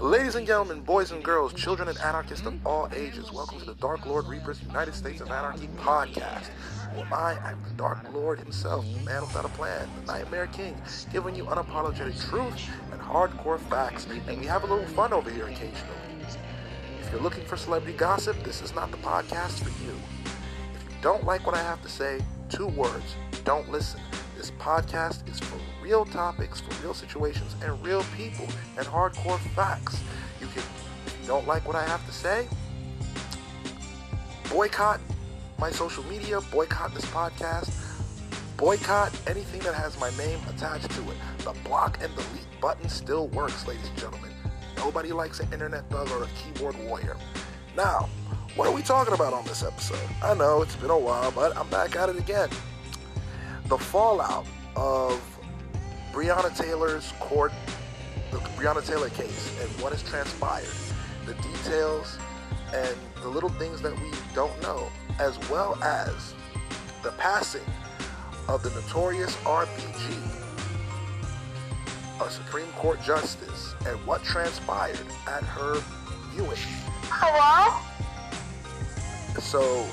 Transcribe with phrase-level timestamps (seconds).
[0.00, 3.74] Ladies and gentlemen, boys and girls, children and anarchists of all ages, welcome to the
[3.74, 6.48] Dark Lord Reapers United States of Anarchy podcast.
[7.12, 7.36] I?
[7.44, 10.76] I'm the Dark Lord himself, the man without a plan, the Nightmare King,
[11.12, 15.46] giving you unapologetic truth and hardcore facts, and we have a little fun over here
[15.46, 15.94] occasionally.
[17.00, 19.94] If you're looking for celebrity gossip, this is not the podcast for you.
[20.74, 23.14] If you don't like what I have to say, two words
[23.44, 24.00] don't listen.
[24.36, 28.46] This podcast is for real topics, for real situations, and real people,
[28.78, 30.02] and hardcore facts.
[30.40, 30.62] You can,
[31.06, 32.48] if you don't like what I have to say,
[34.50, 35.00] boycott
[35.60, 37.70] my social media, boycott this podcast,
[38.56, 41.16] boycott anything that has my name attached to it.
[41.38, 44.30] The block and delete button still works, ladies and gentlemen.
[44.78, 47.16] Nobody likes an internet thug or a keyboard warrior.
[47.76, 48.08] Now,
[48.56, 50.08] what are we talking about on this episode?
[50.22, 52.48] I know it's been a while, but I'm back at it again.
[53.66, 55.20] The fallout of
[56.12, 57.52] Breonna Taylor's court,
[58.30, 60.66] the Breonna Taylor case, and what has transpired,
[61.24, 62.18] the details,
[62.74, 66.34] and the little things that we don't know, as well as
[67.02, 67.64] the passing
[68.48, 70.16] of the notorious RBG,
[72.20, 75.80] a Supreme Court justice, and what transpired at her
[76.32, 76.58] viewing.
[77.04, 77.80] Hello?
[79.40, 79.86] So,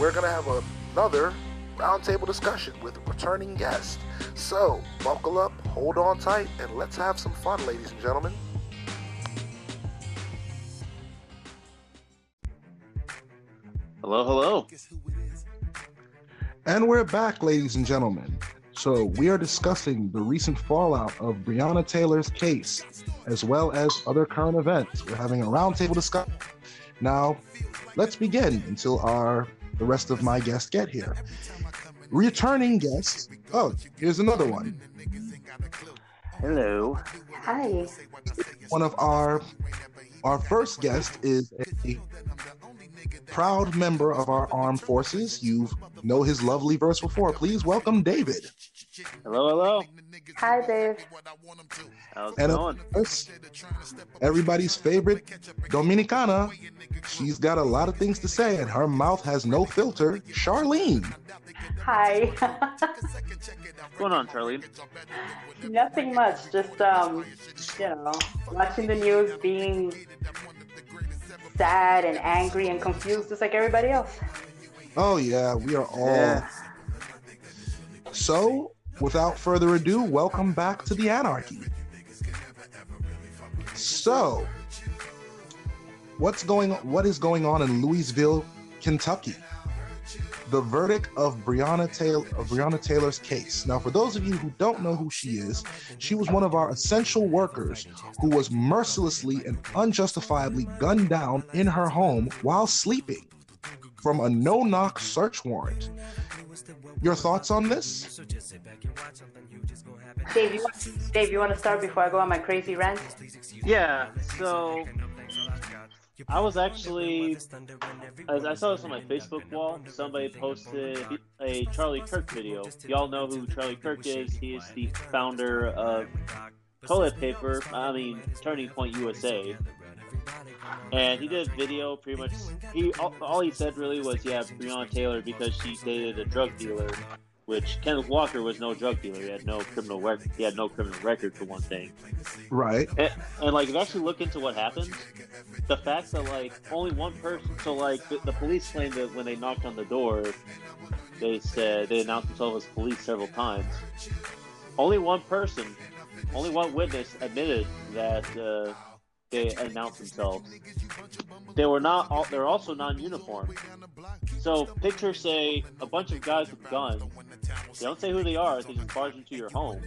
[0.00, 0.48] we're going to have
[0.92, 1.34] another
[1.76, 3.98] roundtable discussion with returning guests.
[4.34, 8.32] So, buckle up, hold on tight, and let's have some fun, ladies and gentlemen.
[14.00, 14.66] Hello, hello.
[16.66, 18.38] And we're back, ladies and gentlemen.
[18.72, 22.84] So, we are discussing the recent fallout of Breonna Taylor's case,
[23.26, 25.06] as well as other current events.
[25.06, 26.34] We're having a roundtable discussion.
[27.00, 27.36] Now,
[27.96, 31.16] let's begin until our the rest of my guests get here.
[32.10, 33.28] Returning guests.
[33.52, 34.80] Oh, here's another one.
[36.40, 36.98] Hello.
[37.42, 37.86] Hi.
[38.68, 39.42] One of our
[40.24, 41.52] our first guest is
[41.84, 41.98] a
[43.26, 45.42] proud member of our armed forces.
[45.42, 47.32] You've know his lovely verse before.
[47.32, 48.46] Please welcome David.
[49.24, 49.82] Hello, hello.
[50.36, 51.04] Hi, Dave.
[52.14, 52.78] How's it And of going?
[52.92, 53.28] course,
[54.20, 55.26] everybody's favorite
[55.68, 56.52] Dominicana.
[57.08, 60.18] She's got a lot of things to say, and her mouth has no filter.
[60.30, 61.04] Charlene.
[61.80, 62.26] Hi.
[62.38, 64.64] What's going on, Charlene?
[65.68, 66.52] Nothing much.
[66.52, 67.24] Just um,
[67.80, 68.12] you know,
[68.52, 69.92] watching the news, being
[71.56, 74.20] sad and angry and confused, just like everybody else.
[74.96, 76.06] Oh yeah, we are all.
[76.06, 76.48] Yeah.
[78.12, 81.60] So, without further ado, welcome back to the anarchy.
[83.74, 84.46] So,
[86.18, 88.44] what's going what is going on in Louisville,
[88.80, 89.34] Kentucky?
[90.50, 93.66] The verdict of Breonna Taylor of Breonna Taylor's case.
[93.66, 95.64] Now, for those of you who don't know who she is,
[95.98, 97.86] she was one of our essential workers
[98.20, 103.26] who was mercilessly and unjustifiably gunned down in her home while sleeping
[104.00, 105.90] from a no-knock search warrant.
[107.04, 108.18] Your thoughts on this?
[110.32, 110.66] Dave, you,
[111.12, 112.98] Dave, you want to start before I go on my crazy rant?
[113.62, 114.86] Yeah, so
[116.28, 117.36] I was actually,
[118.30, 121.04] as I saw this on my Facebook wall, somebody posted
[121.42, 122.64] a Charlie Kirk video.
[122.88, 124.34] Y'all know who Charlie Kirk is.
[124.34, 126.06] He is the founder of
[126.86, 129.54] Toilet Paper, I mean, Turning Point USA.
[130.92, 132.32] And he did a video pretty much.
[132.72, 136.56] He all, all he said really was, "Yeah, Breonna Taylor because she dated a drug
[136.56, 136.90] dealer,"
[137.46, 139.20] which Kenneth Walker was no drug dealer.
[139.20, 140.30] He had no criminal record.
[140.36, 141.92] He had no criminal record for one thing.
[142.50, 142.88] Right.
[142.96, 143.12] And,
[143.42, 144.92] and like, if you actually look into what happened,
[145.66, 147.50] the fact that like only one person.
[147.62, 150.24] So like, the, the police claimed that when they knocked on the door,
[151.20, 153.72] they said they announced themselves as police several times.
[154.78, 155.76] Only one person,
[156.34, 158.72] only one witness admitted that uh,
[159.34, 160.48] they announced themselves.
[161.56, 162.10] They were not.
[162.10, 163.52] All, they're also non-uniform.
[164.38, 167.02] So picture say a bunch of guys with guns.
[167.78, 168.62] They don't say who they are.
[168.62, 169.82] They just barge into your home.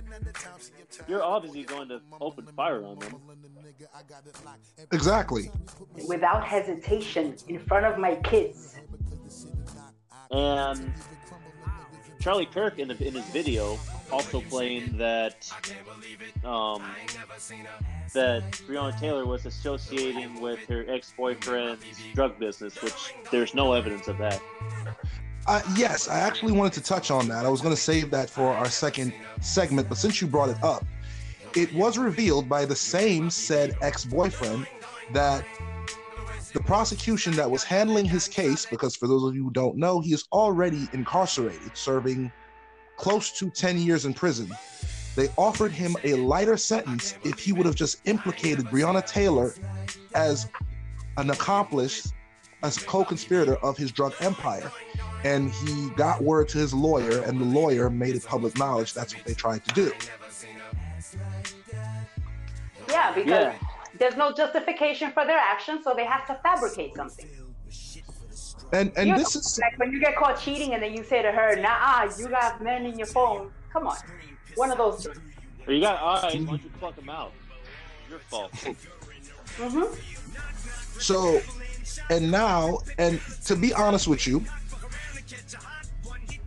[1.07, 3.15] You're obviously going to open fire on them.
[4.91, 5.49] Exactly.
[6.07, 8.75] Without hesitation, in front of my kids.
[10.29, 10.93] And
[12.19, 13.79] Charlie Kirk in, the, in his video
[14.11, 15.51] also claimed that
[16.43, 16.83] um,
[18.13, 24.17] that Breonna Taylor was associating with her ex-boyfriend's drug business, which there's no evidence of
[24.17, 24.41] that.
[25.45, 27.45] Uh, yes, I actually wanted to touch on that.
[27.45, 30.61] I was going to save that for our second segment, but since you brought it
[30.61, 30.85] up,
[31.55, 34.67] it was revealed by the same said ex boyfriend
[35.13, 35.45] that
[36.53, 39.99] the prosecution that was handling his case, because for those of you who don't know,
[39.99, 42.31] he is already incarcerated, serving
[42.97, 44.51] close to 10 years in prison.
[45.15, 49.55] they offered him a lighter sentence if he would have just implicated Breonna Taylor
[50.13, 50.47] as
[51.17, 52.13] an accomplice,
[52.61, 54.71] as a co-conspirator of his drug empire.
[55.23, 59.15] And he got word to his lawyer, and the lawyer made it public knowledge that's
[59.15, 59.91] what they tried to do.
[62.89, 63.53] Yeah, because Yeah.
[63.97, 67.27] there's no justification for their actions, so they have to fabricate something.
[68.73, 71.03] And and You this know, is like when you get caught cheating and then you
[71.03, 73.95] say to her, "Nah, you got men in your phone." Come on,
[74.55, 75.05] one of those.
[75.05, 75.17] things.
[75.67, 77.31] You got eyes, why don't you pluck them out?
[78.09, 78.51] Your fault.
[79.57, 79.83] hmm
[80.99, 81.39] so
[82.09, 84.43] and now and to be honest with you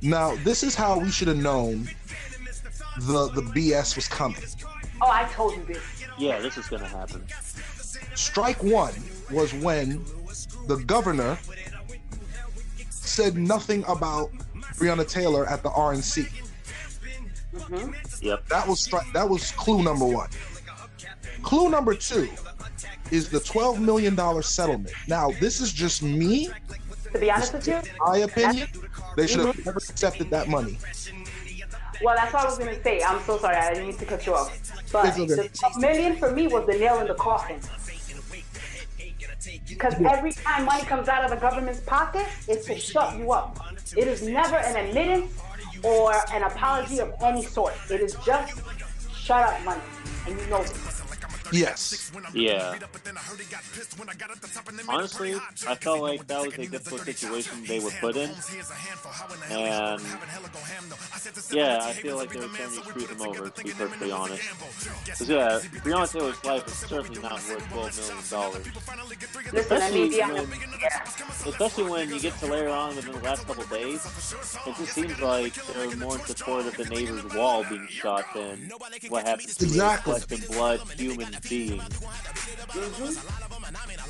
[0.03, 1.85] now this is how we should have known
[3.01, 4.43] the the bs was coming
[5.03, 5.83] Oh, I told you this.
[6.19, 7.25] Yeah, this is gonna happen.
[8.15, 8.93] strike one
[9.31, 10.05] was when
[10.67, 11.39] the governor
[13.11, 14.31] said nothing about
[14.79, 16.27] breonna taylor at the rnc
[17.53, 17.93] hmm
[18.23, 18.47] Yep.
[18.49, 20.29] that was stri- that was clue number one
[21.43, 22.29] clue number two
[23.11, 26.49] is the 12 million dollar settlement now this is just me
[27.13, 28.69] To be honest with you, my opinion
[29.17, 29.67] they should have Mhm.
[29.67, 30.79] never accepted that money
[32.03, 33.03] well, that's what I was gonna say.
[33.03, 33.57] I'm so sorry.
[33.57, 34.49] I didn't mean to cut you off.
[34.91, 35.35] But It's okay.
[35.35, 37.61] the 12 million for me was the nail in the coffin.
[39.69, 43.59] Because every time money comes out of the government's pocket, it's to shut you up.
[43.97, 45.33] It is never an admittance
[45.83, 47.75] or an apology of any sort.
[47.91, 48.61] It is just
[49.15, 49.81] shut up money.
[50.27, 50.90] And you know this.
[51.53, 52.75] Yes Yeah.
[54.89, 55.35] Honestly,
[55.67, 58.31] I felt like that was a difficult situation they were put in.
[59.51, 60.03] And
[61.53, 64.43] yeah, I feel like they were trying to screw them over, to be perfectly honest.
[65.19, 68.73] Because yeah, Breonna Taylor's life is certainly not worth $12 million.
[69.53, 70.49] Listen, I mean, Especially when,
[71.47, 74.05] especially when you get to later on within the last couple days,
[74.67, 78.71] it just seems like they're more in support of the neighbor's wall being shot than
[79.09, 80.15] what happens to Exactly.
[80.15, 81.81] a flesh and blood human being.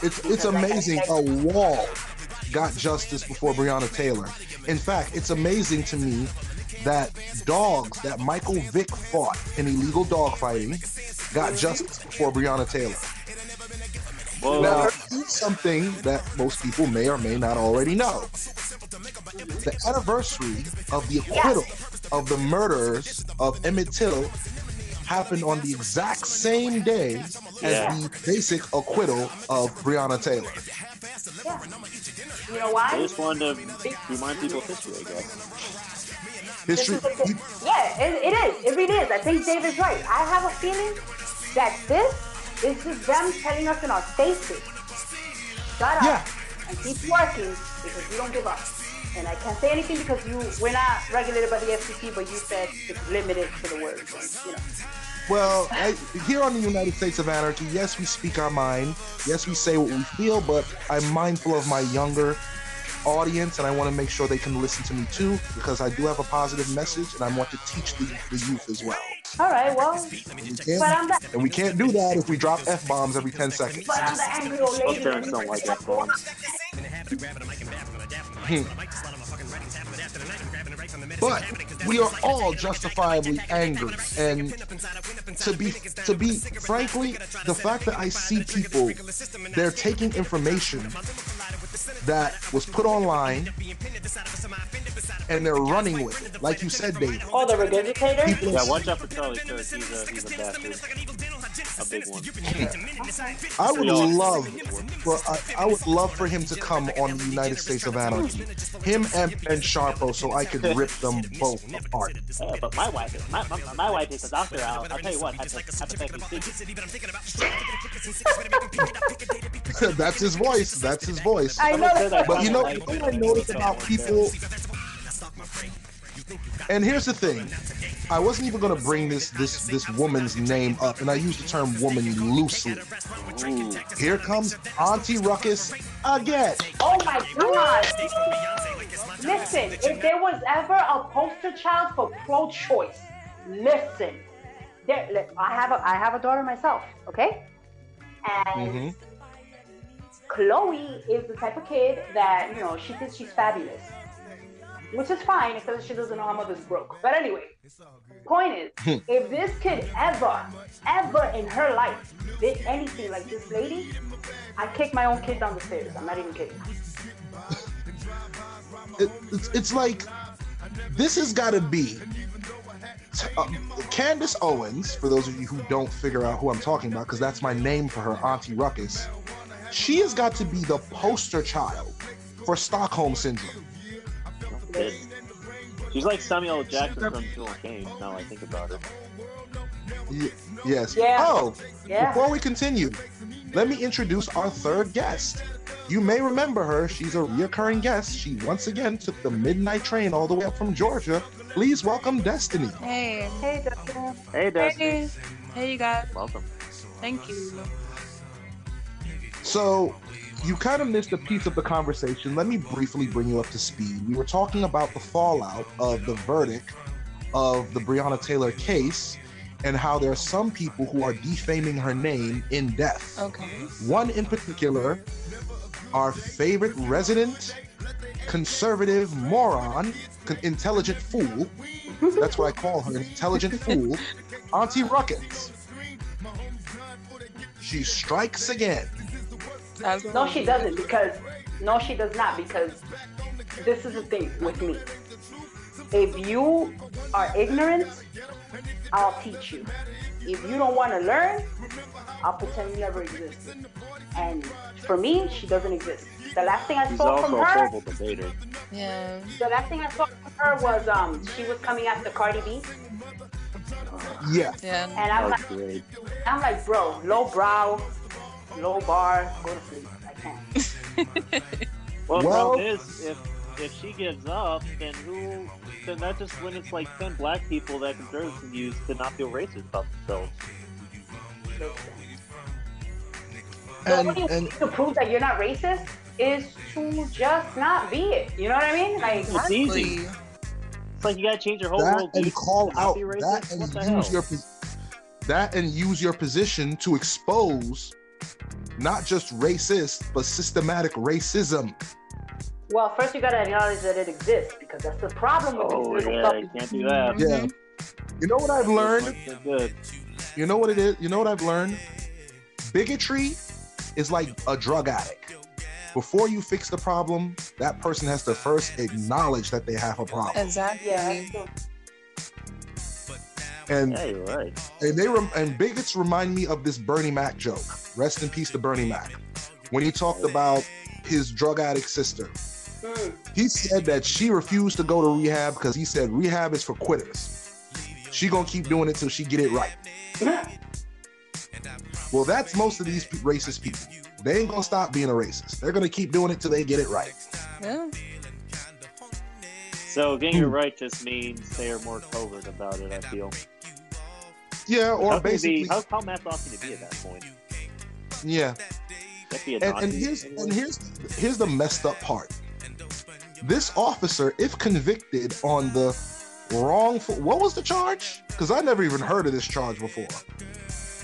[0.02, 1.86] It's it's amazing a wall
[2.52, 4.28] got justice before Breonna Taylor.
[4.66, 6.26] In fact, it's amazing to me
[6.84, 7.10] that
[7.44, 10.78] dogs that Michael Vick fought in illegal dogfighting
[11.34, 12.96] got justice before Breonna Taylor.
[14.42, 14.88] Well, Now,
[15.26, 18.24] something that most people may or may not already know.
[18.30, 21.64] The anniversary of the acquittal
[22.10, 24.30] of the murderers of Emmett Till
[25.10, 27.94] happened on the exact same day as Yeah.
[27.98, 29.24] the basic acquittal
[29.58, 30.52] of Breonna Taylor.
[30.70, 31.58] Yeah.
[32.48, 32.90] You know why?
[32.90, 33.02] I why?
[33.02, 35.26] just wanted to remind people of history, I guess.
[36.66, 38.54] History, is yeah, it, it is.
[38.66, 39.10] It really is.
[39.10, 39.98] I think David's right.
[40.18, 40.94] I have a feeling
[41.58, 42.14] that this
[42.62, 44.62] is just them telling us in our faces,
[45.78, 46.22] shut up Yeah.
[46.68, 47.50] and keep working
[47.82, 48.60] because you don't give up.
[49.16, 52.36] And I can't say anything because you we're not regulated by the FCC, but you
[52.36, 54.06] said it's limited to the words.
[54.14, 54.62] And, you know.
[55.30, 55.94] Well, I,
[56.26, 58.96] here on the United States of Anarchy, yes, we speak our mind.
[59.26, 62.36] Yes, we say what we feel, but I'm mindful of my younger
[63.06, 65.88] audience and I want to make sure they can listen to me too because I
[65.88, 68.98] do have a positive message and I want to teach the, the youth as well.
[69.38, 70.18] All right, well, And we
[70.78, 73.30] but I'm can't, the and we can't do that if we drop F bombs every
[73.30, 73.86] 10 seconds.
[73.86, 75.02] but I'm the angry old Most lady.
[75.04, 75.78] parents don't like that
[81.20, 81.44] But
[81.86, 83.94] we are all justifiably angry.
[84.18, 84.56] And
[85.38, 85.72] to be
[86.04, 87.12] to be frankly,
[87.46, 88.90] the fact that I see people
[89.54, 90.80] they're taking information
[92.06, 93.48] that was put online
[95.28, 96.42] and they're running with it.
[96.42, 97.22] Like you said, Dave.
[97.32, 98.26] Oh, the regurgitator?
[98.26, 99.58] People Yeah, watch out for Charlie Kirk.
[99.58, 99.76] He's a
[100.10, 100.76] he's a bastard.
[101.78, 102.22] A big one.
[103.58, 104.48] I would love
[105.02, 108.44] for I, I would love for him to come on the United States of Anarchy.
[108.84, 112.18] Him and, and Sharpo so I could rip them both apart.
[112.40, 114.60] Uh, but my wife is my, my, my wife is a doctor.
[114.62, 115.34] I'll, I'll tell you what.
[115.34, 116.76] hypo- Hypothetically speaking,
[119.96, 120.72] That's his voice.
[120.72, 121.58] That's his voice.
[121.58, 122.26] I know Someone said that.
[122.26, 124.30] But you know, Like, you know what I noticed about people,
[126.68, 127.48] and here's the thing.
[128.10, 131.48] I wasn't even gonna bring this this this woman's name up, and I use the
[131.48, 132.76] term woman loosely.
[133.46, 133.72] Ooh.
[133.98, 135.72] Here comes Auntie Ruckus
[136.04, 136.54] again.
[136.80, 137.86] Oh my god!
[139.22, 143.00] Listen, if there was ever a poster child for pro-choice,
[143.48, 144.14] listen.
[144.86, 147.44] There, li- I have a I have a daughter myself, okay?
[148.56, 148.94] And Mhm.
[150.30, 153.82] Chloe is the type of kid that you know she thinks she's fabulous,
[154.94, 156.96] which is fine except she doesn't know how mother's broke.
[157.02, 157.46] But anyway,
[158.24, 160.46] point is, if this kid ever,
[160.86, 163.90] ever in her life did anything like this lady,
[164.56, 165.92] I kick my own kid down the stairs.
[165.96, 166.60] I'm not even kidding.
[169.00, 170.04] It, it's, it's like
[170.92, 171.98] this has got to be
[173.36, 173.46] uh,
[173.90, 177.18] Candace Owens, for those of you who don't figure out who I'm talking about, because
[177.18, 179.08] that's my name for her, Auntie Ruckus,
[179.70, 181.92] she has got to be the poster child
[182.44, 183.64] for Stockholm Syndrome.
[184.74, 185.06] It-
[185.92, 186.62] She's like Samuel L.
[186.64, 188.78] Jackson from Jewel Kane, now I think about it.
[190.08, 190.30] Y-
[190.64, 190.94] yes.
[190.96, 191.16] Yeah.
[191.26, 191.52] Oh,
[191.84, 192.12] Yeah.
[192.12, 192.90] before we continue,
[193.54, 195.42] let me introduce our third guest.
[195.88, 196.86] You may remember her.
[196.86, 198.16] She's a reoccurring guest.
[198.16, 201.20] She once again took the midnight train all the way up from Georgia.
[201.48, 202.68] Please welcome Destiny.
[202.80, 203.28] Hey.
[203.40, 204.14] Hey, Dustin.
[204.30, 204.78] Hey, Dusty.
[204.84, 205.08] Hey.
[205.54, 206.06] Hey, you guys.
[206.14, 206.44] Welcome.
[207.00, 207.64] Thank you.
[209.42, 209.94] So,
[210.44, 212.34] you kind of missed a piece of the conversation.
[212.34, 214.08] Let me briefly bring you up to speed.
[214.08, 216.72] We were talking about the fallout of the verdict
[217.34, 219.18] of the Breonna Taylor case
[219.64, 223.18] and how there are some people who are defaming her name in death.
[223.20, 223.44] Okay.
[223.86, 225.04] One in particular,
[225.92, 227.54] our favorite resident
[228.26, 229.92] conservative moron,
[230.42, 231.46] intelligent fool.
[232.00, 233.96] That's what I call her, intelligent fool,
[234.52, 235.52] Auntie Ruckus.
[237.60, 238.88] She strikes again.
[240.14, 241.16] No, she doesn't because
[241.60, 242.82] no, she does not because
[243.64, 244.76] this is the thing with me.
[245.92, 246.72] If you
[247.14, 247.88] are ignorant,
[248.92, 249.64] I'll teach you.
[250.22, 251.42] If you don't want to learn,
[252.22, 253.66] I'll pretend you never existed.
[254.16, 254.44] And
[254.86, 256.06] for me, she doesn't exist.
[256.34, 258.32] The last thing I She's saw from also a her, horrible debater.
[258.70, 259.18] Yeah.
[259.38, 262.60] the last thing I saw from her was um she was coming after Cardi B,
[264.30, 264.52] Yeah.
[264.62, 264.88] Yeah.
[264.90, 265.82] and I'm was like, great.
[266.26, 267.80] I'm like, bro, low brow,
[268.58, 269.88] low bar, go to sleep.
[270.06, 271.44] I can't.
[272.08, 273.18] Well, the Well- problem is, if
[273.60, 275.48] if she gives up, then who?
[275.86, 279.30] Then that just limits like ten black people that conservatives can use to not feel
[279.30, 280.32] racist about themselves.
[283.84, 285.86] The And only way and to prove that you're not racist
[286.18, 288.38] is to just not be it.
[288.38, 289.00] You know what I mean?
[289.00, 290.06] Like, It's easy.
[290.96, 293.02] It's like you gotta change your whole that world and call to not out be
[293.02, 293.20] racist.
[293.20, 293.60] that and
[293.96, 294.12] use hell?
[294.12, 294.24] your
[295.28, 297.92] that and use your position to expose
[298.78, 301.74] not just racist but systematic racism.
[302.72, 306.06] well, first you gotta acknowledge that it exists because that's the problem with Oh these
[306.06, 307.18] yeah, fucking you can't do that.
[307.18, 307.46] Yeah.
[308.20, 309.16] You know what I've learned?
[309.44, 309.74] Good.
[310.36, 310.96] You know what it is?
[311.00, 311.78] You know what I've learned?
[312.72, 313.36] Bigotry
[313.96, 315.34] is like a drug addict.
[315.94, 320.04] Before you fix the problem, that person has to first acknowledge that they have a
[320.04, 320.36] problem.
[320.36, 320.90] Exactly.
[320.90, 321.46] Yeah.
[323.70, 324.70] So- And Yeah, right.
[324.80, 327.62] and they rem- and bigots remind me of this Bernie Mac joke.
[327.96, 329.12] Rest in peace to Bernie Mac.
[329.70, 330.68] When he talked about
[331.04, 332.28] his drug addict sister,
[333.34, 336.74] he said that she refused to go to rehab because he said rehab is for
[336.74, 337.36] quitters.
[338.10, 339.72] She gonna keep doing it till she get it right.
[342.12, 343.80] Well, that's most of these racist people.
[344.24, 345.60] They ain't gonna stop being a racist.
[345.60, 347.12] They're gonna keep doing it till they get it right.
[347.62, 347.88] Yeah.
[349.90, 350.50] So getting it Hmm.
[350.50, 352.92] right just means they are more covert about it.
[352.92, 353.30] I feel.
[354.68, 357.24] Yeah, or how basically, be, how how messed off can you be at that point?
[358.24, 358.54] yeah.
[359.30, 360.78] That'd be a And, and here's and here's
[361.18, 362.30] here's the messed up part.
[363.42, 365.96] This officer, if convicted on the
[366.52, 368.22] wrongful, what was the charge?
[368.28, 370.06] Because I never even heard of this charge before.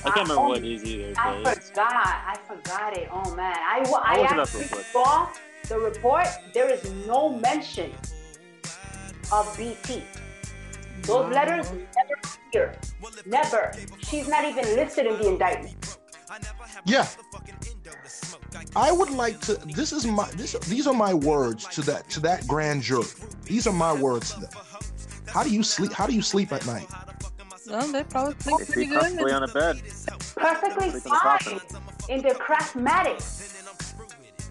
[0.04, 1.12] I can't remember Oh, what it is either.
[1.18, 1.92] I But forgot.
[1.92, 3.08] I forgot it.
[3.10, 5.28] Oh man, I, I I'll look it up actually saw
[5.68, 6.28] the report.
[6.54, 7.90] There is no mention
[9.32, 10.02] of BT.
[11.02, 12.14] Those letters never
[12.48, 12.78] appear.
[13.26, 13.72] Never.
[14.02, 15.98] She's not even listed in the indictment.
[16.84, 17.06] Yeah.
[18.74, 19.54] I would like to.
[19.74, 20.28] This is my.
[20.32, 23.06] This, these are my words to that to that grand jury.
[23.44, 24.50] These are my words to them.
[25.28, 25.92] How do you sleep?
[25.92, 26.88] How do you sleep at night?
[27.68, 29.82] Well, they probably sleep they pretty sleep comfortably on a bed.
[30.36, 31.58] Perfectly in the coffin.
[31.58, 33.52] fine in their craftmatics.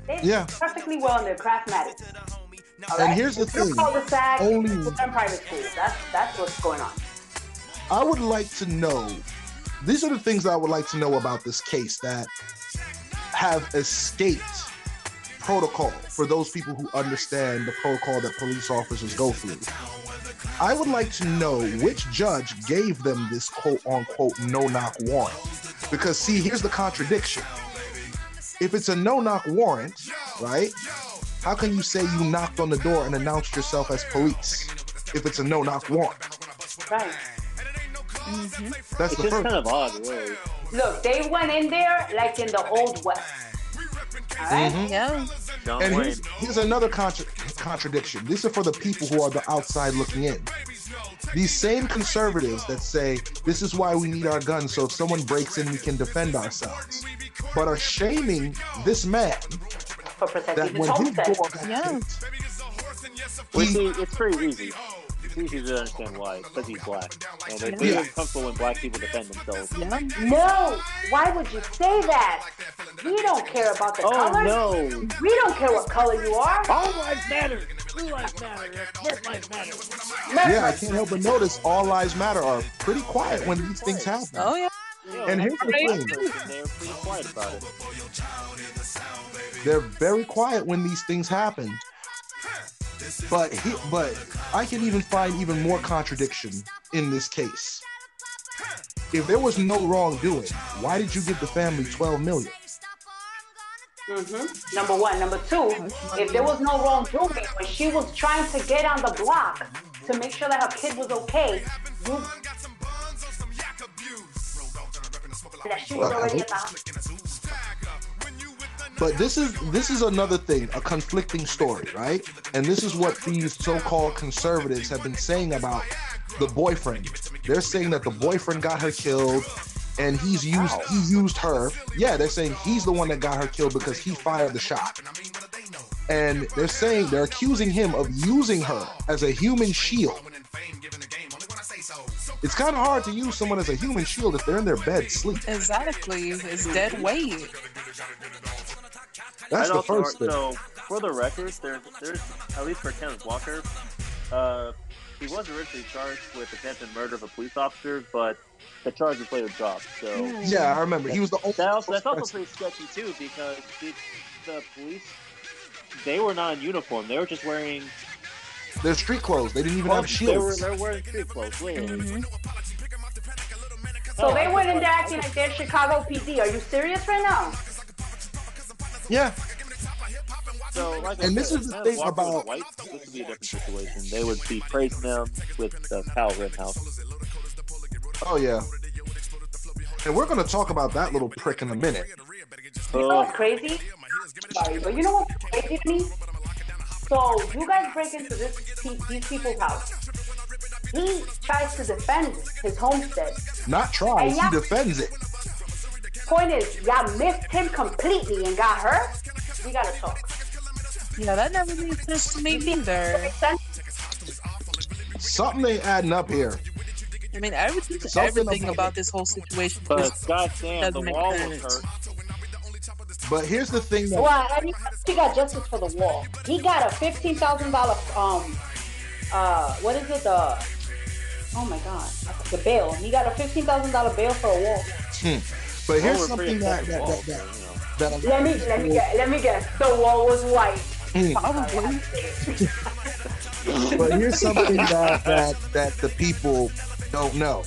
[0.08, 0.46] They Yeah.
[0.46, 2.04] perfectly well in their craftmatics.
[3.00, 5.60] And here's the thing, only- private school.
[5.76, 6.92] That's that's what's going on.
[7.92, 9.10] I would like to know.
[9.86, 12.28] These are the things I would like to know about this case that
[13.34, 14.42] have escaped
[15.40, 19.60] protocol for those people who understand the protocol that police officers go through.
[20.60, 25.38] I would like to know which judge gave them this quote unquote no knock warrant.
[25.92, 27.44] Because, see, here's the contradiction.
[28.62, 30.10] If it's a no knock warrant,
[30.42, 30.72] right?
[31.46, 34.68] How can you say you knocked on the door and announced yourself as police
[35.14, 36.18] if it's a no knock warrant?
[36.90, 37.12] Right.
[38.98, 39.44] That's It's the just first.
[39.44, 40.36] kind of odd, really.
[40.72, 43.22] Look, they went in there like in the old west.
[44.40, 44.74] All right?
[44.74, 44.90] Mhm.
[44.90, 45.28] Yeah.
[45.66, 46.06] John And Wayne.
[46.06, 47.26] here's, here's another contra-
[47.58, 48.26] contradiction.
[48.26, 50.42] These are for the people who are the outside looking in.
[51.36, 55.22] These same conservatives that say this is why we need our guns, so if someone
[55.24, 57.06] breaks in, we can defend ourselves,
[57.54, 59.38] but are shaming this man
[60.18, 61.38] For protecting that his when homestead.
[61.68, 62.00] Yeah.
[62.00, 64.72] kicked, We see, it's pretty easy.
[65.24, 66.38] it's easy to understand why.
[66.38, 67.14] Because he's black,
[67.50, 67.70] and it's Yeah.
[67.78, 69.72] really uncomfortable when black people defend themselves.
[69.78, 70.00] Yeah.
[70.30, 70.80] No,
[71.10, 72.48] why would you say that?
[73.04, 74.44] We don't care about the Oh color.
[74.46, 74.72] no!
[75.22, 76.64] We don't care what color you are.
[76.70, 77.62] All lives matter.
[77.94, 78.72] Blue lives matter.
[79.04, 79.72] Red lives matter.
[80.34, 84.04] Yeah, I can't help but notice all lives matter are pretty quiet when these things
[84.06, 84.28] happen.
[84.36, 84.70] Oh yeah.
[85.08, 85.88] Yeah, And when here's I the thing.
[86.48, 87.64] They were pretty quiet about it.
[89.66, 91.76] They're very quiet when these things happen.
[93.32, 94.16] But he, but
[94.54, 96.52] I can even find even more contradiction
[96.94, 97.82] in this case.
[99.12, 100.48] If there was no wrongdoing,
[100.82, 102.52] why did you give the family 12 million?
[104.08, 104.76] Mm-hmm.
[104.76, 105.20] Number one.
[105.20, 105.72] Number two,
[106.20, 109.66] if there was no wrongdoing, when she was trying to get on the block
[110.06, 111.64] to make sure that her kid was okay,
[112.06, 112.24] you
[115.70, 117.35] that she was already at the hospital.
[118.98, 122.26] But this is this is another thing, a conflicting story, right?
[122.54, 125.84] And this is what these so-called conservatives have been saying about
[126.40, 127.10] the boyfriend.
[127.46, 129.44] They're saying that the boyfriend got her killed
[130.00, 131.72] and he's used he used her.
[131.98, 135.02] Yeah, they're saying he's the one that got her killed because he fired the shot.
[136.10, 140.22] And they're saying they're accusing him of using her as a human shield.
[142.44, 144.78] It's kind of hard to use someone as a human shield if they're in their
[144.78, 145.40] bed sleep.
[145.48, 146.30] Exactly.
[146.32, 147.50] It's dead weight.
[149.50, 150.30] That's the first thing.
[150.30, 152.22] So, for the record, there's, there's
[152.58, 153.62] at least for Kenneth Walker,
[154.32, 154.72] uh,
[155.20, 158.38] he was originally charged with attempted murder of a police officer, but
[158.84, 159.88] the charge was later dropped.
[160.00, 161.10] So Yeah, I remember.
[161.10, 163.94] He was the only that also, that's also pretty sketchy too, because the,
[164.46, 165.04] the police
[166.04, 167.84] they were not in uniform; they were just wearing
[168.84, 169.54] They're street clothes.
[169.54, 170.60] They didn't even well, have they were shields.
[170.60, 171.62] they're wearing street clothes.
[171.62, 172.22] Literally.
[172.22, 172.26] Mhm.
[174.16, 176.40] So they went in there acting like they're Chicago PD.
[176.40, 177.52] Are you serious right now?
[179.10, 179.32] Yeah,
[180.72, 182.64] So, like I And this is the thing about- white.
[182.78, 184.02] This would be a different situation.
[184.12, 186.78] They would be praising them with the Kyle Rittenhouse.
[188.26, 188.62] Oh yeah.
[190.06, 192.08] And we're gonna talk about that little prick in a minute.
[192.94, 193.80] Uh, you know Oh, what's crazy?
[194.54, 196.00] Sorry, but you know what's crazy to me?
[197.08, 199.92] So you guys break into this pe- these people's house.
[200.92, 203.34] He tries to defend his homestead.
[203.68, 205.10] Not tries, he defends it.
[206.28, 209.00] Point is, y'all missed him completely and got her.
[209.66, 210.18] We gotta talk.
[211.18, 213.30] Yeah, that never made sense to me either.
[215.20, 216.60] Something ain't adding up here.
[217.36, 221.06] I mean, everything, Something everything about- about this whole situation but is goddamn, the doesn't
[221.06, 221.62] make wall was sense.
[221.64, 221.86] hurt.
[223.30, 224.74] But here's the thing that Well, I mean,
[225.06, 226.26] he got justice for the wall.
[226.46, 228.56] He got a fifteen thousand dollar um
[229.34, 230.66] uh what is it the
[231.58, 232.08] oh my god
[232.52, 232.94] the bail.
[232.94, 234.84] He got a fifteen thousand dollar bail for a wall.
[235.88, 237.74] But here's Well, something that effective that, wall, that, that, so, you know.
[238.00, 239.16] that a lot Let me of let me people- guess.
[239.18, 239.78] Let me guess.
[239.80, 240.82] The wall was white.
[241.34, 242.00] Probably.
[243.98, 246.70] But here's something that, that that the people
[247.12, 247.64] don't know.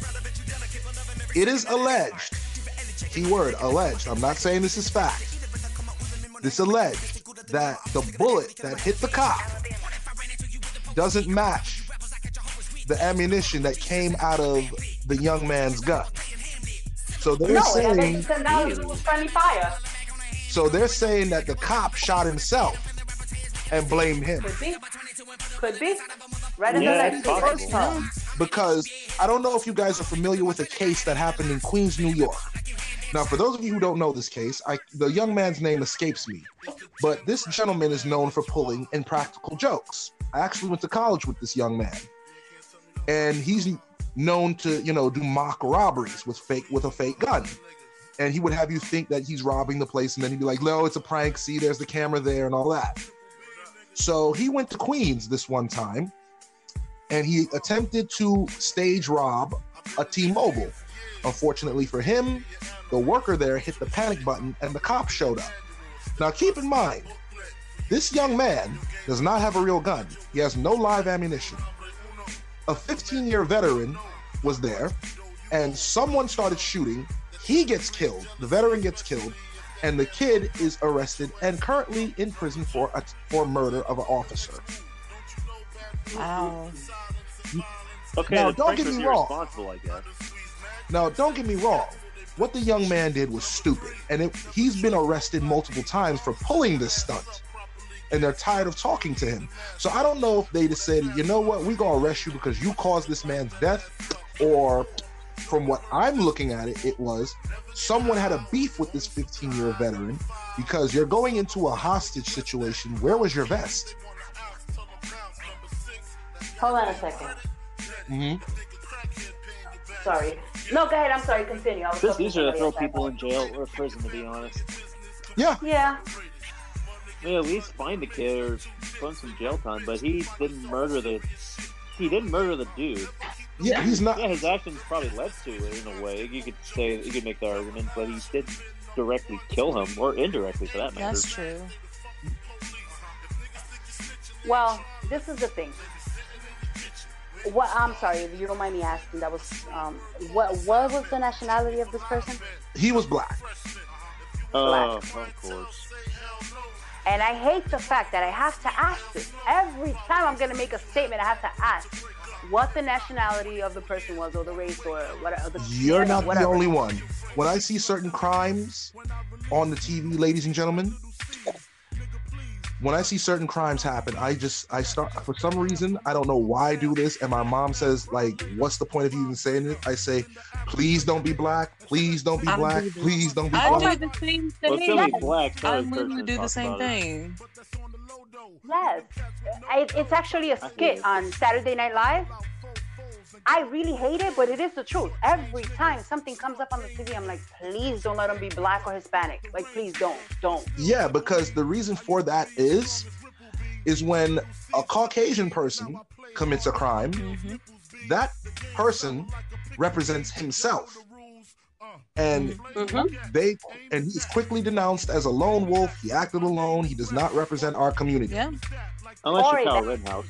[1.35, 2.35] It is alleged,
[3.11, 4.07] keyword alleged.
[4.07, 5.22] I'm not saying this is fact.
[6.40, 9.40] This alleged that the bullet that hit the cop
[10.94, 11.83] doesn't match
[12.87, 14.70] the ammunition that came out of
[15.07, 16.07] the young man's gun.
[17.28, 19.74] So they're No, and I bet saying you ten dollars was friendly fire.
[20.48, 22.74] so they're saying that the cop shot himself
[23.70, 24.40] and blamed him.
[24.42, 24.76] Could be.
[25.58, 25.98] Could be.
[26.56, 27.70] Right in Yeah, the it's next possible.
[27.70, 28.10] time.
[28.38, 28.88] because
[29.20, 31.98] I don't know if you guys are familiar with a case that happened in Queens,
[31.98, 32.34] New York.
[33.12, 35.82] Now, for those of you who don't know this case, I, the young man's name
[35.82, 36.44] escapes me,
[37.02, 40.12] but this gentleman is known for pulling impractical jokes.
[40.32, 41.96] I actually went to college with this young man,
[43.06, 43.68] and he's
[44.18, 47.46] known to, you know, do mock robberies with fake with a fake gun.
[48.18, 50.44] And he would have you think that he's robbing the place, and then he'd be
[50.44, 51.38] like, "No, it's a prank.
[51.38, 53.00] See, there's the camera there, and all that."
[53.94, 56.12] So he went to Queens this one time,
[57.11, 59.54] and he attempted to stage rob
[59.98, 60.70] a T-Mobile.
[61.24, 62.44] Unfortunately for him,
[62.90, 65.52] the worker there hit the panic button and the cop showed up.
[66.20, 67.04] Now keep in mind,
[67.88, 70.07] this young man does not have a real gun.
[70.33, 71.59] He has no live ammunition.
[72.68, 73.96] A 15-year veteran
[74.44, 74.90] was there
[75.52, 77.07] and someone started shooting.
[77.42, 78.28] He gets killed.
[78.40, 79.33] The veteran gets killed
[79.83, 84.04] and the kid is arrested and currently in prison for a, for murder of an
[84.09, 84.62] officer.
[86.14, 86.70] Wow.
[88.16, 89.26] Okay, Now, don't get me wrong.
[89.31, 90.04] I guess.
[90.90, 91.87] Now, don't get me wrong.
[92.37, 96.33] What the young man did was stupid, and it, he's been arrested multiple times for
[96.35, 97.42] pulling this stunt.
[98.11, 99.49] And they're tired of talking to him.
[99.77, 102.62] So I don't know if they decided, you know what, we're gonna arrest you because
[102.62, 103.90] you caused this man's death,
[104.40, 104.87] or
[105.37, 107.35] from what I'm looking at it, it was
[107.75, 110.18] someone had a beef with this 15-year veteran
[110.57, 112.92] because you're going into a hostage situation.
[113.01, 113.94] Where was your vest?
[116.61, 117.29] Hold on a second.
[118.09, 118.35] hmm
[120.03, 120.38] Sorry.
[120.73, 121.11] No, go ahead.
[121.11, 121.44] I'm sorry.
[121.44, 121.85] Continue.
[121.85, 124.25] I was Just talking easier to somebody throw people in jail or prison, to be
[124.25, 124.62] honest.
[125.37, 125.99] Yeah, Yeah.
[127.22, 128.59] I mean, at least find the kid or
[129.00, 129.83] put him some jail time.
[129.85, 131.20] But he didn't murder the.
[131.96, 133.09] He didn't murder the dude.
[133.61, 134.18] yeah, he's not.
[134.18, 136.26] Yeah, his actions probably led to it in a way.
[136.26, 138.62] You could say you could make the argument, but he didn't
[138.94, 141.07] directly kill him, or indirectly for that matter.
[141.07, 141.61] That's true.
[144.46, 145.72] Well, this is the thing.
[147.52, 149.20] What I'm sorry if you don't mind me asking.
[149.20, 149.94] That was um,
[150.33, 152.37] what what was the nationality of this person?
[152.74, 153.38] He was black.
[154.54, 155.92] Oh, of course.
[157.09, 160.55] And I hate the fact that I have to ask this every time I'm gonna
[160.55, 161.23] make a statement.
[161.23, 162.05] I have to ask
[162.51, 165.49] what the nationality of the person was, or the race, or whatever.
[165.49, 166.44] The, You're not whatever.
[166.44, 166.94] the only one.
[167.35, 168.92] When I see certain crimes
[169.51, 170.94] on the TV, ladies and gentlemen,
[172.80, 176.26] when I see certain crimes happen, I just I start for some reason I don't
[176.28, 179.22] know why I do this, and my mom says like, "What's the point of you
[179.22, 180.24] even saying it?" I say,
[180.66, 181.78] "Please don't be black.
[181.80, 182.84] Please don't be I black.
[182.84, 182.90] do.
[182.92, 184.86] Please don't be I black." do the same Well, thing.
[184.86, 185.52] Philly Black.
[185.56, 186.88] I Charlie literally Kirkman do the same about it.
[187.00, 187.36] thing.
[188.68, 189.02] Yes,
[189.70, 192.26] I, it's actually a skit on Saturday Night Live.
[193.46, 195.12] I really hate it, but it is the truth.
[195.22, 198.48] Every time something comes up on the TV, I'm like, please don't let him be
[198.51, 199.48] black or Hispanic.
[199.53, 200.66] Like, please don't, don't.
[200.79, 203.07] Yeah, because the reason for that is
[203.85, 204.38] is when
[204.74, 205.98] a Caucasian person
[206.35, 207.57] commits a crime, hmm
[208.09, 208.31] that
[208.74, 209.27] person
[209.77, 210.96] represents himself.
[212.16, 213.33] And Mm-hmm.
[213.33, 213.57] they
[213.92, 215.94] and he's quickly denounced as a lone wolf.
[216.03, 216.85] He acted alone.
[216.85, 218.35] He does not represent our community.
[218.35, 218.51] Yeah.
[219.24, 220.27] Unless Or you're Kyle that- Rittenhouse.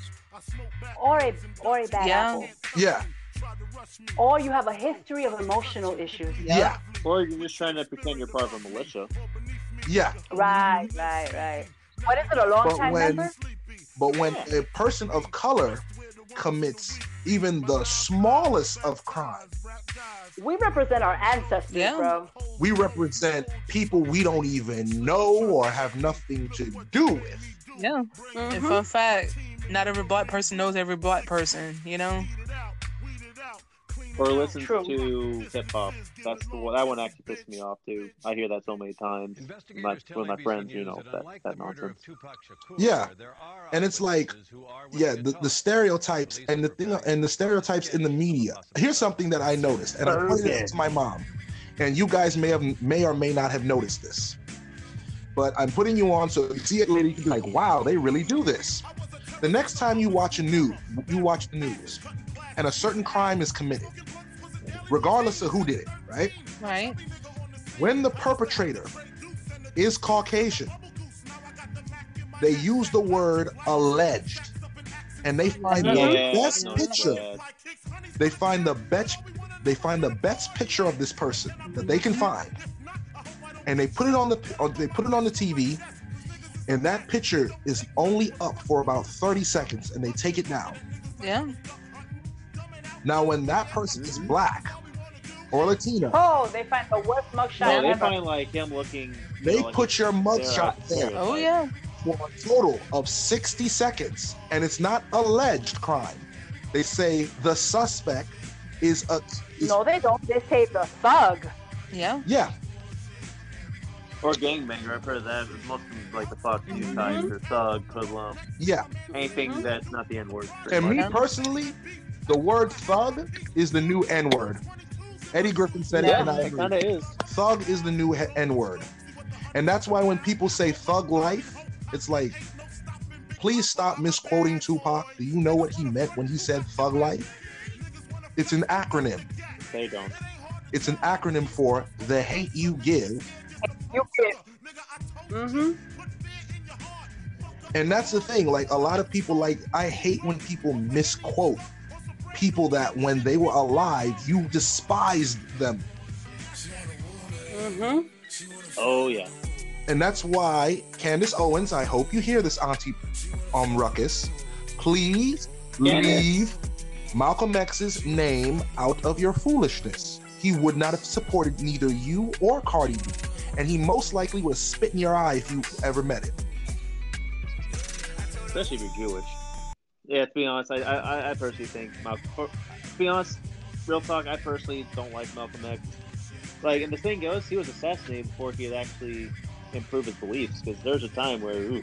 [1.00, 2.30] Or a or a bad Yeah.
[2.30, 2.48] apple.
[2.76, 3.02] Yeah,
[4.16, 6.34] Or you have a history of emotional issues.
[6.38, 9.08] yeah, Or you're just trying to pretend you're part of a militia.
[9.88, 10.12] yeah.
[10.32, 11.66] Right, right, right.
[12.04, 12.38] What is it?
[12.38, 13.32] A long But time when member?
[13.98, 15.80] but when a person of color
[16.34, 19.48] commits even the smallest of crime,
[20.40, 21.96] We represent our ancestors, Yeah.
[21.96, 22.28] bro.
[22.60, 27.40] we represent people we don't even know or have nothing to do with.
[27.76, 28.02] Yeah.
[28.36, 28.68] And Mhm.
[28.68, 29.34] fun fact,
[29.70, 32.24] not every black person knows every black person, you know?
[34.18, 34.84] Or listen True.
[34.84, 35.94] to hip hop.
[36.24, 36.74] That's the one.
[36.74, 38.10] That one actually pissed me off too.
[38.24, 39.38] I hear that so many times.
[39.76, 42.04] My, with my friends, you know that, that nonsense.
[42.78, 43.06] Yeah,
[43.72, 44.32] and it's like,
[44.90, 48.56] yeah, the, the stereotypes and the thing and the stereotypes in the media.
[48.76, 51.24] Here's something that I noticed, and I pointed it to my mom,
[51.78, 54.36] and you guys may have may or may not have noticed this,
[55.36, 57.06] but I'm putting you on so you see it later.
[57.06, 58.82] You can be like, wow, they really do this.
[59.40, 60.74] The next time you watch a news,
[61.06, 62.00] you watch the news,
[62.56, 63.88] and a certain crime is committed,
[64.90, 66.32] regardless of who did it, right?
[66.60, 66.94] Right?
[67.78, 68.84] when the perpetrator
[69.76, 70.68] is Caucasian,
[72.40, 74.50] they use the word alleged.
[75.24, 77.14] And they find the Yeah, best no, picture.
[77.14, 77.40] bad.
[78.18, 79.18] They find the best
[79.64, 82.50] they find the best picture of this person that they can find.
[83.66, 84.36] And they put it on the
[84.76, 85.78] they put it on the TV
[86.68, 90.76] and that picture is only up for about 30 seconds and they take it down.
[91.22, 91.46] Yeah.
[93.04, 94.66] Now when that person is black
[95.50, 97.98] or Latino, Oh, they find the worst mugshot No, they ever.
[98.00, 99.14] find like him looking.
[99.38, 101.10] you they know, like put your mugshot there.
[101.14, 101.68] Oh, yeah.
[102.04, 106.18] for a total of 60 seconds, and it's not alleged crime.
[106.72, 108.28] They say the suspect
[108.82, 109.20] is a
[109.58, 110.20] is, no, they don't.
[110.28, 111.46] They say the thug.
[111.92, 112.20] Yeah.
[112.26, 112.52] yeah,
[114.22, 114.94] Or gangbanger.
[114.94, 115.46] I've heard of that.
[115.54, 116.94] It's mostly like the fuck you Mm-hmm.
[116.94, 118.82] type or thug, hoodlum, yeah.
[119.14, 120.48] anything that's not the N word.
[120.72, 121.72] And me personally,
[122.26, 124.58] the word thug is the new N word.
[125.34, 126.60] Eddie Griffin said it, Yeah, and I it agree.
[126.60, 127.04] kind of is.
[127.26, 128.82] Thug is the new N word,
[129.54, 132.32] and that's why when people say thug life, it's like,
[133.38, 135.06] please stop misquoting Tupac.
[135.16, 137.34] Do you know what he meant when he said thug life?
[138.36, 139.20] It's an acronym.
[139.72, 140.12] They don't.
[140.72, 143.24] It's an acronym for the hate you give
[143.94, 144.34] You kid.
[145.28, 145.72] Mm-hmm.
[147.74, 148.46] And that's the thing.
[148.46, 151.58] Like a lot of people, like I hate when people misquote
[152.34, 155.82] people that when they were alive, you despised them.
[157.52, 158.06] Mm-hmm.
[158.78, 159.28] Oh yeah.
[159.88, 162.94] And that's why Candace Owens, I hope you hear this, Auntie
[163.54, 164.30] um Ruckus.
[164.78, 166.56] Please leave
[167.14, 170.20] Malcolm X's name out of your foolishness.
[170.38, 173.10] He would not have supported neither you or Cardi B.
[173.58, 176.34] And he most likely would spit in your eye if you ever met him.
[178.46, 179.24] especially if you're Jewish.
[180.06, 182.30] Yeah, to be honest, I I, I personally think Malcolm.
[182.36, 183.38] To be honest,
[183.86, 185.82] real talk, I personally don't like Malcolm X.
[186.62, 189.30] Like, and the thing goes, he was assassinated before he had actually
[189.74, 190.62] improved his beliefs.
[190.62, 191.82] Because there's a time where, ooh,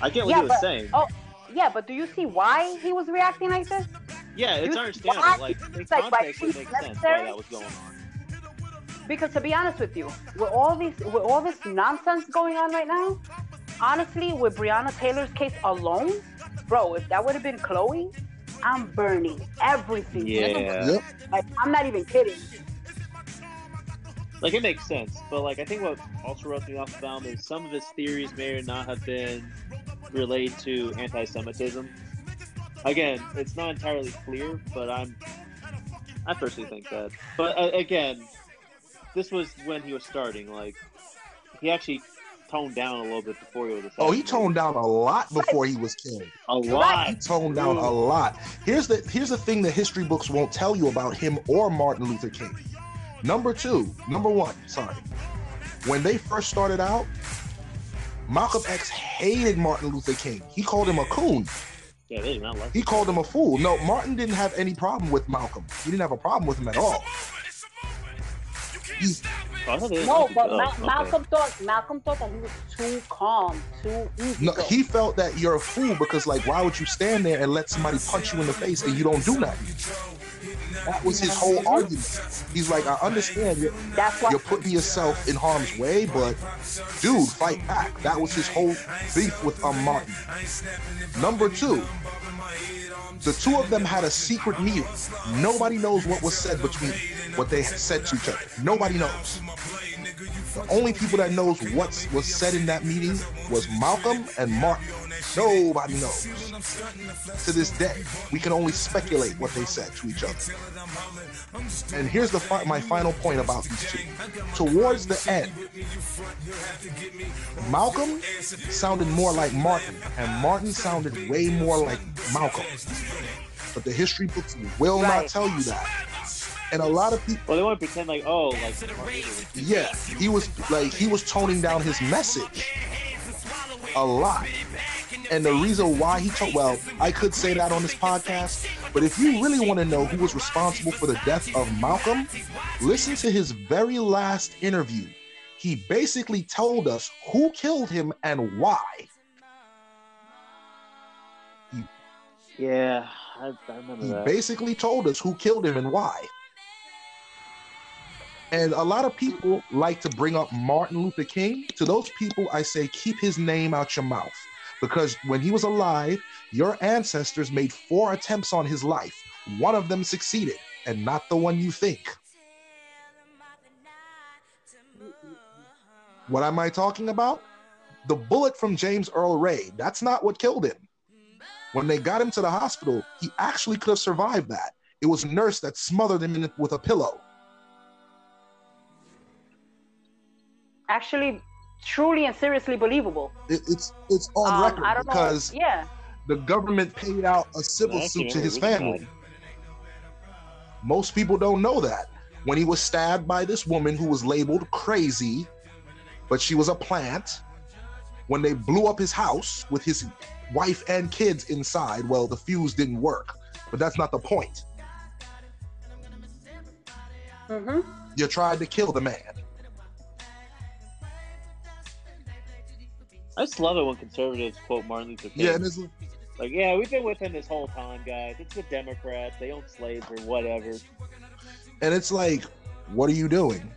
[0.00, 0.88] I get what Yeah, he was but- saying.
[0.94, 1.06] oh,
[1.52, 3.86] Yeah, but do you see why he was reacting like this?
[4.36, 5.40] Yeah, it's You- understandable.
[5.40, 7.93] Like in it's like, context, right, it makes sense why that was going on.
[9.06, 12.72] Because to be honest with you, with all these, with all this nonsense going on
[12.72, 13.18] right now,
[13.80, 16.12] honestly, with Breonna Taylor's case alone,
[16.68, 18.10] bro, if that would have been Chloe,
[18.62, 20.26] I'm burning everything.
[20.26, 20.86] Yeah.
[20.86, 21.02] Yep.
[21.30, 22.38] Like, I'm not even kidding.
[24.40, 27.32] Like it makes sense, but like I think what also rubbed me off about him
[27.32, 29.50] is some of his theories may or not have been
[30.12, 31.88] related to anti-Semitism.
[32.84, 35.16] Again, it's not entirely clear, but I'm
[36.26, 37.10] I personally think that.
[37.38, 38.26] But uh, again,
[39.14, 40.52] this was when he was starting.
[40.52, 40.76] Like
[41.60, 42.00] he actually
[42.50, 43.92] toned down a little bit before he was.
[43.98, 46.24] Oh, he toned down a lot before he was killed.
[46.48, 47.08] a lot.
[47.08, 48.38] He toned down a lot.
[48.64, 52.06] Here's the here's the thing that history books won't tell you about him or Martin
[52.06, 52.56] Luther King.
[53.22, 54.94] Number two, number one, sorry.
[55.86, 57.06] When they first started out,
[58.28, 60.42] Malcolm X hated Martin Luther King.
[60.50, 61.46] He called him a coon.
[62.08, 62.72] Yeah, they did not like.
[62.72, 63.58] He called him a fool.
[63.58, 65.64] No, Martin didn't have any problem with Malcolm.
[65.84, 67.02] He didn't have a problem with him at all.
[69.66, 70.82] No, but Oh, Ma- okay.
[70.86, 74.44] Malcolm thought Malcolm thought that he was too calm, too easy.
[74.44, 77.50] no, he felt that you're a fool because, like, why would you stand there and
[77.52, 79.74] let somebody punch you in the face and you don't do nothing?
[80.84, 82.44] That was his whole argument.
[82.52, 84.30] He's like, I understand you're, That's why.
[84.30, 86.36] you're putting yourself in harm's way, but
[87.00, 87.98] dude, fight back.
[88.02, 88.74] That was his whole
[89.14, 90.12] beef with um, Martin.
[91.22, 91.82] Number two,
[93.22, 94.84] the two of them had a secret meeting.
[95.36, 96.92] Nobody knows what was said between
[97.36, 98.38] what they said to each other.
[98.62, 99.40] Nobody knows.
[100.54, 103.18] The only people that knows what was said in that meeting
[103.50, 104.86] was Malcolm and Martin.
[105.36, 106.24] Nobody knows.
[107.44, 110.54] To this day, we can only speculate what they said to each other.
[111.94, 113.98] And here's the fi- my final point about these two.
[114.54, 115.52] Towards the end,
[117.70, 122.00] Malcolm sounded more like Martin, and Martin sounded way more like
[122.32, 122.64] Malcolm.
[123.74, 125.88] But the history books will not tell you that.
[126.72, 129.54] And a lot of people, Well, they want to pretend like, oh, like Martin Luther
[129.54, 132.72] was yeah, he was like he was toning down his message
[133.96, 134.46] a lot.
[135.30, 139.02] And the reason why he told, well, I could say that on this podcast, but
[139.02, 142.28] if you really want to know who was responsible for the death of Malcolm,
[142.80, 145.06] listen to his very last interview.
[145.58, 148.78] He basically told us who killed him and why.
[152.58, 153.08] Yeah,
[153.40, 154.02] I, I remember that.
[154.02, 154.24] He that.
[154.24, 156.24] basically told us who killed him and why.
[158.52, 161.66] And a lot of people like to bring up Martin Luther King.
[161.76, 164.32] To those people, I say keep his name out your mouth.
[164.80, 166.20] Because when he was alive,
[166.52, 169.14] your ancestors made four attempts on his life.
[169.58, 170.56] One of them succeeded,
[170.86, 172.14] and not the one you think.
[176.28, 177.42] What am I talking about?
[178.08, 179.70] The bullet from James Earl Ray.
[179.76, 180.76] That's not what killed him.
[181.72, 184.72] When they got him to the hospital, he actually could have survived that.
[185.00, 187.20] It was a nurse that smothered him with a pillow.
[190.88, 191.42] Actually,
[191.84, 193.32] truly and seriously believable.
[193.48, 195.60] It, it's it's on Um, record I don't because know.
[195.60, 195.86] Yeah.
[196.28, 198.92] the government paid out a civil I suit actually to his family.
[198.92, 199.08] reading
[200.82, 202.06] Most people don't know that.
[202.44, 205.46] When he was stabbed by this woman who was labeled crazy,
[206.28, 207.40] but she was a plant,
[208.26, 210.06] when they blew up his house with his
[210.52, 213.38] wife and kids inside, well, the fuse didn't work.
[213.70, 214.64] But that's not the point.
[217.48, 217.80] hmm
[218.16, 219.43] You tried to kill the man.
[223.36, 225.46] I just love it when conservatives quote Martin Luther King.
[225.46, 225.78] Yeah, and it's,
[226.38, 228.36] Like, yeah, we've been with him this whole time, guys.
[228.38, 229.36] It's the Democrats.
[229.40, 230.70] They own slaves or whatever.
[231.82, 232.44] and it's like,
[232.92, 233.70] what are you doing?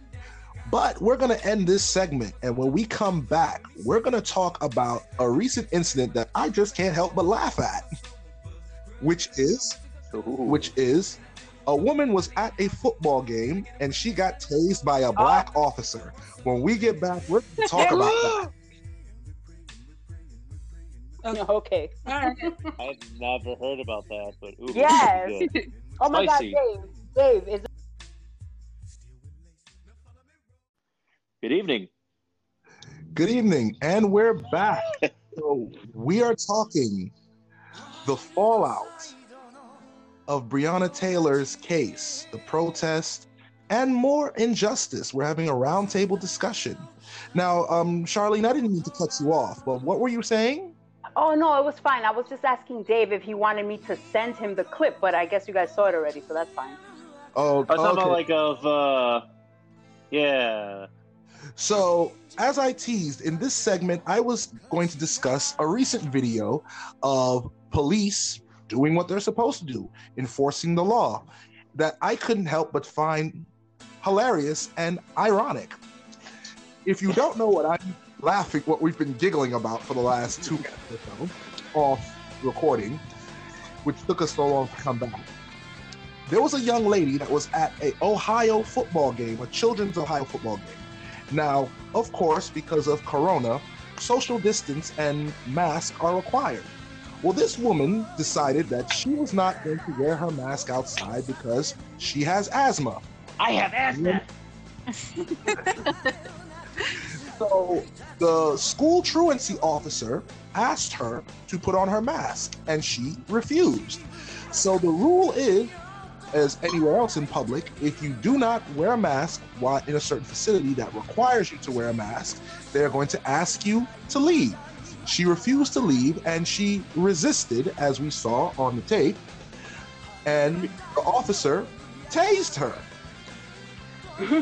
[0.70, 2.34] But we're going to end this segment.
[2.44, 6.50] And when we come back, we're going to talk about a recent incident that I
[6.50, 7.86] just can't help but laugh at,
[9.00, 9.78] which is,
[10.14, 11.20] which is,
[11.68, 15.60] a woman was at a football game and she got tased by a black ah.
[15.60, 16.14] officer.
[16.44, 18.52] When we get back, we're going to talk about that.
[21.50, 21.90] Okay.
[22.06, 22.38] All right.
[22.80, 25.28] I've never heard about that, but ooh, Yes.
[25.28, 25.72] this is good.
[26.00, 26.54] Oh my Spicy.
[26.54, 26.84] God,
[27.16, 27.44] Dave.
[27.48, 27.66] Dave, is
[31.42, 31.88] Good evening.
[33.16, 34.84] Good evening, and we're back.
[35.36, 37.12] so we are talking
[38.06, 39.12] the fallout
[40.28, 43.28] of Breonna Taylor's case, the protest,
[43.72, 45.14] and more injustice.
[45.16, 46.78] We're having a roundtable discussion.
[47.34, 50.76] Now, um, Charlene, I didn't mean to cut you off, but what were you saying?
[51.20, 52.06] Oh no, it was fine.
[52.06, 55.16] I was just asking Dave if he wanted me to send him the clip, but
[55.16, 56.78] I guess you guys saw it already, so that's fine.
[57.36, 58.02] Oh, I was talking okay.
[58.02, 59.26] about like of uh,
[60.12, 60.86] yeah.
[61.56, 66.64] So, as I teased, in this segment, I was going to discuss a recent video
[67.02, 71.24] of police doing what they're supposed to do, enforcing the law,
[71.74, 73.44] that I couldn't help but find
[74.04, 75.74] hilarious and ironic.
[76.86, 80.44] If you don't know what I'm laughing, what we've been giggling about for the last
[80.44, 81.30] two minutes or so,
[81.74, 83.00] off recording,
[83.84, 85.20] which took us so long to come back.
[86.30, 90.26] There was a young lady that was at a Ohio football game, a children's Ohio
[90.26, 90.66] football game.
[91.32, 93.62] Now, of course, because of Corona,
[93.98, 96.64] social distance and mask are required.
[97.22, 101.76] Well, this woman decided that she was not going to wear her mask outside because
[101.98, 103.02] she has asthma.
[103.40, 104.22] I have asthma.
[107.38, 107.84] So
[108.20, 110.24] the school truancy officer
[110.56, 114.02] asked her to put on her mask and she refused.
[114.52, 115.70] So the rule is,
[116.34, 120.00] as anywhere else in public, if you do not wear a mask while in a
[120.00, 122.42] certain facility that requires you to wear a mask,
[122.74, 124.56] they're going to ask you to leave.
[125.06, 129.16] She refused to leave and she resisted, as we saw on the tape,
[130.26, 130.64] and
[130.96, 131.66] the officer
[132.10, 132.76] tased her.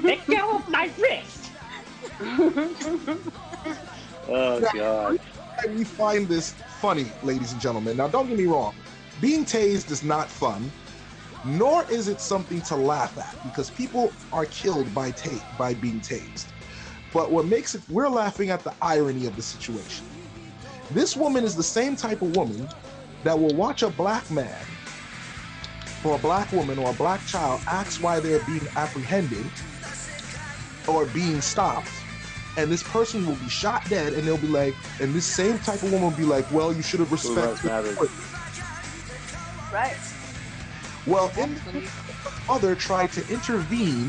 [0.01, 1.34] Let go of my wrist.
[4.27, 5.17] oh god.
[5.69, 7.97] We find this funny, ladies and gentlemen.
[7.97, 8.73] Now, don't get me wrong,
[9.19, 10.71] being tased is not fun,
[11.43, 15.99] nor is it something to laugh at because people are killed by ta- by being
[16.01, 16.47] tased.
[17.13, 20.05] But what makes it, we're laughing at the irony of the situation.
[20.91, 22.67] This woman is the same type of woman
[23.23, 24.65] that will watch a black man
[26.03, 29.49] or a black woman or a black child ask why they're being apprehended
[30.87, 32.04] or being stopped
[32.57, 35.81] and this person will be shot dead and they'll be like and this same type
[35.83, 38.09] of woman will be like well you should have lives respected.
[39.73, 39.97] Right.
[41.05, 41.87] well in Exactly.
[42.49, 44.07] other tried to intervene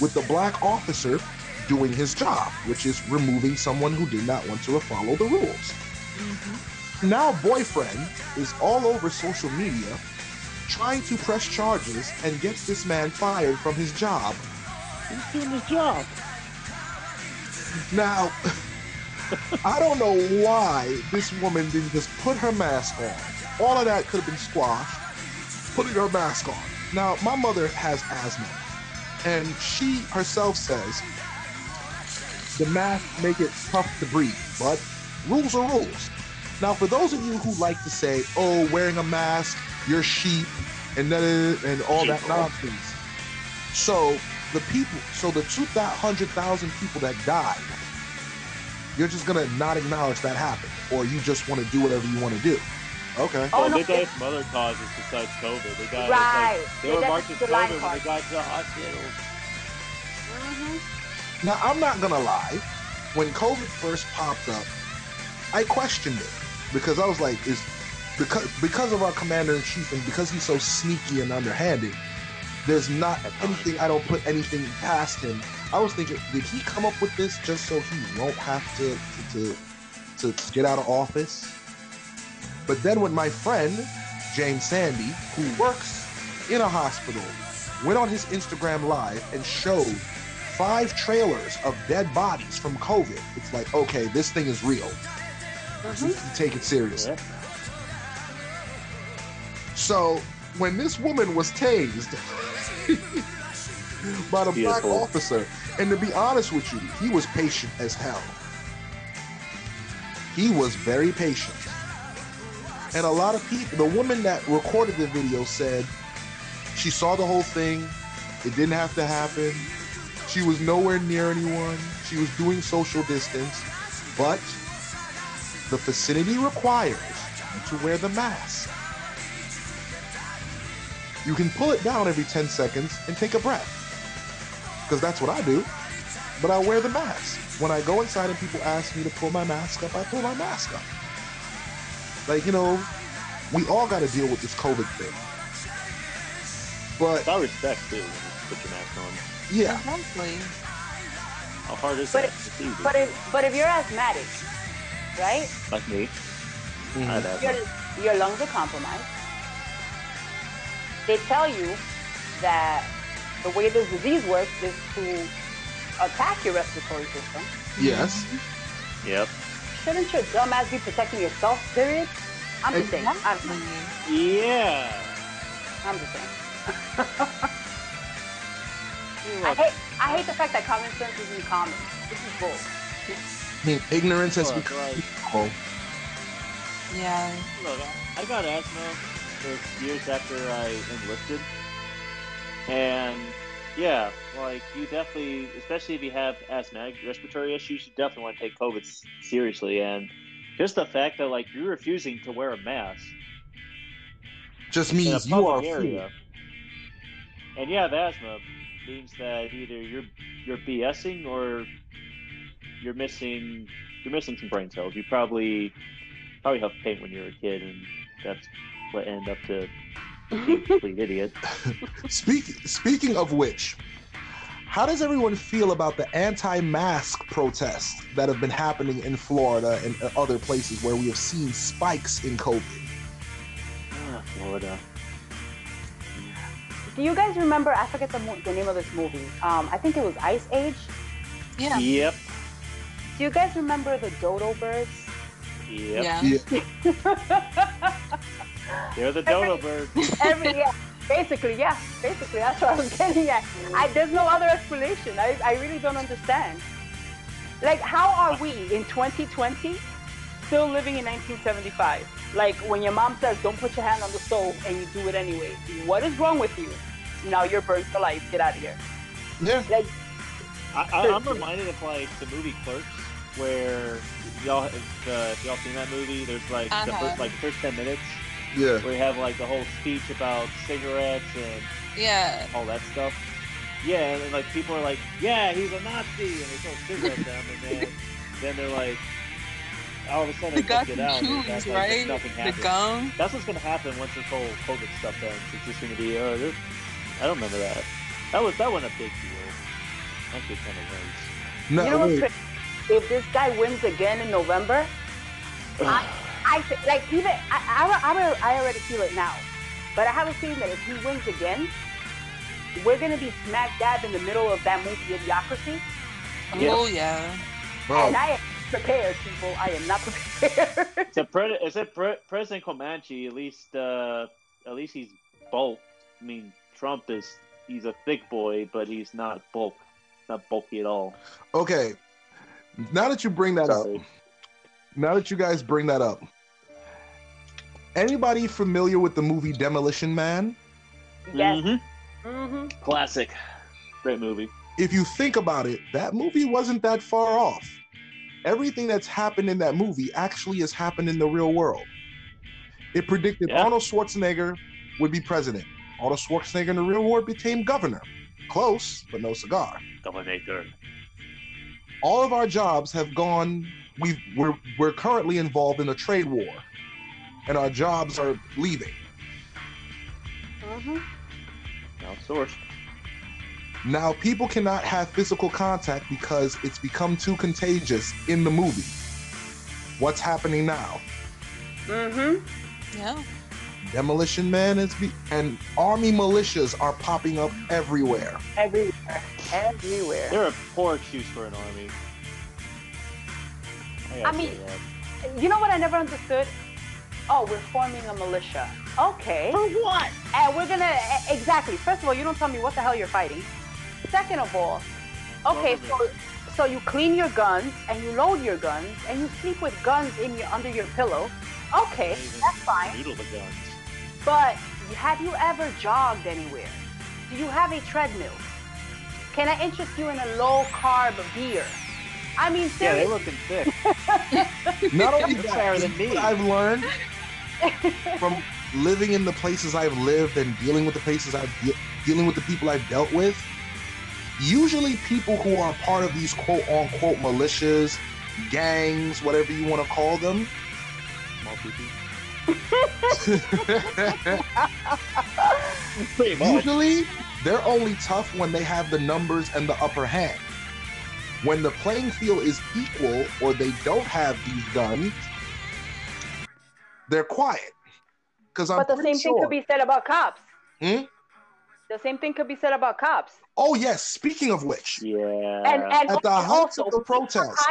[0.00, 1.18] with the black officer
[1.66, 5.72] doing his job which is removing someone who did not want to follow the rules
[6.16, 7.08] mm-hmm.
[7.08, 7.98] now boyfriend
[8.36, 9.96] is all over social media
[10.68, 14.34] trying to press charges and gets this man fired from his job
[15.08, 16.04] He's doing his job.
[17.92, 18.32] Now,
[19.64, 23.20] I don't know why this woman didn't just put her mask on.
[23.58, 25.00] All of that could have been squashed,
[25.74, 26.70] putting her mask on.
[26.92, 28.50] Now, my mother has asthma,
[29.24, 31.02] and she herself says
[32.58, 34.80] the mask make it tough to breathe, but
[35.26, 36.10] rules are rules.
[36.60, 40.48] Now, for those of you who like to say, "Oh, wearing a mask, you're sheep,"
[40.96, 41.22] and that
[41.64, 42.94] and all that nonsense,
[43.74, 44.18] so
[44.52, 47.60] the people, so the 200,000 people that died,
[48.96, 52.18] you're just gonna not acknowledge that happened, or you just want to do whatever you
[52.20, 52.58] want to do.
[53.18, 53.48] Okay.
[53.52, 55.76] Oh, well, no, they died it- from other causes besides COVID.
[55.76, 56.10] They died.
[56.10, 56.58] Right.
[56.60, 59.00] Like, they They were died marked from as COVID when they got to the hospital.
[60.30, 60.80] Mhm.
[61.44, 62.58] Now I'm not gonna lie.
[63.14, 64.64] When COVID first popped up,
[65.52, 66.30] I questioned it
[66.72, 67.60] because I was like, "Is
[68.18, 71.94] because because of our commander in chief and because he's so sneaky and underhanded,
[72.68, 75.40] there's not anything I don't put anything past him."
[75.72, 78.96] I was thinking, did he come up with this just so he won't have to
[79.32, 79.56] to
[80.18, 81.52] to, to get out of office?
[82.66, 83.74] But then when my friend
[84.34, 86.06] James Sandy, who works
[86.50, 87.22] in a hospital,
[87.84, 89.96] went on his Instagram live and showed
[90.56, 93.20] five trailers of dead bodies from COVID.
[93.36, 94.86] It's like, okay, this thing is real.
[94.86, 96.08] Mm-hmm.
[96.08, 97.12] We can take it seriously.
[97.12, 97.18] Yeah.
[99.74, 100.20] So
[100.58, 102.12] when this woman was tased
[104.30, 105.46] by the black officer,
[105.78, 108.22] and to be honest with you, he was patient as hell.
[110.34, 111.56] He was very patient.
[112.94, 115.84] And a lot of people, the woman that recorded the video said
[116.76, 117.86] she saw the whole thing.
[118.44, 119.52] It didn't have to happen.
[120.28, 121.76] She was nowhere near anyone.
[122.06, 123.62] She was doing social distance.
[124.16, 124.38] But
[125.70, 126.96] the facility requires
[127.54, 128.70] you to wear the mask.
[131.26, 133.66] You can pull it down every 10 seconds and take a breath.
[134.84, 135.64] Because that's what I do.
[136.40, 137.38] But I wear the mask.
[137.60, 140.22] When I go inside and people ask me to pull my mask up, I pull
[140.22, 140.82] my mask up.
[142.28, 142.78] Like, you know,
[143.52, 145.12] we all got to deal with this COVID thing.
[146.98, 148.10] But I respect too when you
[148.48, 149.12] put your mask on.
[149.50, 150.38] yeah, Exactly.
[151.66, 152.28] How hard is But that?
[152.28, 152.82] it- It's easy.
[152.82, 154.26] But if but if you're asthmatic,
[155.18, 155.48] right?
[155.70, 156.08] like me,
[156.94, 157.10] Mhm.
[157.10, 157.54] I'd Your
[158.04, 159.17] your lungs are compromised.
[161.08, 161.74] They tell you
[162.42, 162.84] that
[163.42, 165.26] the way this disease works is to
[166.04, 167.42] attack your respiratory system.
[167.80, 168.26] yes.
[169.06, 169.26] Yep.
[169.82, 171.58] Shouldn't your dumbass be protecting yourself?
[171.74, 172.06] Period.
[172.62, 173.06] I'm just saying.
[173.06, 173.56] I'm, Exactly.
[174.14, 174.92] Yeah.
[175.86, 176.28] I'm just saying.
[179.44, 181.74] I hate I hate the fact that common sense isn't common.
[182.10, 182.52] This is bull.
[183.62, 184.96] I mean, ignorance has Look, become like,
[186.94, 187.34] Yeah.
[187.64, 187.80] look,
[188.16, 188.94] I got asthma.
[189.80, 191.40] Years after I enlisted,
[192.68, 193.20] and
[193.76, 198.42] yeah, like you definitely, especially if you have asthmatic respiratory issues, you definitely want to
[198.42, 198.84] take COVID
[199.22, 199.80] seriously.
[199.80, 200.10] And
[200.56, 203.04] just the fact that like you're refusing to wear a mask
[204.72, 206.10] Just means you are area,
[207.56, 208.38] and you have asthma,
[208.88, 210.04] means that either you're
[210.44, 211.64] you're BSing or
[212.82, 213.68] you're missing
[214.04, 214.94] you're missing some brain cells.
[214.94, 215.72] You probably
[216.42, 217.76] probably have paint when you were a kid, and
[218.24, 218.46] that's
[218.92, 219.68] what ended up to
[220.46, 221.32] being complete idiot.
[222.08, 223.76] Speak, speaking of which,
[224.66, 229.96] how does everyone feel about the anti-mask protests that have been happening in Florida and
[230.16, 232.62] other places where we have seen spikes in COVID?
[234.10, 234.78] Ah, Florida.
[236.94, 237.72] Do you guys remember?
[237.72, 239.24] I forget the, mo- the name of this movie.
[239.42, 240.74] Um, I think it was Ice Age.
[241.58, 241.78] Yeah.
[241.78, 242.14] Yep.
[243.16, 244.90] Do you guys remember the dodo birds?
[245.70, 246.22] Yep.
[246.22, 246.40] Yeah.
[246.84, 248.18] Yeah.
[248.96, 249.90] They're the dodo birds.
[250.20, 250.72] Every yeah,
[251.08, 253.44] basically yeah, basically that's what I was getting at.
[253.74, 255.18] I, there's no other explanation.
[255.18, 256.60] I, I really don't understand.
[257.62, 259.76] Like, how are we in 2020
[260.46, 262.06] still living in 1975?
[262.34, 265.08] Like when your mom says, "Don't put your hand on the stove," and you do
[265.08, 265.52] it anyway.
[265.86, 266.68] What is wrong with you?
[267.28, 268.22] Now you're burned for life.
[268.30, 268.76] Get out of here.
[269.42, 269.62] Yeah.
[269.70, 269.86] Like,
[270.74, 272.84] I, I, I'm reminded of like the movie Clerks,
[273.36, 273.96] where
[274.44, 276.24] y'all if, uh, if y'all seen that movie.
[276.24, 277.08] There's like the Uh-huh.
[277.08, 278.02] first like first ten minutes
[278.56, 278.78] Yeah.
[278.80, 281.62] where you have like the whole speech about cigarettes and
[281.96, 282.46] Yeah.
[282.54, 283.12] all that stuff.
[283.86, 287.20] Yeah, and, then like people are like, "Yeah, he's a Nazi," and they throw cigarettes
[287.20, 287.88] at him, and then
[288.40, 288.98] then they're like,
[290.10, 292.06] all of a sudden The they guy get from out, and Choose, that's like right?
[292.08, 292.62] nothing The happened.
[292.62, 293.12] gum.
[293.16, 295.36] That's what's gonna happen once this whole COVID stuff ends.
[295.54, 296.54] It's just gonna be, uh, this-
[297.22, 297.84] I don't remember that.
[298.32, 299.52] That was that wasn't a big deal.
[300.34, 301.70] Actually, kind of was.
[301.70, 302.20] No, you know what's wait.
[302.20, 302.94] crazy?
[302.96, 304.86] If this guy wins again in November,
[305.80, 306.04] I,
[306.50, 309.34] I th- like even I, I, I, I already feel it now,
[309.94, 311.68] but I have a feeling that if he wins again,
[312.84, 315.78] we're gonna be smack dab in the middle of that movie Idiocracy,
[316.58, 316.74] Yeah.
[316.74, 317.36] Oh yeah.
[317.86, 318.38] Bro, and I am
[318.70, 319.54] prepared, people.
[319.58, 320.00] I am not
[320.40, 321.08] prepared.
[321.12, 323.26] So, pre- is it pre- President Camacho?
[323.26, 324.26] At least, uh,
[324.66, 325.08] at least he's
[325.50, 325.78] bulk.
[326.20, 327.36] I mean, Trump is
[327.66, 329.74] he's a thick boy, but he's not bulk,
[330.28, 331.14] not bulky at all.
[331.54, 331.94] okay.
[332.92, 333.86] Now that you bring that up,
[334.94, 336.22] now that you guys bring that up,
[337.98, 340.56] anybody familiar with the movie Demolition Man?
[341.34, 341.58] yes.
[341.64, 341.80] Mhm.
[342.24, 343.30] hmm Classic.
[344.02, 344.48] Great movie.
[344.78, 347.66] If you think about it, that movie wasn't that far off.
[348.44, 351.82] Everything that's happened in that movie actually has happened in the real world.
[352.94, 353.62] It predicted Yeah.
[353.64, 354.56] Arnold Schwarzenegger
[355.00, 355.64] would be president.
[356.00, 358.00] Arnold Schwarzenegger in the real world became governor.
[358.48, 359.78] Close, but no cigar.
[360.04, 360.64] Dominator.
[362.02, 363.66] all of our jobs have gone
[364.00, 366.46] we've we're we're currently involved in a trade war
[367.48, 368.92] and our jobs are leaving
[370.62, 370.98] hmm
[372.00, 372.54] Outsourced.
[373.84, 378.84] now people cannot have physical contact because it's become too contagious in the movie
[379.98, 381.00] what's happening now
[381.86, 382.36] hmm
[382.96, 383.20] Yeah.
[383.92, 388.92] demolition man is be- and army militias are popping up everywhere Everywhere.
[389.52, 390.28] Everywhere.
[390.30, 391.88] They're a poor excuse for an army.
[394.10, 394.60] gotta I mean-
[395.38, 396.46] You know what I never understood?
[397.30, 398.68] Oh, we're forming a militia.
[398.98, 399.50] Okay.
[399.52, 400.08] For what?
[400.34, 401.76] And we're gonna e- exactly.
[401.76, 403.42] First of all, you don't tell me what the hell you're fighting.
[404.10, 404.80] Second of all,
[405.44, 406.08] okay, so
[406.56, 410.16] so you clean your guns and you load your guns and you sleep with guns
[410.18, 411.30] in your under your pillow.
[411.76, 412.96] Okay, that's fine.
[412.96, 413.54] Noodle the guns.
[414.24, 414.54] But
[414.96, 416.68] have you ever jogged anywhere?
[417.30, 418.32] Do you have a treadmill?
[419.34, 421.64] Can I interest you in a low carb beer?
[422.38, 423.06] I mean, Yeah, they seriously.
[423.06, 424.92] looking thick.
[424.94, 426.16] not only You're that than me.
[426.16, 426.84] i've learned
[428.18, 428.36] from
[428.74, 431.72] living in the places i've lived and dealing with the places i've de-
[432.04, 433.36] dealing with the people i've dealt with
[434.40, 437.98] usually people who are part of these quote unquote militias
[438.50, 440.46] gangs whatever you want to call them
[441.42, 441.88] Small pee-pee.
[446.16, 446.48] Pretty much.
[446.54, 447.02] usually
[447.44, 450.38] they're only tough when they have the numbers and the upper hand
[451.44, 455.12] when the playing field is equal or they don't have these guns
[457.10, 457.72] they're quiet
[458.48, 460.40] because i'm But the pretty same thing could be said about cops.
[460.80, 461.02] Hmm?
[461.90, 463.32] The same thing could be said about cops.
[463.56, 465.16] oh yes speaking of which Yeah.
[465.72, 467.64] And and At the and height also of the people protest.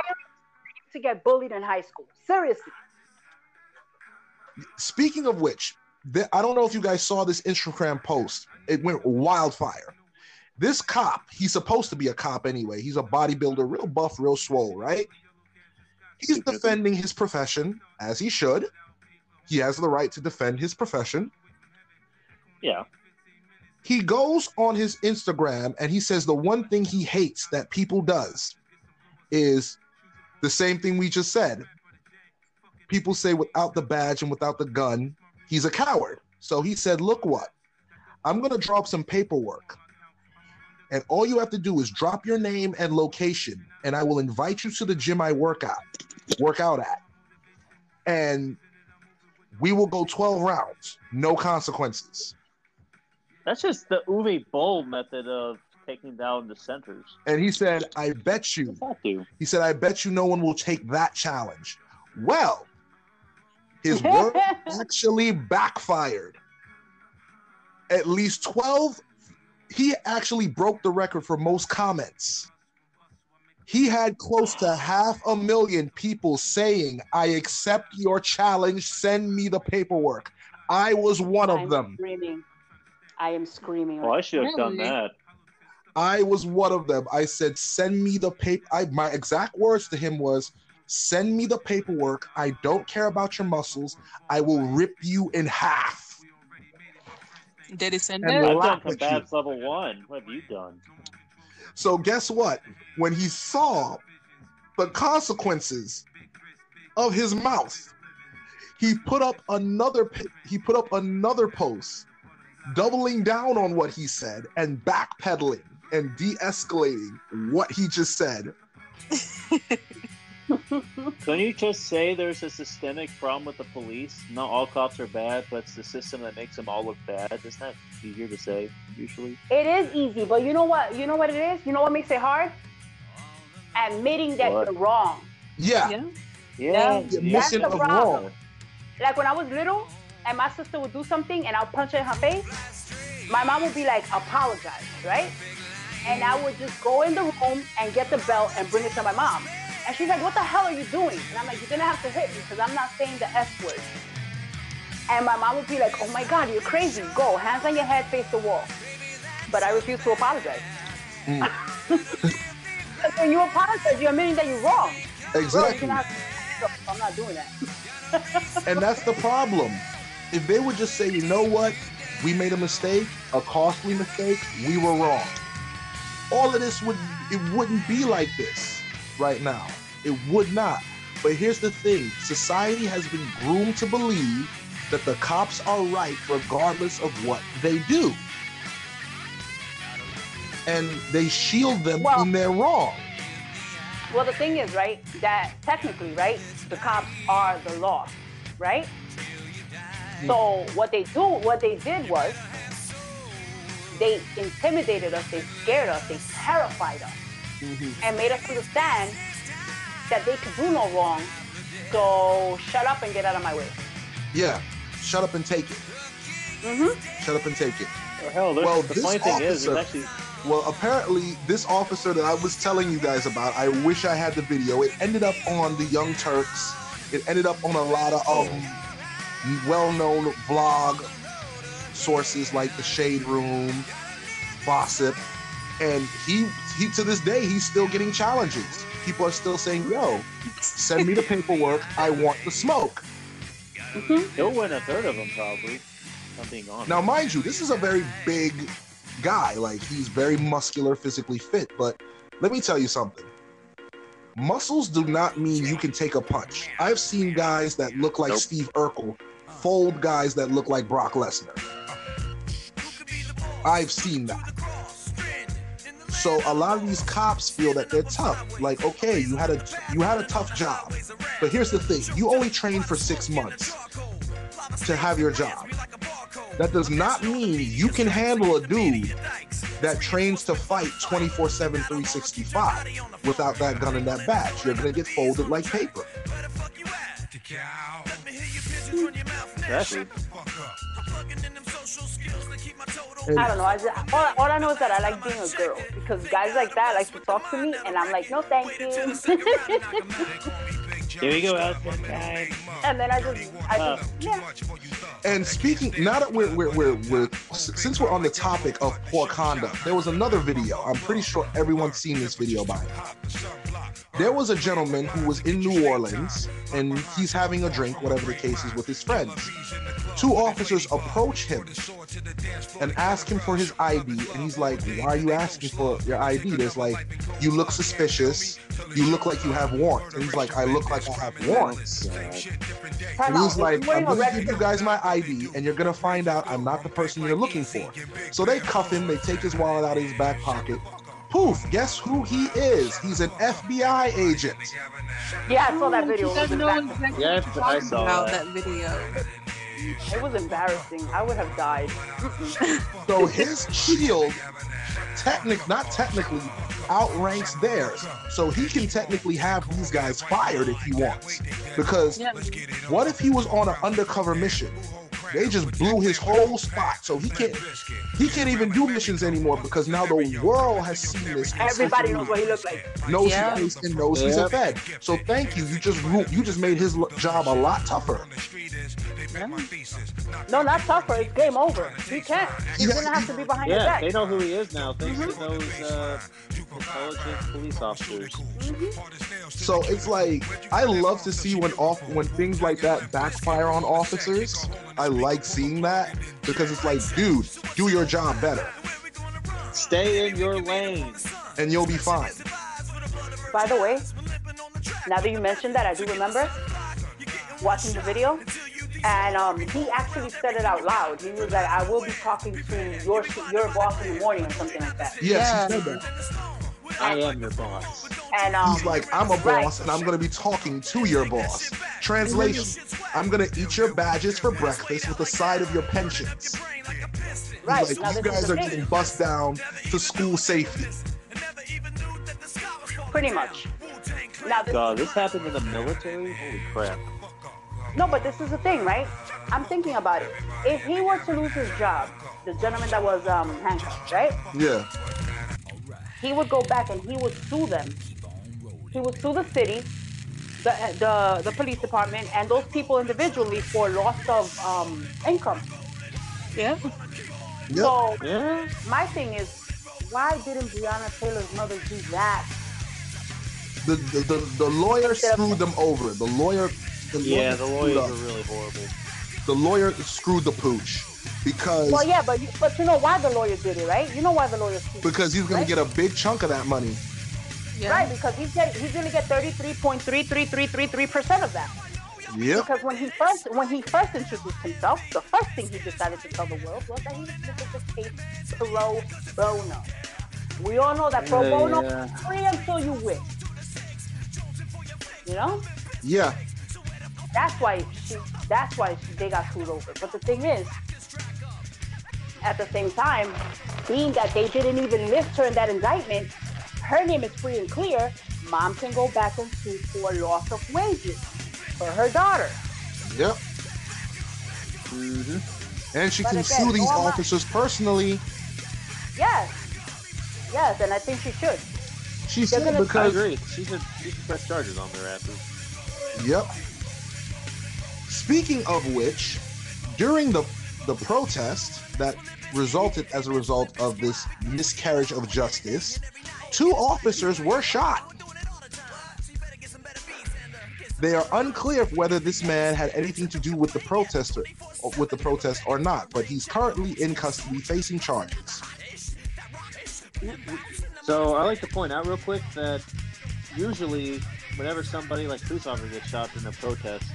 [0.93, 2.07] to get bullied in high school.
[2.25, 2.71] Seriously.
[4.77, 5.75] Speaking of which,
[6.13, 8.47] th- I don't know if you guys saw this Instagram post.
[8.67, 9.93] It went wildfire.
[10.57, 12.81] This cop, he's supposed to be a cop anyway.
[12.81, 15.05] He's a bodybuilder, real buff, real swole, right?
[16.17, 18.65] He's defending his profession as he should.
[19.48, 21.32] He has the right to defend his profession.
[22.62, 22.84] Yeah.
[23.84, 28.02] He goes on his Instagram and he says the one thing he hates that people
[28.02, 28.56] does
[29.32, 29.78] is
[30.41, 31.64] the same thing we just said.
[32.89, 35.16] People say without the badge and without the gun,
[35.48, 36.20] he's a coward.
[36.39, 37.50] So he said, "Look what?
[38.28, 39.78] I'm going to drop some paperwork.
[40.91, 44.20] And all you have to do is drop your name and location and I will
[44.20, 45.78] invite you to the gym I work at,
[46.39, 47.02] work out at.
[48.06, 48.58] And
[49.60, 52.36] we will go 12 rounds, no consequences."
[53.45, 57.05] That's just the Uwe Boll method of taking down the centers.
[57.26, 58.76] And he said, I bet you,
[59.39, 61.78] he said, I bet you no one will take that challenge.
[62.22, 62.68] Well,
[63.84, 64.36] his word
[64.80, 66.38] actually backfired.
[67.89, 68.99] At least 12,
[69.74, 72.51] he actually broke the record for most comments.
[73.68, 79.49] He had close to half a million people saying, I accept your challenge, send me
[79.49, 80.32] the paperwork.
[80.70, 81.95] I was one of I'm them.
[81.99, 82.43] Screaming.
[83.20, 84.01] I am screaming.
[84.03, 85.11] Oh, I should have done that.
[85.97, 87.07] I was one of them.
[87.11, 90.51] I said, "Send me the paper." I, my exact words to him was,
[90.86, 92.30] "Send me the paperwork.
[92.38, 93.97] I don't care about your muscles.
[94.30, 96.20] I will rip you in half."
[97.76, 98.45] Did he send And it?
[98.45, 98.95] I've done at you.
[98.95, 100.05] combatives level one.
[100.07, 100.80] What have you done?
[101.78, 102.63] So guess what?
[102.95, 103.97] When he saw
[104.80, 106.05] the consequences
[106.97, 107.93] of his mouth,
[108.80, 110.09] he put up another.
[110.49, 112.07] He put up another post,
[112.73, 115.61] doubling down on what he said and backpedaling
[115.91, 117.19] and de-escalating
[117.51, 118.55] what he just said.
[120.48, 124.22] Couldn't you just say there's a systemic problem with the police?
[124.32, 127.34] Not all cops are bad, but it's the system that makes them all look bad.
[127.43, 129.38] Isn't that easier to say usually?
[129.52, 130.95] It is easy, but you know what?
[130.95, 131.66] You know what it is?
[131.66, 132.52] You know what makes it hard?
[133.76, 134.72] Admitting that What?
[134.72, 135.22] you're wrong.
[135.58, 136.04] Yeah, Yeah.
[136.58, 137.38] Yeah, You're yeah.
[137.38, 138.24] missing That's the problem.
[138.24, 138.32] wrong.
[139.00, 139.88] Like when I was little
[140.26, 142.43] and my sister would do something and I'll punch her in her face,
[143.30, 145.30] my mom would be like, apologize, right?
[146.08, 148.91] And I would just go in the room and get the belt and bring it
[148.93, 149.43] to my mom.
[149.88, 151.17] And she's like, what the hell are you doing?
[151.29, 153.63] And I'm like, you're gonna have to hit me because I'm not saying the F
[153.63, 153.79] word.
[155.09, 157.03] And my mom would be like, oh my God, you're crazy.
[157.15, 158.65] Go, hands on your head, face the wall.
[159.49, 160.59] But I refuse to apologize.
[161.25, 161.49] Mm.
[163.17, 164.91] when you apologize, you're admitting that you're wrong.
[165.33, 165.79] Exactly.
[165.79, 167.47] gonna have to, no, I'm not doing that.
[168.67, 169.71] And that's the problem.
[170.31, 171.73] If they would just say, you know what,
[172.23, 175.23] we made a mistake, a costly mistake, we were wrong.
[176.31, 176.97] All of this would
[177.31, 178.76] it wouldn't be like this
[179.20, 179.68] right now.
[180.03, 180.82] It would not.
[181.24, 184.49] But here's the thing: society has been groomed to believe
[184.91, 188.13] that the cops are right regardless of what they do.
[190.65, 192.95] And they shield them Well- when they're wrong.
[194.13, 196.39] Well, the thing is, right, that technically, right,
[196.70, 198.07] the cops are the law,
[198.57, 198.88] right?
[200.26, 200.78] So hmm.
[200.78, 202.34] what they do, what they did was,
[203.99, 207.13] they intimidated us, they scared us, they terrified us,
[207.62, 209.12] and made us understand
[210.10, 211.22] that they could do no wrong.
[211.91, 213.68] So shut up and get out of my way.
[214.34, 214.62] Yeah.
[215.01, 215.78] Shut up and take it.
[216.62, 217.24] Mm-hmm.
[217.24, 217.88] Shut up and take it.
[218.22, 222.14] Well, hell, Well, the this funny thing is, officer- it's actually Well, apparently, this officer
[222.14, 224.82] that I was telling you guys about, I wish I had the video.
[224.82, 226.74] It ended up on the Young Turks.
[227.14, 228.62] It ended up on a lot of um,
[229.70, 231.03] well-known blog
[231.93, 233.72] sources like the Shade Room,
[234.66, 235.16] Gossip,
[235.82, 236.47] and he
[236.78, 238.86] he to this day he's still getting challenges.
[239.05, 240.21] People are still saying, "Yo,
[240.61, 241.82] send me the paperwork.
[241.97, 243.03] I want the smoke."
[243.93, 244.36] Mm-hmm.
[244.36, 245.80] he'll win a third of them probably.
[246.51, 246.89] being honest.
[246.89, 248.53] Now, mind you, this is a very big
[249.21, 249.55] guy.
[249.55, 251.71] Like he's very muscular, physically fit.
[251.78, 252.01] But
[252.41, 253.25] let me tell you something.
[254.36, 256.69] Muscles do not mean you can take a punch.
[256.80, 258.39] I've seen guys that look like Nope.
[258.39, 259.17] Steve Urkel
[259.47, 261.57] fold guys that look like Brock Lesnar.
[263.65, 264.53] I've seen that.
[266.10, 268.60] So a lot of these cops feel that they're tough.
[268.60, 270.93] Like, okay, you had a you had a tough job,
[271.39, 273.76] but here's the thing: you only trained for six months
[274.86, 275.70] to have your job.
[276.58, 279.14] That does not mean you can handle a dude
[279.82, 282.86] that trains to fight 24 7, 365
[283.26, 284.66] without that gun and that badge.
[284.66, 286.05] You're going to get folded like paper.
[289.58, 290.08] Exactly.
[293.28, 293.65] And I don't know.
[293.65, 296.55] I just, all, all I know is that I like being a girl because guys
[296.55, 298.89] like that like to talk to me, and I'm like, no, thank you.
[301.20, 301.76] Here we go, out
[302.84, 304.51] and then I just, I Uh, just, yeah.
[305.26, 309.28] And speaking, now that we're, we're, we're, we're, since we're on the topic of poor
[309.28, 310.82] conduct, there was another video.
[310.84, 313.11] I'm pretty sure everyone's seen this video by now.
[314.18, 318.26] There was a gentleman who was in New Orleans and he's having a drink, whatever
[318.26, 319.49] the case is, with his friends.
[320.15, 321.65] Two officers approach him
[322.82, 326.18] and ask him for his ID, and he's like, "Why are you asking for your
[326.18, 327.07] ID?" There's like,
[327.39, 328.57] "You look suspicious.
[328.95, 332.07] You look like you have warrants." And he's like, "I look like I have warrants."
[333.20, 336.47] And he's like, I'm gonna give you guys my ID, and you're gonna find out
[336.49, 337.91] I'm not the person you're looking for.
[338.32, 340.80] So they cuff him, they take his wallet out of his back pocket.
[341.30, 342.97] Poof, guess who he is?
[342.99, 344.55] He's an FBI agent.
[345.49, 346.30] Yeah, I saw that video.
[346.30, 348.45] I It was, exactly Yeah, I saw about that.
[348.45, 348.97] that video.
[350.15, 351.05] it was embarrassing.
[351.13, 351.89] I would have died.
[353.07, 354.34] So his shield,
[355.17, 356.39] technic, not technically,
[356.89, 358.05] outranks theirs.
[358.30, 361.41] So he can technically have these guys fired if he wants.
[361.75, 362.32] Because Yeah.
[362.88, 364.71] what if he was on an undercover mission?
[365.34, 367.55] They just blew his whole spot, so he can't
[368.17, 371.53] he can't even do missions anymore because now the world has seen this.
[371.59, 372.86] Everybody knows what he looks like.
[373.09, 373.55] knows Yeah.
[373.57, 374.51] his face and knows he's a Yep.
[374.51, 374.82] fed.
[374.99, 375.65] So thank you.
[375.65, 376.01] You just
[376.32, 378.25] you just made his job a lot tougher.
[380.49, 381.15] No, not tougher.
[381.15, 381.91] It's game over.
[382.09, 382.49] He can't.
[382.78, 384.01] He's gonna have to be behind your Yeah, back.
[384.01, 386.19] they know who he is now, thanks to those uh,
[386.75, 388.34] intelligent police officers.
[389.49, 393.84] So it's like I love to see when off when things like that backfire on
[393.84, 394.67] officers.
[394.97, 398.68] I like seeing that because it's like, dude, do your job better,
[399.74, 401.13] Stay in your lane.
[401.57, 402.32] and you'll be fine.
[403.53, 403.99] By the way,
[405.07, 406.49] now that you mentioned that, I do remember
[407.61, 408.39] watching the video,
[409.03, 411.22] and um, he actually said it out loud.
[411.22, 414.49] He was like, "I will be talking to your your boss in the morning" or
[414.51, 415.15] something like that.
[415.22, 415.99] Yes, Yeah.
[416.98, 417.24] He said that.
[417.24, 418.10] I am your boss.
[418.39, 419.64] And um, He's like, I'm a right.
[419.64, 421.72] boss, and I'm gonna be talking to your boss.
[422.02, 422.84] Translation:
[423.14, 426.56] I'm gonna eat your badges for breakfast with the side of your pensions.
[427.64, 428.70] Right like, you guys are thing.
[428.70, 429.58] getting bust down
[429.91, 430.86] to school safety.
[433.12, 433.68] pretty much.
[434.48, 436.34] Now, this, God, this happened in the military?
[436.34, 437.00] Holy crap.
[437.98, 439.08] no, but this is the thing, right?
[439.52, 440.32] I'm thinking about it.
[440.66, 442.10] If he were to lose his job,
[442.45, 444.32] the gentleman that was um, handcuffed, right?
[444.56, 444.88] Yeah,
[446.22, 447.88] he would go back and he would sue them.
[448.91, 449.82] He would sue the city,
[450.63, 455.61] the the, the police department, and those people individually for loss of um, income.
[456.55, 456.78] Yeah.
[457.70, 457.78] Yep.
[457.86, 458.68] So Yeah?
[458.88, 459.49] my thing is,
[460.09, 462.45] why didn't Breonna Taylor's mother do that?
[463.86, 466.13] the the, the, the lawyer screwed them over.
[466.13, 466.70] The lawyer.
[467.13, 468.88] The Yeah, the screwed lawyers are really horrible.
[469.45, 471.03] the lawyer screwed the pooch
[471.43, 474.13] because Well, yeah, but you, but you know why the lawyer did it, right?
[474.15, 475.67] You know why the lawyer because he's gonna Right.
[475.67, 476.95] get a big chunk of that money.
[477.78, 477.89] Yeah.
[477.91, 481.07] Right, because he's getting he's gonna get thirty three point three three three three three
[481.07, 481.69] percent of that.
[482.36, 482.65] Yep.
[482.67, 486.28] Because when he first when he first introduced himself, the first thing he decided to
[486.30, 489.01] tell the world was that he was looking for case pro
[489.36, 489.84] bono.
[490.63, 492.05] We all know that pro Yeah, bono yeah.
[492.25, 493.21] free until you win.
[495.28, 495.61] You know,
[496.03, 496.34] Yeah.
[497.34, 498.15] that's why she,
[498.47, 499.91] that's why she, they got screwed over.
[499.99, 500.67] But the thing is,
[502.48, 503.30] at the same time,
[503.88, 506.32] being that they didn't even lift her in that indictment,
[506.82, 508.12] her name is free and clear.
[508.50, 511.20] Mom can go back and sue for loss of wages
[511.78, 512.50] for her daughter.
[513.18, 513.36] Yep.
[514.95, 515.98] Mm-hmm.
[515.98, 518.20] And she But can again, sue these all my- officers personally.
[519.18, 519.52] Yes.
[520.54, 521.60] Yes, and I think she should.
[522.30, 523.38] She They're said gonna- I because agree.
[523.54, 525.38] She should, she should press charges on their asses.
[526.26, 526.45] Yep.
[528.10, 529.39] Speaking of which,
[529.98, 530.43] during the
[530.86, 532.16] the protest that
[532.54, 536.00] resulted as a result of this miscarriage of justice,
[536.52, 538.14] two officers were shot.
[541.00, 544.43] They are unclear whether this man had anything to do with the protester
[544.98, 548.64] with the protest or not, but he's currently in custody facing charges.
[551.04, 552.84] So I like to point out real quick that
[553.56, 554.20] usually,
[554.56, 557.06] whenever somebody like police officer gets shot in a protest,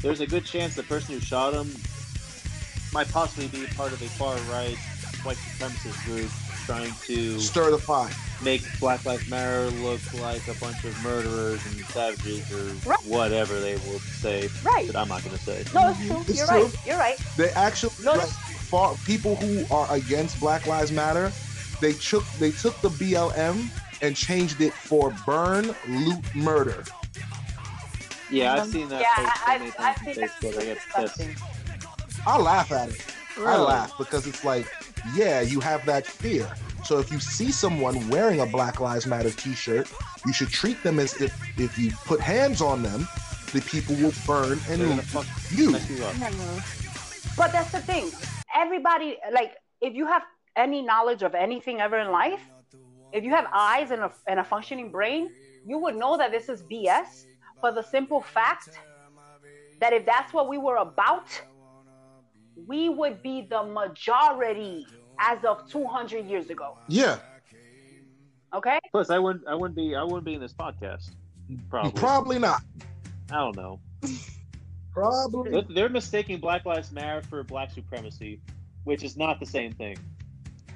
[0.00, 1.74] there's a good chance the person who shot him
[2.92, 4.76] might possibly be part of a far right
[5.24, 6.30] white supremacist group
[6.66, 8.12] trying to Stir the pot,
[8.42, 12.98] make Black Lives Matter look like a bunch of murderers and savages or Right.
[13.04, 14.86] whatever they will say Right.
[14.86, 15.64] that I'm not going to say.
[15.74, 16.20] No, it's true.
[16.28, 16.62] It's You're true.
[16.64, 16.86] right.
[16.86, 17.18] You're right.
[17.36, 21.32] They actually No, like, far, people who are against Black Lives Matter,
[21.80, 23.68] they took they took the BLM
[24.00, 26.84] and changed it for burn, loot, murder.
[28.30, 30.58] Yeah, I've um, seen that Yeah, post I, many I, I times on think Facebook.
[30.60, 31.18] I get pissed.
[31.18, 31.36] disgusting.
[32.26, 33.04] I laugh at it.
[33.38, 34.66] I laugh because it's like,
[35.14, 36.48] yeah, you have that fear.
[36.84, 39.90] So if you see someone wearing a Black Lives Matter T-shirt,
[40.26, 43.08] you should treat them as if if you put hands on them,
[43.52, 45.70] the people will burn and They're gonna fuck you.
[45.72, 46.14] mess you up.
[47.36, 48.10] But that's the thing.
[48.54, 50.22] Everybody, like, if you have
[50.54, 52.40] any knowledge of anything ever in life,
[53.12, 55.30] if you have eyes and a, and a functioning brain,
[55.66, 57.24] you would know that this is BS
[57.60, 58.78] for the simple fact
[59.80, 61.26] that if that's what we were about,
[62.66, 64.86] we would be the majority
[65.18, 66.76] as of 200 years ago.
[66.88, 67.18] Yeah,
[68.54, 68.78] Okay?
[68.90, 69.46] Plus, I wouldn't.
[69.46, 69.94] I wouldn't be.
[69.94, 71.10] I wouldn't be in this podcast.
[71.70, 71.92] Probably.
[71.92, 72.62] probably not.
[73.30, 73.80] I don't know.
[74.92, 75.50] Probably.
[75.50, 78.40] They're, they're mistaking Black Lives Matter for black supremacy,
[78.84, 79.96] which is not the same thing.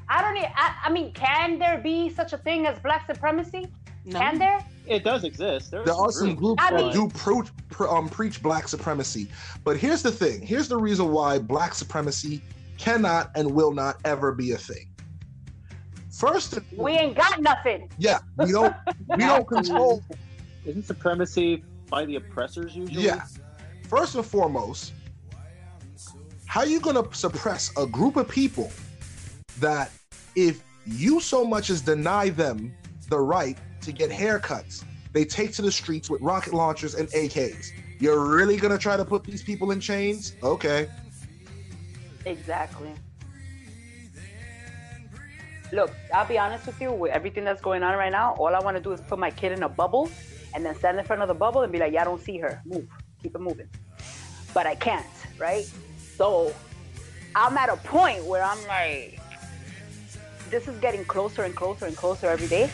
[0.09, 3.67] I don't need, I, I mean, can there be such a thing as black supremacy?
[4.07, 4.21] No.
[4.21, 4.65] Can there?
[4.87, 5.73] It does exist.
[5.73, 9.29] There, There are some groups I that mean- do pro, pro, um, preach black supremacy,
[9.65, 10.41] but here's the thing.
[10.47, 12.41] Here's the reason why black supremacy
[12.79, 14.89] cannot and will not ever be a thing.
[16.13, 17.91] First, We ain't got nothing.
[17.99, 18.75] yeah, we don't
[19.09, 20.03] we don't control.
[20.65, 23.05] Isn't supremacy by the oppressors usually?
[23.05, 23.23] Yeah.
[23.89, 24.93] First and foremost,
[26.47, 28.71] how you gonna suppress a group of people
[29.59, 29.91] that
[30.37, 32.73] if you so much as deny them
[33.11, 37.73] the right to get haircuts, they take to the streets with rocket launchers and AKs.
[37.99, 40.35] You're really gonna try to put these people in chains?
[40.43, 40.89] Okay.
[42.25, 42.93] Exactly.
[45.73, 48.61] Look, I'll be honest with you, with everything that's going on right now, all I
[48.61, 50.11] want to do is put my kid in a bubble
[50.55, 52.39] and then stand in front of the bubble and be like, yeah, I don't see
[52.39, 52.63] her.
[52.65, 52.89] Move.
[53.23, 53.69] Keep it moving.
[54.55, 55.07] But I can't,
[55.39, 55.69] right?
[56.17, 56.55] So
[57.35, 59.19] I'm at a point where I'm like,
[60.51, 62.71] this is getting closer and closer and closer every day.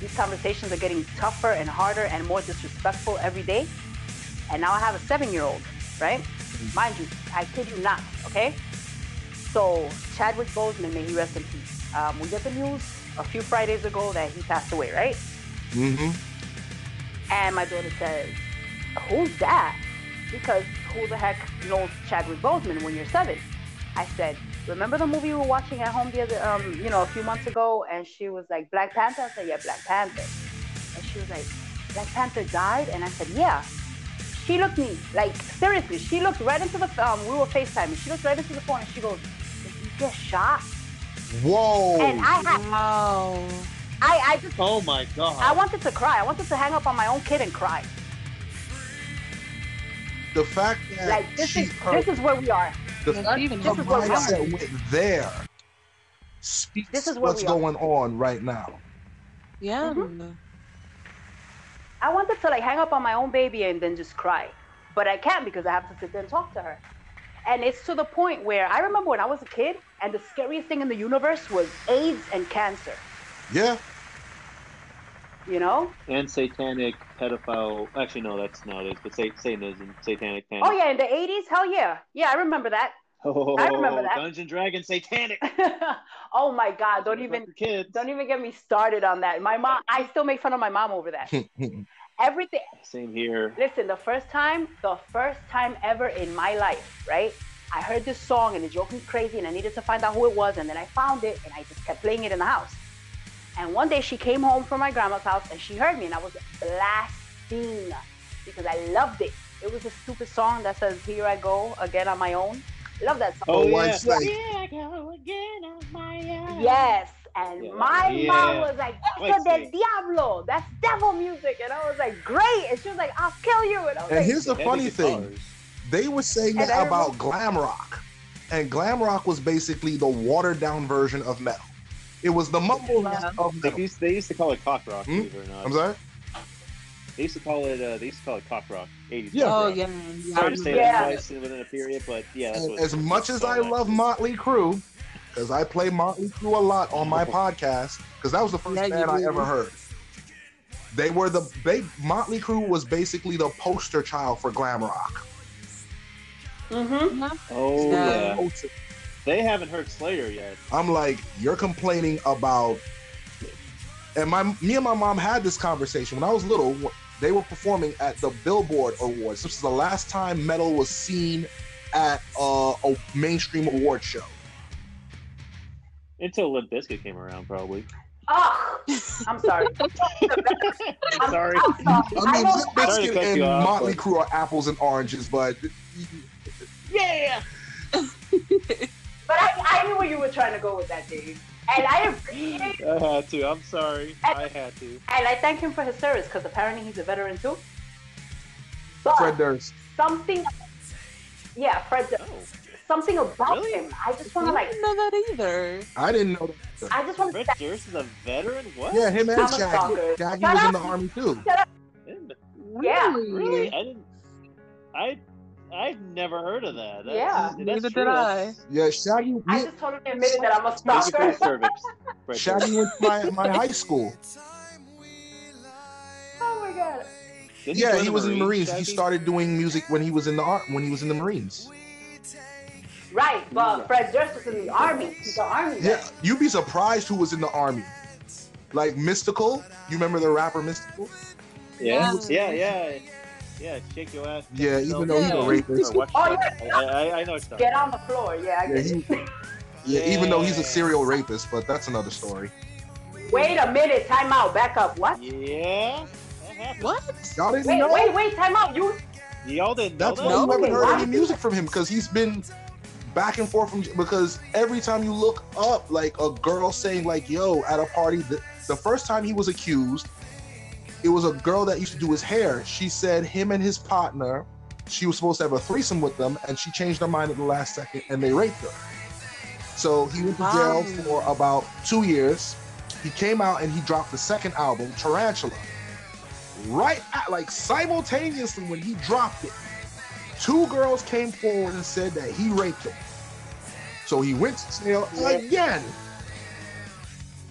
[0.00, 3.66] These conversations are getting tougher and harder and more disrespectful every day.
[4.52, 5.60] And now I have a seven year old,
[6.00, 6.20] right?
[6.74, 8.54] Mind you, I kid you not, okay?
[9.34, 11.94] So Chadwick Boseman, may he rest in peace.
[11.94, 12.82] Um, we get the news
[13.18, 15.16] a few Fridays ago that he passed away, right?
[15.70, 17.32] Mm-hmm.
[17.32, 18.28] And my daughter says,
[19.08, 19.76] Who's that?
[20.30, 21.38] Because who the heck
[21.68, 23.38] knows Chadwick Boseman when you're seven?
[23.96, 24.36] I said,
[24.68, 27.22] Remember the movie we were watching at home the other, um, you know, a few
[27.22, 27.86] months ago?
[27.90, 29.22] And she was like, Black Panther?
[29.22, 30.20] I said, Yeah, Black Panther.
[30.96, 31.44] And she was like,
[31.94, 32.88] Black Panther died?
[32.90, 33.62] And I said, Yeah.
[34.44, 37.96] She looked me, like, seriously, she looked right into the, um, we were FaceTiming.
[37.96, 39.18] She looked right into the phone and she goes,
[39.62, 40.60] Did you get shot?
[41.42, 41.96] Whoa.
[42.00, 43.42] And I had, Wow.
[44.02, 45.36] I, I just, Oh my god.
[45.40, 46.20] I wanted to cry.
[46.20, 47.82] I wanted to hang up on my own kid and cry.
[50.34, 52.72] the fact that Like, this she is, heard this is where we are.
[53.12, 55.32] The fact even her This is where mindset went there
[56.40, 57.58] speaks This is what's we are.
[57.60, 58.80] going on right now.
[59.60, 59.94] Yeah.
[59.94, 60.32] Mm-hmm.
[62.02, 64.50] I wanted to like hang up on my own baby and then just cry.
[64.94, 66.78] But I can't because I have to sit there and talk to her.
[67.46, 70.18] And it's to the point where I remember when I was a kid and the
[70.18, 73.00] scariest thing in the universe was AIDS and cancer.
[73.52, 73.78] Yeah.
[75.48, 75.94] You know?
[76.08, 77.88] and satanic pedophile.
[77.96, 78.98] Actually, no, that's nowadays.
[79.02, 80.66] But sa- Satanism, satanic panic.
[80.68, 81.48] Oh yeah, in the 80s?
[81.48, 81.98] Hell yeah.
[82.14, 82.92] Yeah, I remember that.
[83.24, 84.16] Oh, I remember that.
[84.16, 85.38] Dungeon Dragon, satanic.
[86.32, 87.46] oh my god, don't even
[87.92, 89.42] don't even get me started on that.
[89.42, 91.32] My mom I still make fun of my mom over that.
[92.20, 93.54] Everything Same here.
[93.58, 97.32] Listen, the first time, the first time ever in my life, right?
[97.74, 100.14] I heard this song and it drove me crazy and I needed to find out
[100.14, 100.56] who it was.
[100.56, 102.77] And then I found it and I just kept playing it in the house.
[103.58, 106.14] And one day she came home from my grandma's house and she heard me and
[106.14, 107.92] I was blasting
[108.44, 109.32] because I loved it.
[109.62, 112.62] It was a stupid song that says, Here I go again on my own.
[113.02, 113.44] Love that song.
[113.48, 113.98] Oh, Oh, yeah.
[114.04, 116.60] White Here I go again on my own.
[116.60, 117.08] Yes.
[117.34, 117.72] And Yeah.
[117.72, 118.32] my Yeah.
[118.32, 120.44] mom was like, White Eso del Diablo.
[120.46, 121.58] That's devil music.
[121.62, 122.66] And I was like, Great.
[122.70, 123.88] And she was like, I'll kill you.
[123.88, 125.36] And I was And like, here's the Heavy funny thing.
[125.90, 128.02] They were saying And that I about remember- glam rock.
[128.52, 131.64] And glam rock was basically the watered down version of metal.
[132.22, 133.30] It was the mumble Yeah.
[133.38, 135.18] of They used, they used to call it cock rock, Hmm?
[135.18, 135.66] believe it or not.
[135.66, 135.94] I'm sorry?
[137.16, 137.80] They used to call it.
[137.80, 138.88] Uh, they used to call it cock rock.
[139.10, 139.44] 80s Yeah.
[139.46, 139.76] cock Oh rock.
[139.76, 139.86] yeah.
[140.24, 140.34] yeah.
[140.34, 140.92] Sorry to say Yeah.
[140.92, 142.52] that twice within a period, but yeah.
[142.52, 143.94] That's what as much as I love actually.
[143.96, 144.80] Motley Crue,
[145.34, 148.76] because I play Motley Crue a lot on my podcast, because that was the first
[148.76, 149.70] Yeah, band I ever heard.
[150.94, 155.26] They were the they Motley Crue was basically the poster child for glam rock.
[156.70, 157.26] mm-hmm.
[157.50, 158.36] Oh Yeah.
[159.28, 159.34] Yeah.
[159.34, 160.56] Poster- They haven't heard Slayer yet.
[160.72, 162.78] I'm like, you're complaining about,
[164.16, 166.76] and my me and my mom had this conversation when I was little.
[167.20, 169.42] They were performing at the Billboard Awards.
[169.42, 171.46] This was the last time metal was seen
[171.92, 174.22] at uh, a mainstream award show.
[176.20, 177.84] Until Limp Bizkit came around, probably.
[178.28, 178.80] Oh,
[179.26, 179.66] I'm sorry.
[179.80, 180.76] I'm, Sorry.
[181.20, 181.56] I'm sorry.
[181.56, 181.72] I
[182.18, 185.56] I mean, know- Limp Bizkit and off, Motley but- Crue are apples and oranges, but
[186.92, 187.42] Yeah.
[189.28, 191.40] but I, I knew where you were trying to go with that, Dave.
[191.76, 193.42] And I appreciate I had to.
[193.50, 194.16] I'm sorry.
[194.24, 194.86] I had to.
[194.86, 197.56] and I thank him for his service because apparently he's a veteran too.
[199.04, 199.74] But Fred Durst.
[199.96, 200.44] something,
[201.56, 202.06] yeah, Fred.
[202.18, 202.24] Oh.
[202.86, 203.72] something about Really?
[203.72, 203.94] him.
[204.06, 204.70] I just want to like.
[204.70, 205.80] didn't know that either.
[205.96, 206.46] I didn't know
[206.80, 206.90] that.
[206.92, 207.44] I just want to.
[207.44, 208.64] Fred Durst is a veteran.
[208.76, 208.94] What?
[208.94, 210.16] Yeah, him and I'm a Shaggy.
[210.16, 211.42] Shaggy was in the army too.
[212.06, 212.32] Didn't-
[212.82, 213.14] Yeah.
[213.14, 213.68] Really?
[213.72, 214.04] I didn't.
[214.94, 215.18] I.
[215.72, 217.04] I've never heard of that.
[217.04, 217.48] That's, Yeah.
[217.50, 218.04] that's Neither true.
[218.04, 218.54] did I.
[218.70, 219.36] Yeah, Shaggy.
[219.46, 221.44] I just totally admitted that I'm a Thank you for your stalker.
[221.44, 221.68] service.
[222.26, 224.12] Fred Shaggy went to my, my high school.
[226.40, 227.04] oh my god.
[227.64, 228.68] Didn't Yeah, join he was in the Marines.
[228.68, 228.78] Shaggy?
[228.80, 231.14] He started doing music when he was in the ar- when he was in the
[231.14, 231.68] Marines.
[233.12, 235.14] Right, but Fred Durst was in the army.
[235.18, 235.78] He's an army.
[235.80, 236.08] Yeah, guy.
[236.22, 237.82] you'd be surprised who was in the army.
[238.74, 241.08] Like Mystikal, you remember the rapper Mystikal?
[241.80, 242.50] Yeah, Yeah.
[242.50, 242.98] yeah, yeah,
[243.60, 243.78] yeah.
[243.94, 244.46] Shake your ass.
[244.54, 245.46] Yeah, even though he's a Yeah.
[245.46, 245.92] rapist.
[245.94, 246.72] Oh, it.
[246.72, 247.58] I, I, I know it's not.
[247.58, 248.36] Get on the floor.
[248.36, 249.28] Yeah, I Yeah, he, it.
[249.84, 252.50] yeah, even though he's a serial rapist, but that's another story.
[253.32, 254.06] Wait a minute.
[254.06, 254.54] Time out.
[254.54, 254.98] Back up.
[254.98, 255.22] What?
[255.22, 256.06] Yeah,
[256.58, 256.82] that.
[256.82, 257.02] What?
[257.36, 257.92] Y'all didn't Wait, know?
[257.92, 258.36] wait, wait.
[258.36, 258.74] Time out.
[258.76, 258.94] You.
[259.46, 260.26] Y'all didn't know That's that?
[260.26, 262.42] why you haven't heard any music from him because he's been
[263.14, 267.30] back and forth from because every time you look up like a girl saying like
[267.30, 270.06] yo at a party the, the first time he was accused
[271.02, 273.78] it was a girl that used to do his hair she said him and his
[273.78, 274.44] partner
[274.88, 277.36] she was supposed to have a threesome with them and she changed her mind at
[277.36, 278.70] the last second and they raped her
[279.76, 282.56] so he went to jail for about two years
[283.02, 285.52] he came out and he dropped the second album tarantula
[286.66, 289.52] right at like simultaneously when he dropped it
[290.38, 292.94] two girls came forward and said that he raped them.
[294.06, 295.82] So he went to jail again.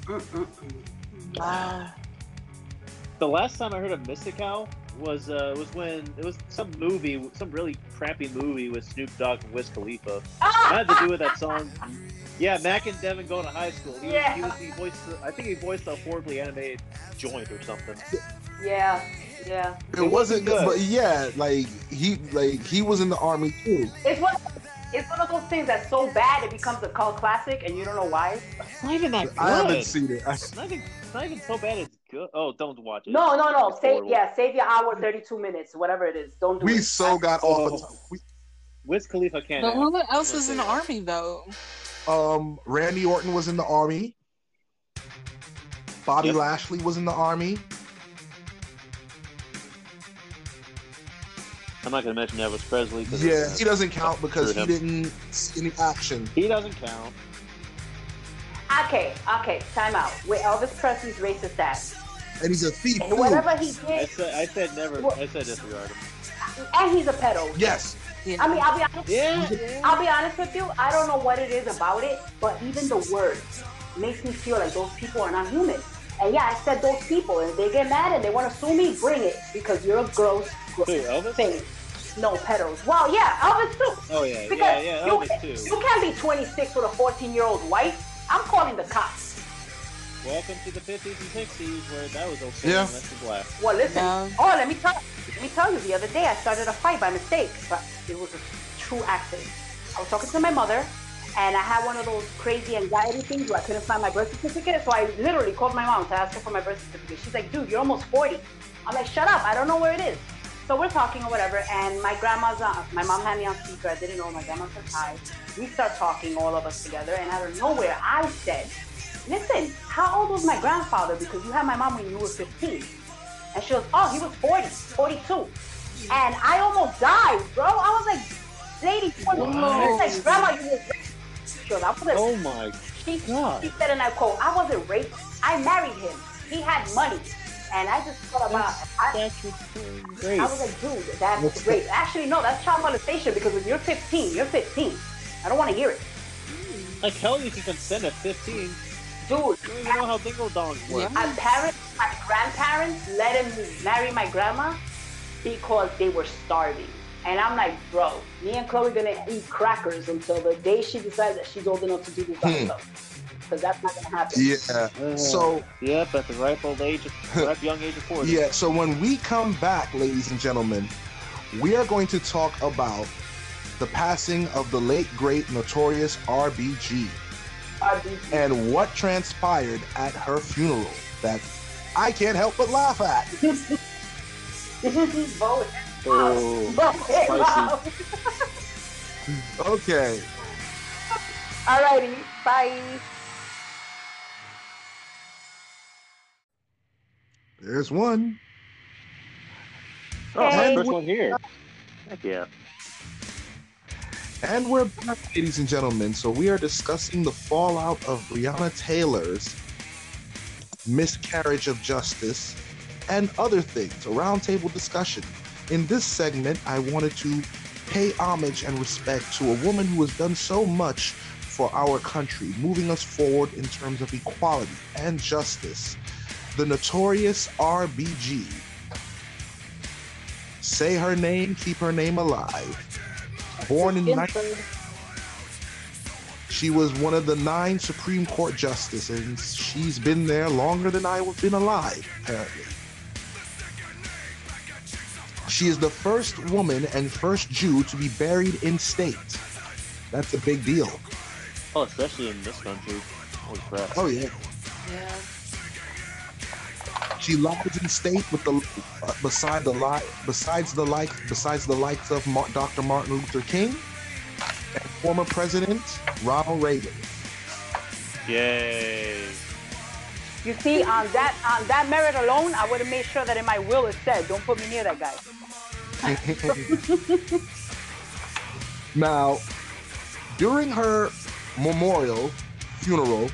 [0.05, 1.37] Mm-mm-mm.
[1.37, 1.91] Wow.
[3.19, 4.67] The last time I heard of Mystikal
[4.99, 9.43] was uh, was when it was some movie, some really crappy movie with Snoop Dogg
[9.43, 10.17] and Wiz Khalifa.
[10.17, 11.71] It had to do with that song.
[12.39, 13.97] Yeah, Mac and Devin go to high school.
[13.99, 14.35] He, Yeah.
[14.35, 14.99] he was he voiced.
[15.23, 16.81] I think he voiced a horribly animated
[17.17, 17.95] joint or something.
[18.63, 19.01] Yeah,
[19.47, 19.75] yeah.
[19.93, 20.65] It, It wasn't wasn't good, good.
[20.65, 23.89] but yeah, like he like he was in the army too.
[24.05, 24.35] It's one.
[24.93, 27.83] It's one of those things that's so bad it becomes a cult classic, and you
[27.83, 28.39] don't know why.
[28.59, 29.37] It's not even that good.
[29.37, 30.23] I haven't seen it.
[30.25, 31.79] I, It's not even, it's not even so bad.
[31.79, 32.29] It's good.
[32.33, 33.11] Oh, don't watch it.
[33.11, 33.69] No, no, no.
[33.69, 34.11] It's Save, horrible.
[34.11, 36.35] yeah, save your hour, thirty-two minutes, whatever it is.
[36.35, 36.83] Don't do we it.
[36.83, 38.19] so got off of we,
[38.85, 39.61] Wiz Khalifa can't.
[39.61, 41.45] But who else I'm was in the army though?
[42.07, 44.15] um Randy Orton was in the army.
[46.05, 46.37] Bobby Yep.
[46.37, 47.57] Lashley was in the army.
[51.83, 53.03] I'm not gonna mention Elvis Presley.
[53.17, 56.27] Yeah, he doesn't count because he didn't see any action.
[56.35, 57.13] He doesn't count.
[58.85, 59.61] Okay, okay.
[59.73, 60.11] Time out.
[60.27, 61.95] With Elvis Presley's racist ass,
[62.41, 63.15] And he's a thief and too.
[63.15, 65.01] whatever he I did, said I said never.
[65.01, 65.97] Well- I said disregard him.
[66.75, 67.51] and he's a pedo.
[67.57, 67.95] Yes.
[68.25, 68.37] Yeah.
[68.43, 69.07] I mean, I'll be honest.
[69.09, 69.81] Yeah, yeah.
[69.83, 70.65] I'll be honest with you.
[70.77, 73.37] I don't know what it is about it, but even the word
[73.97, 75.79] makes me feel like those people are not human.
[76.21, 78.73] And yeah, I said those people, and they get mad and they want to sue
[78.75, 78.97] me.
[78.99, 81.35] Bring it because you're a gross, Who, gross Elvis?
[81.35, 81.61] thing.
[82.21, 82.83] No pedos.
[82.87, 84.01] Well, yeah, Elvis too.
[84.11, 85.05] Oh yeah, Because yeah, yeah.
[85.05, 85.79] you, Elvis you too.
[85.81, 88.03] can't be 26 with a 14 year old wife.
[88.29, 89.41] I'm calling the cops.
[90.25, 92.71] Welcome to the 50s and 60s where that was okay.
[92.71, 92.87] Yeah.
[92.87, 93.45] Unless you're black.
[93.63, 94.03] Well, listen.
[94.03, 94.29] Yeah.
[94.39, 94.93] Oh, let me tell.
[95.33, 95.79] Let me tell you.
[95.79, 98.39] The other day, I started a fight by mistake, but it was a
[98.77, 99.47] true accident.
[99.95, 100.83] I was talking to my mother,
[101.37, 104.33] and I had one of those crazy anxiety things where I couldn't find my birth
[104.33, 104.83] certificate.
[104.83, 107.19] So I literally called my mom to ask her for my birth certificate.
[107.23, 108.37] She's like, "Dude, you're almost 40."
[108.85, 109.43] I'm like, "Shut up!
[109.45, 110.17] I don't know where it is."
[110.67, 112.83] So we're talking or whatever, and my grandma's on.
[112.93, 113.87] My mom had me on speaker.
[113.89, 115.15] I didn't know my grandma's high.
[115.57, 118.67] We start talking, all of us together, and out of nowhere, I said,
[119.29, 121.15] "Listen, how old was my grandfather?
[121.15, 122.83] Because you had my mom when you were 15."
[123.55, 125.33] And she goes, oh, he was 40, 42.
[126.13, 127.65] And I almost died, bro.
[127.65, 129.39] I was like, lady, 40.
[129.41, 129.49] What?
[129.55, 131.63] I was like, grandma, you was raped.
[131.63, 132.71] She goes, I wasn't Oh my
[133.03, 133.63] she, God.
[133.63, 135.15] she said, and I quote, I wasn't raped.
[135.41, 136.15] I married him.
[136.51, 137.19] He had money.
[137.73, 140.39] And I just thought about, I, That's what's great.
[140.39, 141.83] I was like, dude, that's rape.
[141.91, 144.97] Actually, no, that's child molestation because when you're 15, you're 15.
[145.45, 146.01] I don't want to hear it.
[147.03, 148.55] Like hell, you can consent at 15.
[148.55, 148.69] You
[149.27, 151.03] Dude, don't even know how dingle dongs work.
[151.03, 151.09] Yeah.
[151.09, 154.73] my parents, my grandparents let him marry my grandma
[155.43, 156.87] because they were starving.
[157.25, 161.35] And I'm like, bro, me and Chloe gonna eat crackers until the day she decides
[161.37, 162.57] that she's old enough to do this by Hmm.
[162.61, 163.06] herself.
[163.47, 164.41] Because that's not gonna happen.
[164.45, 164.89] Yeah.
[165.01, 168.29] Uh, So Yep, at the ripe old age, of, ripe young age of 40.
[168.29, 170.87] Yeah, so when we come back, ladies and gentlemen,
[171.61, 173.07] we are going to talk about
[173.79, 177.07] the passing of the late great notorious RBG
[177.79, 178.33] RBG.
[178.33, 180.89] and what transpired at her funeral
[181.21, 181.39] that
[181.95, 183.27] I can't help but laugh at.
[185.37, 185.67] Vote.
[186.05, 187.39] Oh, Vote.
[187.39, 187.81] Wow.
[189.73, 190.19] Okay.
[191.65, 192.15] Alrighty.
[192.45, 192.81] Bye.
[197.59, 198.39] There's one.
[200.35, 200.69] oh, Hey.
[200.69, 201.35] my first one here.
[202.09, 202.45] Heck yeah.
[204.43, 206.13] And we're back, ladies and gentlemen.
[206.13, 209.55] So we are discussing the fallout of Breonna Taylor's
[210.85, 212.55] miscarriage of justice
[213.09, 215.23] and other things, a roundtable discussion.
[215.71, 217.41] In this segment, I wanted to
[217.89, 222.53] pay homage and respect to a woman who has done so much for our country,
[222.61, 225.97] moving us forward in terms of equality and justice.
[226.57, 228.43] The notorious RBG.
[230.61, 232.83] Say her name, keep her name alive.
[233.69, 234.57] Born in Ginsburg.
[236.49, 241.05] she was one of the nine Supreme Court justices, and she's been there longer than
[241.05, 242.63] I've been alive, apparently.
[245.47, 249.15] She is the first woman and first Jew to be buried in state.
[250.11, 250.89] That's a big deal.
[251.75, 252.95] Oh, especially in this country.
[253.41, 253.95] Holy crap.
[253.95, 254.29] Oh yeah.
[254.91, 255.15] Yeah.
[257.27, 258.53] She lies in state with the
[259.03, 262.81] uh, beside the li- besides the like besides the likes of Mar- Dr.
[262.83, 263.75] Martin Luther King
[264.73, 265.81] and former President
[266.23, 266.93] Ronald Reagan.
[268.29, 269.25] Yay.
[270.45, 273.45] You see, on that on that merit alone, I would have made sure that in
[273.45, 275.13] my will it said, "Don't put me near that guy."
[278.95, 279.37] Now,
[280.37, 281.09] during her
[281.57, 282.29] memorial
[282.79, 283.29] funeral,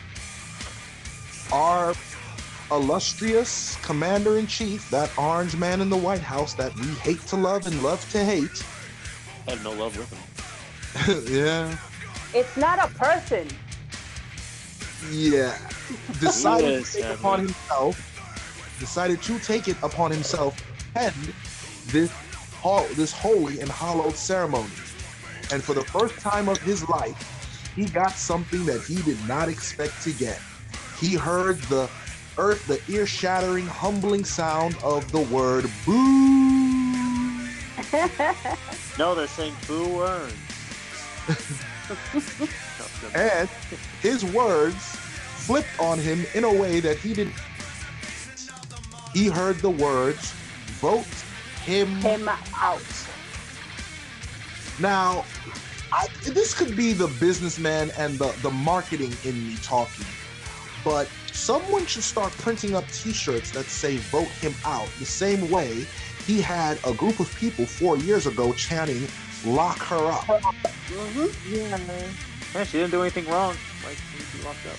[1.52, 1.94] our
[2.76, 7.36] illustrious commander in chief, that orange man in the White House that we hate to
[7.36, 8.64] love and love to hate,
[9.48, 11.24] I have no love with him.
[11.34, 11.76] yeah,
[12.34, 13.48] It's not a person.
[15.12, 15.58] yeah,
[16.20, 17.16] decided He to take sadly.
[17.16, 20.56] upon himself, decided to take it upon himself,
[20.96, 21.14] and
[21.88, 22.12] this
[22.62, 24.70] ho- this holy and hallowed ceremony.
[25.52, 29.50] And for the first time of his life, he got something that he did not
[29.50, 30.40] expect to get.
[31.00, 31.90] He heard the
[32.38, 36.24] earth, the ear-shattering, humbling sound of the word "boo."
[39.00, 40.34] No, they're saying boo earns.
[43.16, 43.50] and
[44.02, 47.34] his words flipped on him in a way that he didn't.
[49.14, 50.32] He heard the words,
[50.80, 51.08] vote
[51.64, 51.88] him.
[51.98, 52.82] Him out.
[54.80, 55.26] Now,
[55.92, 60.06] I, this could be the businessman and the, the marketing in me talking,
[60.84, 65.50] but someone should start printing up t shirts that say vote him out the same
[65.50, 65.86] way
[66.26, 69.08] he had a group of people four years ago chanting
[69.46, 70.24] lock her up.
[70.24, 71.78] hmm Yeah.
[72.54, 73.56] Man, she didn't do anything wrong.
[73.84, 74.78] Like, she locked up.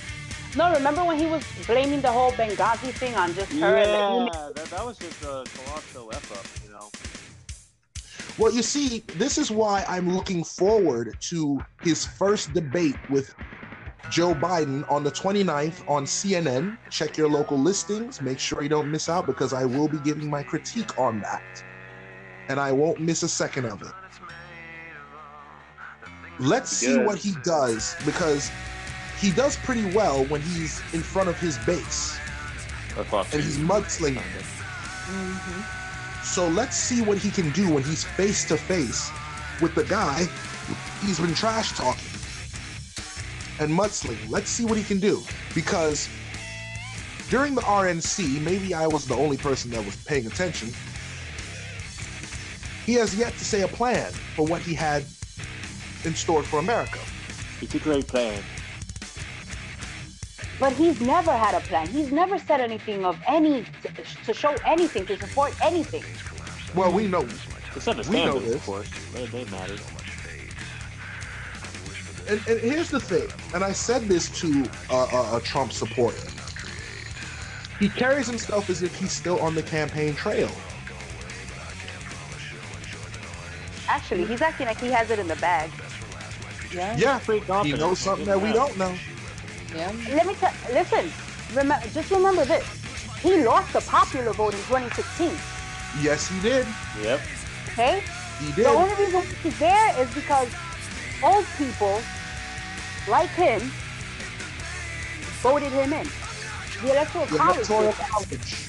[0.57, 3.77] No, remember when he was blaming the whole Benghazi thing on just her?
[3.77, 4.53] Yeah, email?
[4.55, 6.89] that, that was just a colossal F up, you know.
[8.39, 13.35] Well, you see, this is why I'm looking forward to his first debate with
[14.11, 16.77] Joe Biden on the 29th on CNN.
[16.91, 18.21] Check your local listings.
[18.21, 21.65] Make sure you don't miss out because I will be giving my critique on that.
[22.49, 23.93] And I won't miss a second of it.
[26.39, 28.51] Let's see what he does because
[29.19, 32.19] he does pretty well when he's in front of his base
[32.97, 33.69] and he's News.
[33.69, 34.17] mudslinging.
[34.17, 36.25] Mm-hmm.
[36.25, 39.11] So let's see what he can do when he's face to face
[39.61, 40.27] with the guy
[41.03, 42.14] he's been trash talking
[43.61, 44.29] and mudslinging.
[44.29, 45.23] Let's see what he can do
[45.55, 46.09] because
[47.31, 50.73] during the RNC, maybe I was the only person that was paying attention.
[52.85, 55.05] He has yet to say a plan for what he had
[56.05, 56.99] in store for America.
[57.63, 58.43] It's a great plan.
[60.61, 61.89] But he's never had a plan.
[61.89, 63.65] He's never said anything of any
[64.27, 66.05] to show anything to support anything.
[66.77, 67.27] Well, we know,
[67.75, 68.55] It's understandable, We know this.
[68.57, 68.91] of course.
[69.13, 69.77] They, they matter.
[72.29, 76.27] And, and here's the thing, and I said this to a, a, a Trump supporter.
[77.79, 80.51] He carries himself as if he's still on the campaign trail.
[83.89, 85.71] Actually, he's acting like he has it in the bag.
[86.73, 86.97] Yeah.
[86.97, 87.81] Yeah, Pretty he confident.
[87.81, 88.95] knows something that we don't know.
[89.75, 89.93] Yeah.
[90.11, 90.53] Let me tell.
[90.73, 91.11] Listen,
[91.51, 92.65] remember, just remember this.
[93.21, 95.31] He lost the popular vote in 2016.
[96.03, 96.67] Yes, he did.
[97.03, 97.21] Yep.
[97.69, 98.03] Okay.
[98.41, 98.67] He did.
[98.67, 100.49] The only reason he's there is because
[101.25, 102.01] old people
[103.09, 103.61] like him
[105.43, 106.07] voted him in.
[106.83, 107.57] The electoral The college.
[107.57, 108.69] electoral college.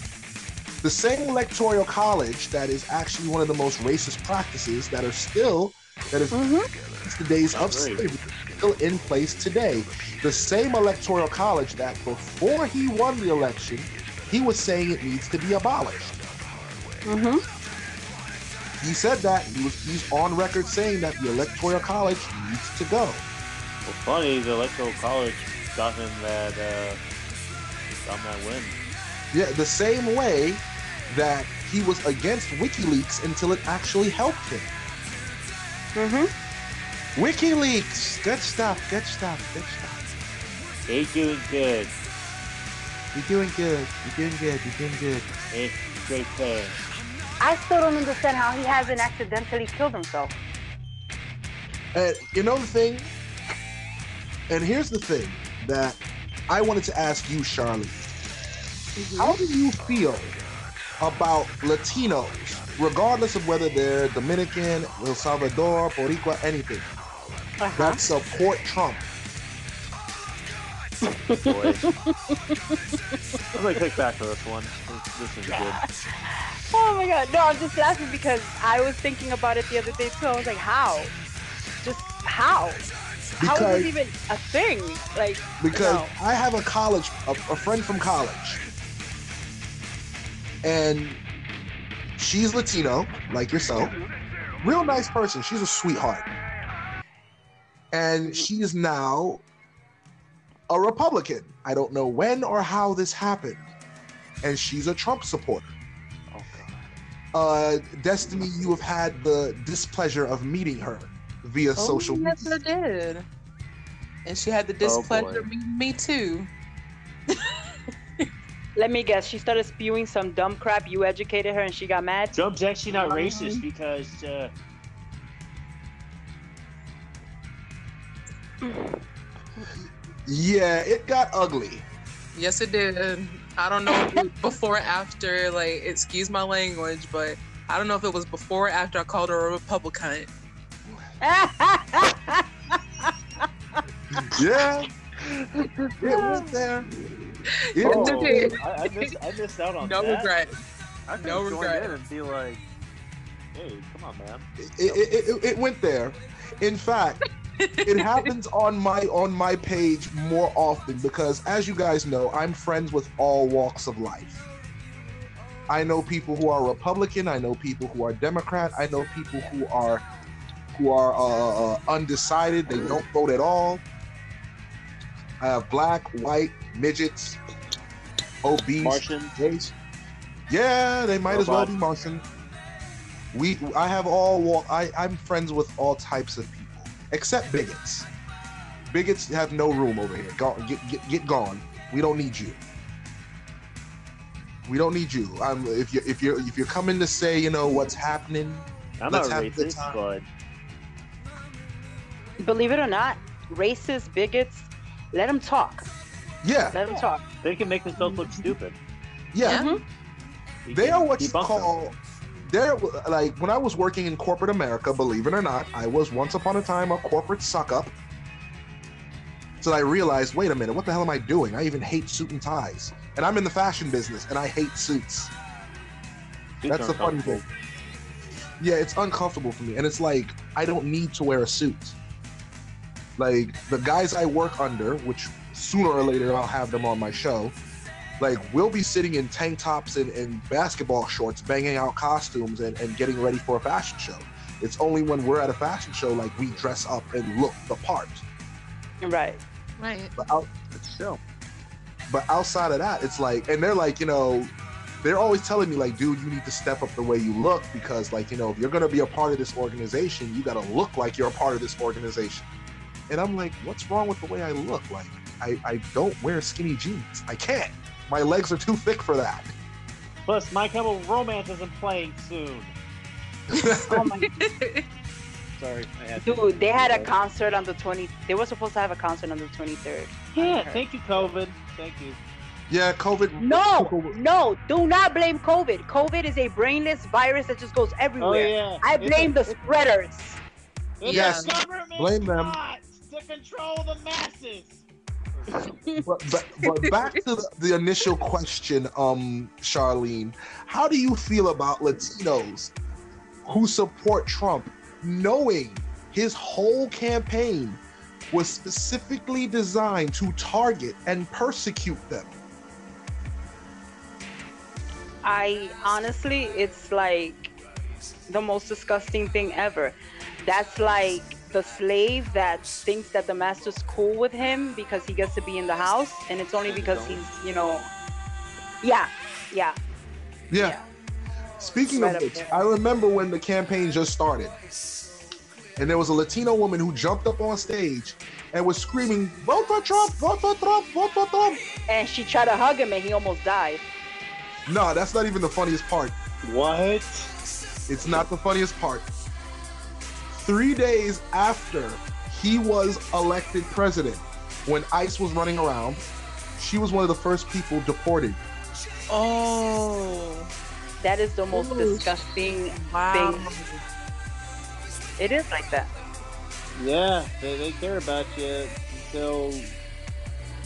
[0.81, 5.11] The same electoral college that is actually one of the most racist practices that are
[5.11, 5.73] still
[6.11, 6.61] that is Mhm.
[7.17, 8.09] the days of slavery
[8.57, 9.83] still in place today.
[10.21, 13.79] The same electoral college that before he won the election,
[14.29, 16.13] he was saying it needs to be abolished.
[17.03, 17.54] Mhm.
[18.85, 22.19] He said that he was he's on record saying that the electoral college
[22.49, 23.01] needs to go.
[23.01, 25.33] Well, funny, the electoral college
[25.75, 26.95] got him that, uh,
[28.05, 28.61] got him that win.
[29.33, 30.55] Yeah, the same way
[31.15, 34.61] that he was against WikiLeaks until it actually helped him.
[35.95, 36.29] Mhm.
[37.15, 38.21] WikiLeaks.
[38.23, 38.79] Good stuff.
[38.91, 39.41] Good stuff.
[39.53, 40.85] Good stuff.
[40.87, 41.87] They doing good.
[43.15, 43.87] You're doing good.
[44.05, 44.59] You're doing good.
[44.63, 45.23] You're doing good.
[45.53, 45.73] It's
[46.07, 46.65] great thing.
[47.41, 50.31] I still don't understand how he hasn't accidentally killed himself.
[51.95, 52.99] And you know the thing?
[54.49, 55.27] And here's the thing
[55.67, 55.95] that
[56.49, 57.87] I wanted to ask you, Charlie.
[59.17, 60.15] How do you feel
[61.01, 66.79] about Latinos, regardless of whether they're Dominican, El Salvador, Boricua, anything,
[67.59, 67.71] Uh-huh.
[67.77, 68.95] that support Trump?
[71.43, 71.73] Boy.
[73.53, 74.63] I'm gonna kick back for this one.
[74.63, 75.73] This, this is good.
[76.77, 77.31] Oh my god.
[77.31, 80.27] No, I'm just laughing because I was thinking about it the other day too.
[80.27, 81.01] I was like, how?
[81.83, 82.69] Just how?
[83.37, 84.81] How Because- is this even a thing?
[85.17, 86.07] Like, Because no.
[86.21, 88.59] I have a college, a, a friend from college,
[90.63, 91.09] and
[92.17, 93.89] she's Latino, like yourself.
[94.63, 95.41] Real nice person.
[95.41, 96.23] She's a sweetheart.
[97.93, 99.39] And she is now
[100.69, 101.41] a Republican.
[101.65, 103.57] I don't know when or how this happened.
[104.43, 105.67] And she's a Trump supporter.
[107.35, 107.75] Oh god.
[107.75, 110.99] Uh, Destiny, you have had the displeasure of meeting her
[111.43, 112.87] via Oh, social yes, I media.
[112.87, 113.25] did.
[114.25, 115.39] And she had the Oh, displeasure boy.
[115.39, 116.47] of meeting me too.
[118.77, 119.27] let me guess.
[119.27, 120.87] She started spewing some dumb crap.
[120.87, 122.33] You educated her, and she got mad.
[122.33, 124.49] Trump's actually not racist because uh,
[130.27, 131.83] Yeah, it got ugly.
[132.37, 133.27] Yes, it did.
[133.57, 137.35] I don't know if it was before or after, like, excuse my language, but
[137.69, 140.25] I don't know if it was before or after I called her a Republican.
[144.39, 144.85] Yeah,
[145.55, 146.85] it was there.
[147.75, 148.53] It oh, was did.
[148.61, 150.17] I, I, missed, I missed out on No that.
[150.17, 150.47] regret.
[151.07, 151.83] I could No have joined regret.
[151.83, 152.57] in and be like,
[153.53, 156.11] "Hey, come on, man." it, it, it, it went there.
[156.61, 157.29] In fact,
[157.59, 162.53] it happens on my on my page more often because, as you guys know, I'm
[162.53, 164.41] friends with all walks of life.
[165.69, 167.27] I know people who are Republican.
[167.27, 168.71] I know people who are Democrat.
[168.77, 169.97] I know people who are
[170.77, 172.69] who are uh, uh, undecided.
[172.69, 173.79] They don't vote at all.
[175.41, 177.37] I have black, white, midgets,
[178.43, 179.31] obese, Martian.
[179.37, 179.73] gays.
[180.49, 182.21] Yeah, they might as well be Martian.
[183.33, 184.65] We, I have all.
[184.69, 186.54] I, I'm friends with all types of people,
[187.15, 188.05] except bigots.
[188.93, 190.31] Bigots have no room over here.
[190.37, 191.59] Go, get, get, get gone.
[191.93, 192.53] We don't need you.
[194.69, 195.29] We don't need you.
[195.41, 198.53] I'm, if you if you're if you're coming to say you know what's happening,
[199.01, 199.93] I'm Let's not have a good racist, time.
[199.93, 200.21] but
[202.45, 203.17] Believe it or not,
[203.51, 204.61] racist bigots,
[205.13, 205.85] let them talk.
[206.43, 207.21] yeah, Let them talk.
[207.43, 208.73] they can make themselves look stupid.
[209.33, 209.77] yeah, mm-hmm.
[209.77, 209.79] Yeah.
[210.67, 211.95] You they are what you debunk them.
[212.51, 212.61] Call.
[212.61, 212.75] They're
[213.07, 214.93] like when I was working in corporate America.
[214.93, 217.89] Believe it or not, I was once upon a time a corporate suck up.
[219.61, 221.55] So I realized, wait a minute, what the hell am I doing?
[221.55, 224.77] I even hate suit and ties, and I'm in the fashion business, and I hate
[224.77, 225.27] suits.
[226.61, 227.41] Suits That's the funny thing.
[228.61, 231.75] Yeah, it's uncomfortable for me, and it's like I don't need to wear a suit.
[233.17, 237.11] Like the guys I work under, which sooner or later I'll have them on my
[237.11, 237.51] show.
[238.21, 242.79] Like we'll be sitting in tank tops and, and basketball shorts, banging out costumes and,
[242.79, 244.17] and getting ready for a fashion show.
[244.61, 247.75] It's only when we're at a fashion show like we dress up and look the
[247.75, 248.07] part.
[249.01, 249.35] Right.
[249.81, 250.09] Right.
[250.15, 251.19] But out, It's chill.
[252.11, 254.47] but outside of that, it's like, and they're like, you know,
[255.03, 257.61] they're always telling me like, dude, you need to step up the way you look
[257.73, 260.61] because, like, you know, if you're gonna be a part of this organization, you gotta
[260.73, 262.45] look like you're a part of this organization.
[263.11, 264.89] And I'm like, what's wrong with the way I look?
[264.89, 265.05] Like,
[265.41, 267.23] I, I don't wear skinny jeans.
[267.27, 267.71] I can't.
[268.09, 269.43] My legs are too thick for that.
[270.25, 272.61] Plus, My Chemical Romance isn't playing soon.
[273.91, 274.17] Oh my
[275.59, 276.35] Sorry, I had to.
[276.35, 278.09] dude, they had a concert on the 20.
[278.27, 280.05] They were supposed to have a concert on the 23rd.
[280.35, 281.47] Yeah, thank you, COVID.
[281.77, 282.13] Thank you.
[282.71, 283.39] Yeah, COVID.
[283.39, 285.81] No, no, do not blame COVID.
[285.87, 288.29] COVID is a brainless virus that just goes everywhere.
[288.29, 288.71] Oh everywhere.
[288.73, 288.77] yeah.
[288.83, 290.17] I It's blame a- the spreaders.
[291.01, 292.51] It's Yes, a government blame them.
[292.51, 292.79] plot
[293.11, 294.63] to control the masses.
[296.05, 300.33] But, but, but back to the, the initial question, um, Charlene,
[300.65, 302.71] how do you feel about Latinos
[303.45, 304.69] who support Trump,
[305.03, 305.75] knowing
[306.11, 307.77] his whole campaign
[308.31, 312.25] was specifically designed to target and persecute them?
[315.23, 317.51] I honestly, it's like
[318.29, 319.93] the most disgusting thing ever.
[320.45, 321.23] That's like
[321.55, 325.57] the slave that thinks that the master's cool with him because he gets to be
[325.57, 327.79] in the house, and it's only because he's, you know,
[328.83, 329.07] yeah,
[329.53, 329.73] yeah,
[330.51, 330.67] Yeah.
[330.67, 330.79] yeah.
[331.59, 332.39] Speaking Right of which.
[332.51, 334.51] I remember when the campaign just started.
[335.77, 338.15] and there was a Latino woman who jumped up on stage
[338.53, 340.11] and was screaming, "Vote for Trump!
[340.15, 340.85] Vote for Trump!
[340.93, 341.57] Vote for Trump!"
[341.89, 343.79] And she tried to hug him, and he almost died.
[344.69, 346.11] No, that's not even the funniest part.
[346.51, 347.01] What?
[347.93, 349.01] It's not the funniest part.
[350.45, 351.91] Three days after
[352.41, 354.15] he was elected president,
[354.67, 355.95] when ICE was running around,
[356.59, 358.35] she was one of the first people deported.
[359.09, 360.47] Oh,
[361.03, 361.77] That is the most Ooh.
[361.77, 363.31] disgusting wow.
[363.31, 363.47] thing.
[365.19, 365.87] It is like that.
[366.83, 368.67] Yeah, they, they care about you
[369.05, 369.51] until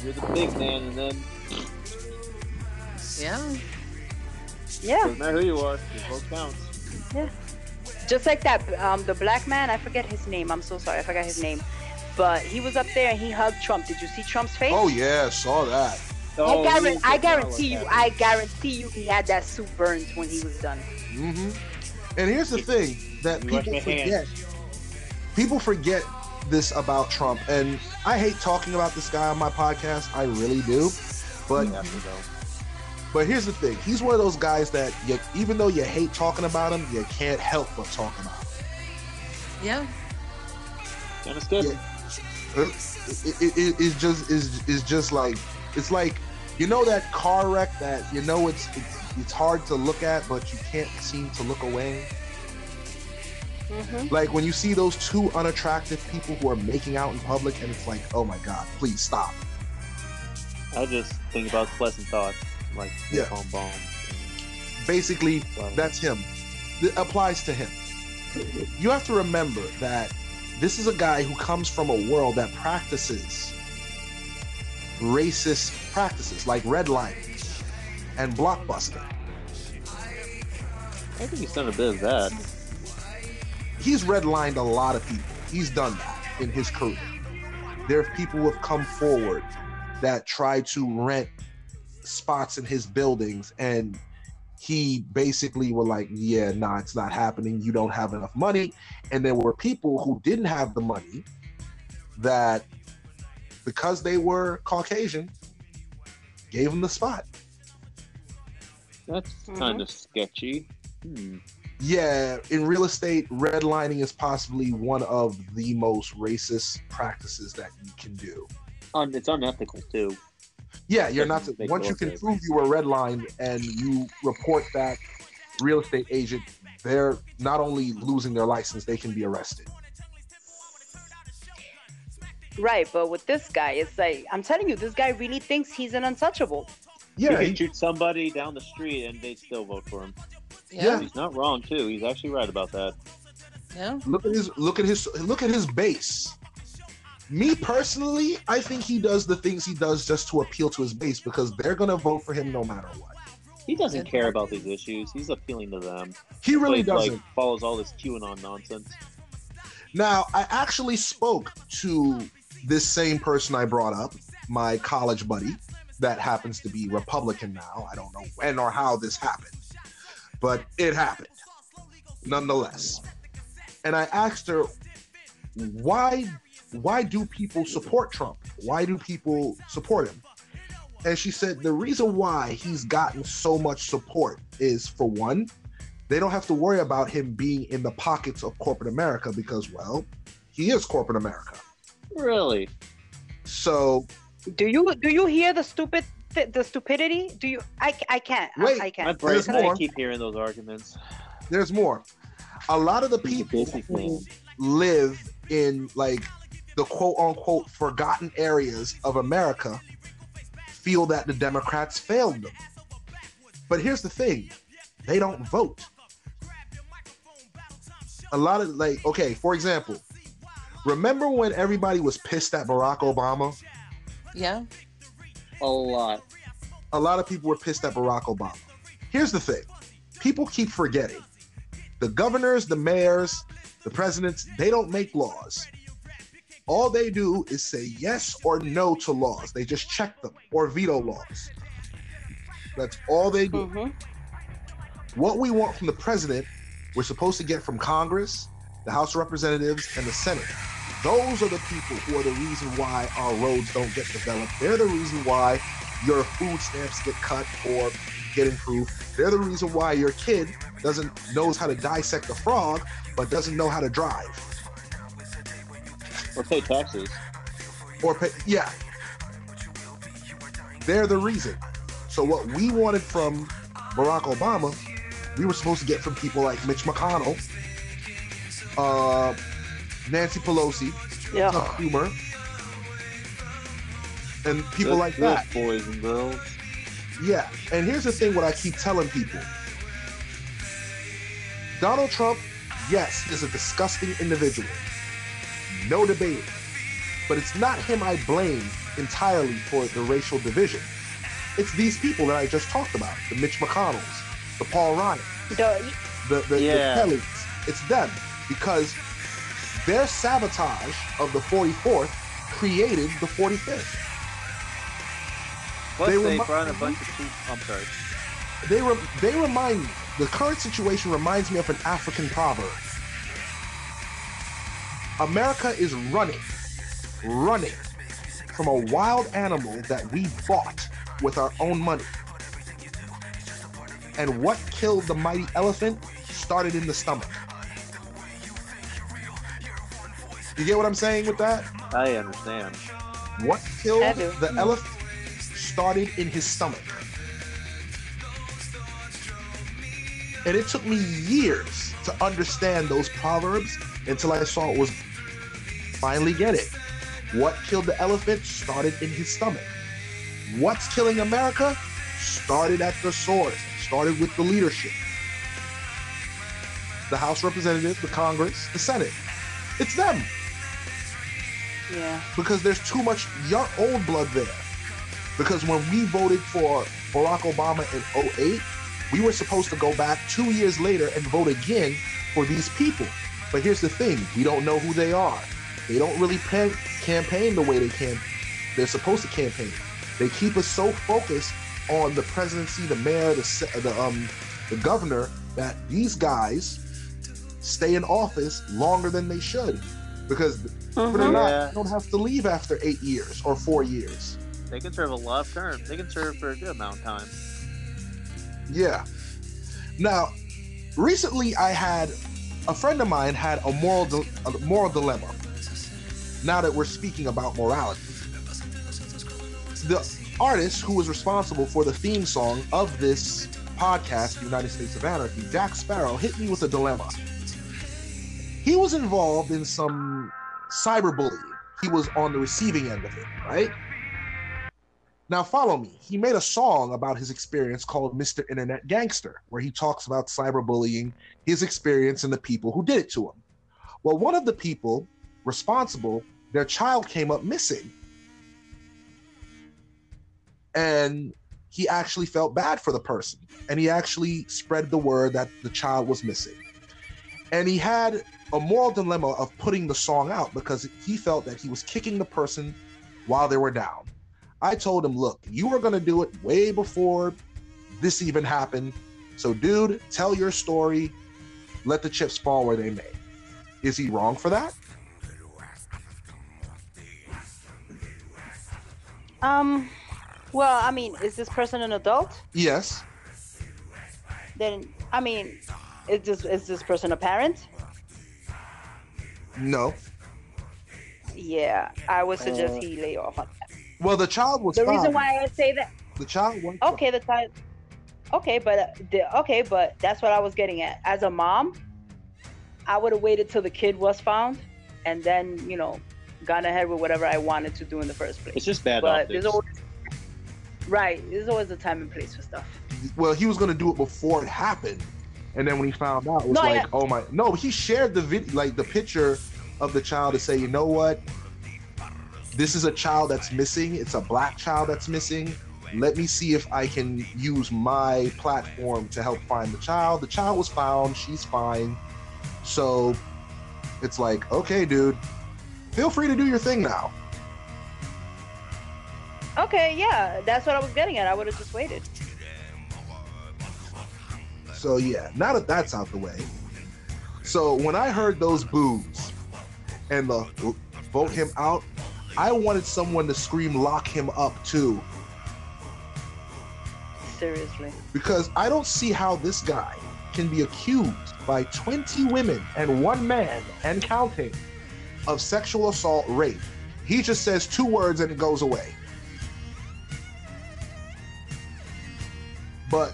[0.03, 1.23] you're the big man, and then
[3.19, 3.55] Yeah.
[4.81, 4.97] Yeah.
[5.03, 7.09] doesn't matter who you are, your vote counts.
[8.09, 10.51] Just like that, um, the black man, I forget his name.
[10.51, 11.61] I'm so sorry, I forgot his name.
[12.17, 13.85] But he was up there and he hugged Trump.
[13.85, 14.73] Did you see Trump's face?
[14.75, 16.01] Oh yeah, saw that.
[16.37, 20.07] Oh, I, guarantee, I guarantee you, Dallas I guarantee you, he had that suit burned
[20.15, 20.79] when he was done.
[21.13, 21.49] Mm-hmm.
[22.17, 24.25] And here's the thing that people forget.
[25.35, 26.03] People forget
[26.49, 30.15] this about Trump, and I hate talking about this guy on my podcast.
[30.15, 30.89] I really do.
[31.47, 32.38] But You have to go.
[33.13, 36.13] But here's the thing: he's one of those guys that you, even though you hate
[36.13, 38.47] talking about him, you can't help but talk about him.
[39.63, 39.87] Yeah.
[41.23, 41.51] Kind of.
[41.51, 41.77] Yeah.
[42.55, 45.37] It, it, it, it's just is is just like
[45.75, 46.15] it's like
[46.57, 50.27] you know that car wreck that you know it's, it's it's hard to look at,
[50.27, 52.05] but you can't seem to look away.
[53.67, 54.13] Mm-hmm.
[54.13, 57.69] Like when you see those two unattractive people who are making out in public, and
[57.69, 59.33] it's like, oh my god, please stop.
[60.75, 62.37] I just think about pleasant thoughts,
[62.75, 63.29] like Yeah.
[63.29, 63.71] bomb bomb.
[64.87, 65.43] Basically,
[65.75, 66.23] that's him.
[66.81, 67.69] It applies to him.
[68.79, 70.11] You have to remember that
[70.59, 73.53] this is a guy who comes from a world that practices
[74.99, 77.15] racist practices like redlining
[78.17, 79.01] and blockbuster.
[79.85, 82.31] I think he's done a bit of that.
[83.79, 85.23] He's redlined a lot of people.
[85.49, 86.97] He's done that in his career.
[87.87, 89.43] There are people who have come forward
[90.01, 91.29] that try to rent
[92.01, 93.97] spots in his buildings and
[94.59, 97.61] he basically were like, yeah, nah, it's not happening.
[97.61, 98.73] You don't have enough money.
[99.11, 101.23] And there were people who didn't have the money
[102.17, 102.65] that,
[103.63, 105.29] because they were Caucasian,
[106.51, 107.25] gave him the spot.
[109.07, 109.57] That's Mhm.
[109.57, 110.67] kind of sketchy.
[111.03, 111.37] Hmm.
[111.79, 117.91] Yeah, in real estate, redlining is possibly one of the most racist practices that you
[117.97, 118.45] can do.
[118.93, 120.17] Un- it's unethical too.
[120.89, 121.39] Yeah, you're not.
[121.45, 122.17] Doesn't once you can okay.
[122.17, 124.97] prove you were redlined and you report that
[125.61, 126.43] real estate agent,
[126.83, 129.67] they're not only losing their license, they can be arrested.
[132.57, 135.93] Right, but with this guy, it's like I'm telling you, this guy really thinks he's
[135.93, 136.67] an untouchable.
[137.15, 140.13] Yeah, you he- can shoot somebody down the street and they still vote for him.
[140.71, 140.99] Yeah.
[140.99, 141.87] He's not wrong too.
[141.87, 142.93] He's actually right about that.
[143.75, 143.99] Yeah.
[144.07, 146.35] look at his look at his look at his base.
[147.29, 150.93] Me personally, I think he does the things he does just to appeal to his
[150.93, 153.15] base because they're gonna vote for him no matter what.
[153.67, 155.11] He doesn't care about these issues.
[155.11, 156.13] He's appealing to them.
[156.41, 157.13] He really But, doesn't.
[157.13, 158.89] Like follows all this QAnon nonsense.
[159.93, 161.51] Now, I actually spoke
[161.81, 162.19] to
[162.65, 164.15] this same person I brought up,
[164.47, 165.55] my college buddy,
[165.99, 167.87] that happens to be Republican now.
[167.91, 169.55] I don't know when or how this happened,
[170.39, 171.27] but it happened
[172.25, 173.01] nonetheless.
[173.83, 174.63] And I asked her,
[175.55, 176.25] why
[176.71, 178.37] why do people support Trump?
[178.63, 180.21] Why do people support him?
[181.05, 185.47] And she said the reason why he's gotten so much support is for one,
[186.09, 189.71] they don't have to worry about him being in the pockets of corporate America because,
[189.71, 190.05] well,
[190.51, 191.53] he is corporate America.
[192.15, 192.67] Really?
[193.45, 194.05] So
[194.55, 197.29] Do you do you hear the stupid th- the stupidity?
[197.39, 197.61] Do you?
[197.79, 198.51] I, I can't.
[198.57, 199.19] I- Wait, I, My can't.
[199.19, 200.97] brain, There's I keep hearing those arguments.
[201.49, 202.03] there's more.
[202.67, 204.21] A lot of the people Disney who
[204.57, 205.17] live
[205.49, 206.23] in like
[206.79, 209.81] the quote unquote forgotten areas of America
[210.69, 212.53] feel that the Democrats failed them.
[213.67, 214.49] But here's the thing
[215.05, 215.83] they don't vote.
[218.31, 220.01] A lot of like, okay, for example,
[220.85, 223.61] remember when everybody was pissed at Barack Obama?
[224.33, 224.63] Yeah.
[225.59, 226.23] A lot.
[226.93, 228.57] a lot of people were pissed at Barack Obama.
[229.11, 229.63] Here's the thing
[230.21, 231.21] people keep forgetting
[231.99, 233.43] the governors, the mayors,
[233.83, 235.67] the presidents, they don't make laws.
[236.69, 239.51] All they do is say yes or no to laws.
[239.51, 241.49] They just check them or veto laws.
[242.77, 243.65] That's all they do.
[243.65, 243.91] Mhm.
[245.15, 246.45] What we want from the president,
[246.95, 248.49] we're supposed to get from Congress,
[248.85, 250.45] the House of Representatives, and the Senate.
[251.03, 254.51] Those are the people who are the reason why our roads don't get developed.
[254.61, 255.59] They're the reason why
[256.05, 257.89] your food stamps get cut or
[258.35, 258.91] get improved.
[259.17, 262.85] They're the reason why your kid doesn't knows how to dissect a frog
[263.15, 264.29] but doesn't know how to drive.
[266.35, 267.09] Or pay taxes.
[268.03, 268.71] or pay, yeah.
[270.85, 271.55] They're the reason.
[272.07, 273.45] So what we wanted from
[273.95, 274.75] Barack Obama,
[275.37, 277.37] we were supposed to get from people like Mitch McConnell,
[278.77, 279.35] uh,
[280.09, 280.91] Nancy Pelosi,
[281.33, 281.51] Yeah.
[281.51, 282.11] Chuck Schumer,
[284.45, 285.51] and people Good- like that.
[285.53, 286.35] Boys and girls.
[287.21, 289.39] Yeah, and here's the thing: what I keep telling people:
[291.81, 292.39] Donald Trump,
[292.89, 294.67] yes, is a disgusting individual,
[295.87, 296.43] no debate.
[297.27, 298.63] But it's not him I blame
[298.97, 300.81] entirely for the racial division.
[301.57, 305.19] It's these people that I just talked about: the Mitch McConnells, the Paul Ryan,
[305.49, 305.55] The-
[306.29, 306.95] the the, Yeah.
[306.95, 307.45] the Kellys.
[307.67, 308.09] It's them
[308.47, 308.95] because
[309.85, 312.09] their sabotage of the 44th
[312.51, 313.95] created the 45th.
[315.97, 317.31] Plus, They they, remi- brought a bunch of people.
[317.49, 317.83] I'm sorry.
[318.69, 322.71] they re- they remind me the current situation reminds me of an African proverb.
[325.19, 326.39] America is running,
[327.25, 327.73] running
[328.55, 330.87] from a wild animal that we bought
[331.21, 332.05] with our own money.
[334.17, 337.27] And what killed the mighty elephant started in the stomach.
[340.57, 341.65] You get what I'm saying with that?
[341.93, 342.75] I understand.
[343.41, 345.01] What killed the elephant
[345.41, 346.79] started in his stomach.
[350.45, 353.77] And it took me years to understand those proverbs
[354.07, 354.91] until I saw it was
[355.99, 356.69] finally get it.
[357.33, 359.63] What killed the elephant started in his stomach.
[360.57, 361.77] What's killing America
[362.19, 364.91] started at the source, started with the leadership.
[367.09, 369.13] The House Representatives, the Congress, the Senate.
[369.79, 370.21] It's them
[371.93, 372.21] yeah.
[372.35, 374.45] because there's too much young old blood there.
[375.37, 378.61] Because when we voted for Barack Obama in 08,
[379.13, 381.95] we were supposed to go back two years later and vote again
[382.33, 383.05] for these people.
[383.51, 385.39] But here's the thing: we don't know who they are.
[385.89, 386.71] They don't really pan-
[387.01, 388.17] campaign the way they can.
[388.77, 389.71] They're supposed to campaign.
[390.19, 391.51] They keep us so focused
[391.89, 394.29] on the presidency, the mayor, the the um
[394.69, 396.79] the governor that these guys
[397.59, 399.81] stay in office longer than they should.
[400.27, 400.59] Because
[400.93, 401.49] but they're not.
[401.49, 401.65] Yeah.
[401.67, 404.37] They don't have to leave after eight years or four years.
[404.69, 405.89] They can serve a lot of terms.
[405.89, 407.27] They can serve for a good amount of time.
[408.71, 409.05] Yeah.
[409.97, 410.29] Now,
[410.95, 412.09] recently I had
[412.67, 415.33] a friend of mine had a moral di- a moral dilemma.
[416.43, 418.01] Now that we're speaking about morality,
[419.87, 423.47] the artist who was responsible for the theme song of this
[423.77, 427.09] podcast, United States of Anarchy, Jack Sparrow, hit me with a dilemma.
[428.63, 430.31] He was involved in some
[430.71, 431.51] cyberbullying.
[431.81, 433.71] He was on the receiving end of it, right?
[435.27, 435.91] Now, follow me.
[436.01, 438.43] He made a song about his experience called Mr.
[438.49, 441.11] Internet Gangster, where he talks about cyberbullying,
[441.45, 443.43] his experience, and the people who did it to him.
[444.03, 445.07] Well, one of the people
[445.45, 447.91] responsible, their child came up missing.
[450.75, 451.33] And
[451.69, 453.39] he actually felt bad for the person.
[453.69, 456.55] And he actually spread the word that the child was missing.
[457.51, 461.59] And he had a moral dilemma of putting the song out because he felt that
[461.59, 462.73] he was kicking the person
[463.27, 464.05] while they were down.
[464.61, 467.33] I told him, look, you were going to do it way before
[468.01, 468.93] this even happened.
[469.37, 471.11] So, dude, tell your story.
[471.85, 473.11] Let the chips fall where they may.
[473.83, 474.73] Is he wrong for that?
[479.41, 479.89] Um.
[480.51, 482.41] Well, I mean, is this person an adult?
[482.53, 483.03] Yes.
[484.57, 485.59] Then, I mean,
[486.07, 487.67] is this is this person a parent?
[489.57, 489.93] No.
[491.35, 493.77] Yeah, I would suggest Uh, he lay off on that.
[494.01, 497.19] Well, the child was The reason why I say that, the child was okay, the
[497.19, 497.51] child.
[498.33, 500.99] okay, but uh, the, okay, but that's what I was getting at.
[501.05, 501.73] As a mom,
[502.87, 504.57] I would have waited till the kid was found,
[505.05, 505.99] and then you know,
[506.45, 508.55] gone ahead with whatever I wanted to do in the first place.
[508.55, 509.31] It's just bad but optics.
[509.31, 509.69] there's always
[510.87, 511.21] right.
[511.29, 512.65] There's always a time and place for stuff.
[513.15, 515.01] well, he was going to do it before it happened.
[515.55, 516.85] And then when he found out, it was No, like, yeah.
[516.93, 517.23] oh my.
[517.31, 519.37] No, he shared the video, like the picture
[519.81, 521.19] of the child to say, you know what?
[522.55, 523.95] This is a child that's missing.
[523.95, 525.53] It's a black child that's missing.
[525.95, 530.21] Let me see if I can use my platform to help find the child.
[530.21, 531.15] The child was found.
[531.17, 531.97] She's fine.
[532.63, 533.15] So
[534.03, 535.17] it's like, okay, dude,
[535.91, 537.11] feel free to do your thing now.
[539.57, 541.27] Okay, yeah, that's what I was getting at.
[541.27, 542.01] I would have just waited.
[544.73, 546.37] So yeah, now that that's out the way.
[547.43, 549.33] So when I heard those boos
[550.09, 550.47] and the
[551.11, 551.83] vote him out,
[552.37, 555.01] I wanted someone to scream lock him up too.
[557.37, 557.91] Seriously.
[558.13, 559.95] Because I don't see how this guy
[560.33, 561.13] can be accused
[561.45, 564.53] by 20 women and one man and counting
[565.29, 566.57] of sexual assault, rape.
[567.05, 568.93] He just says two words and it goes away.
[572.89, 573.13] But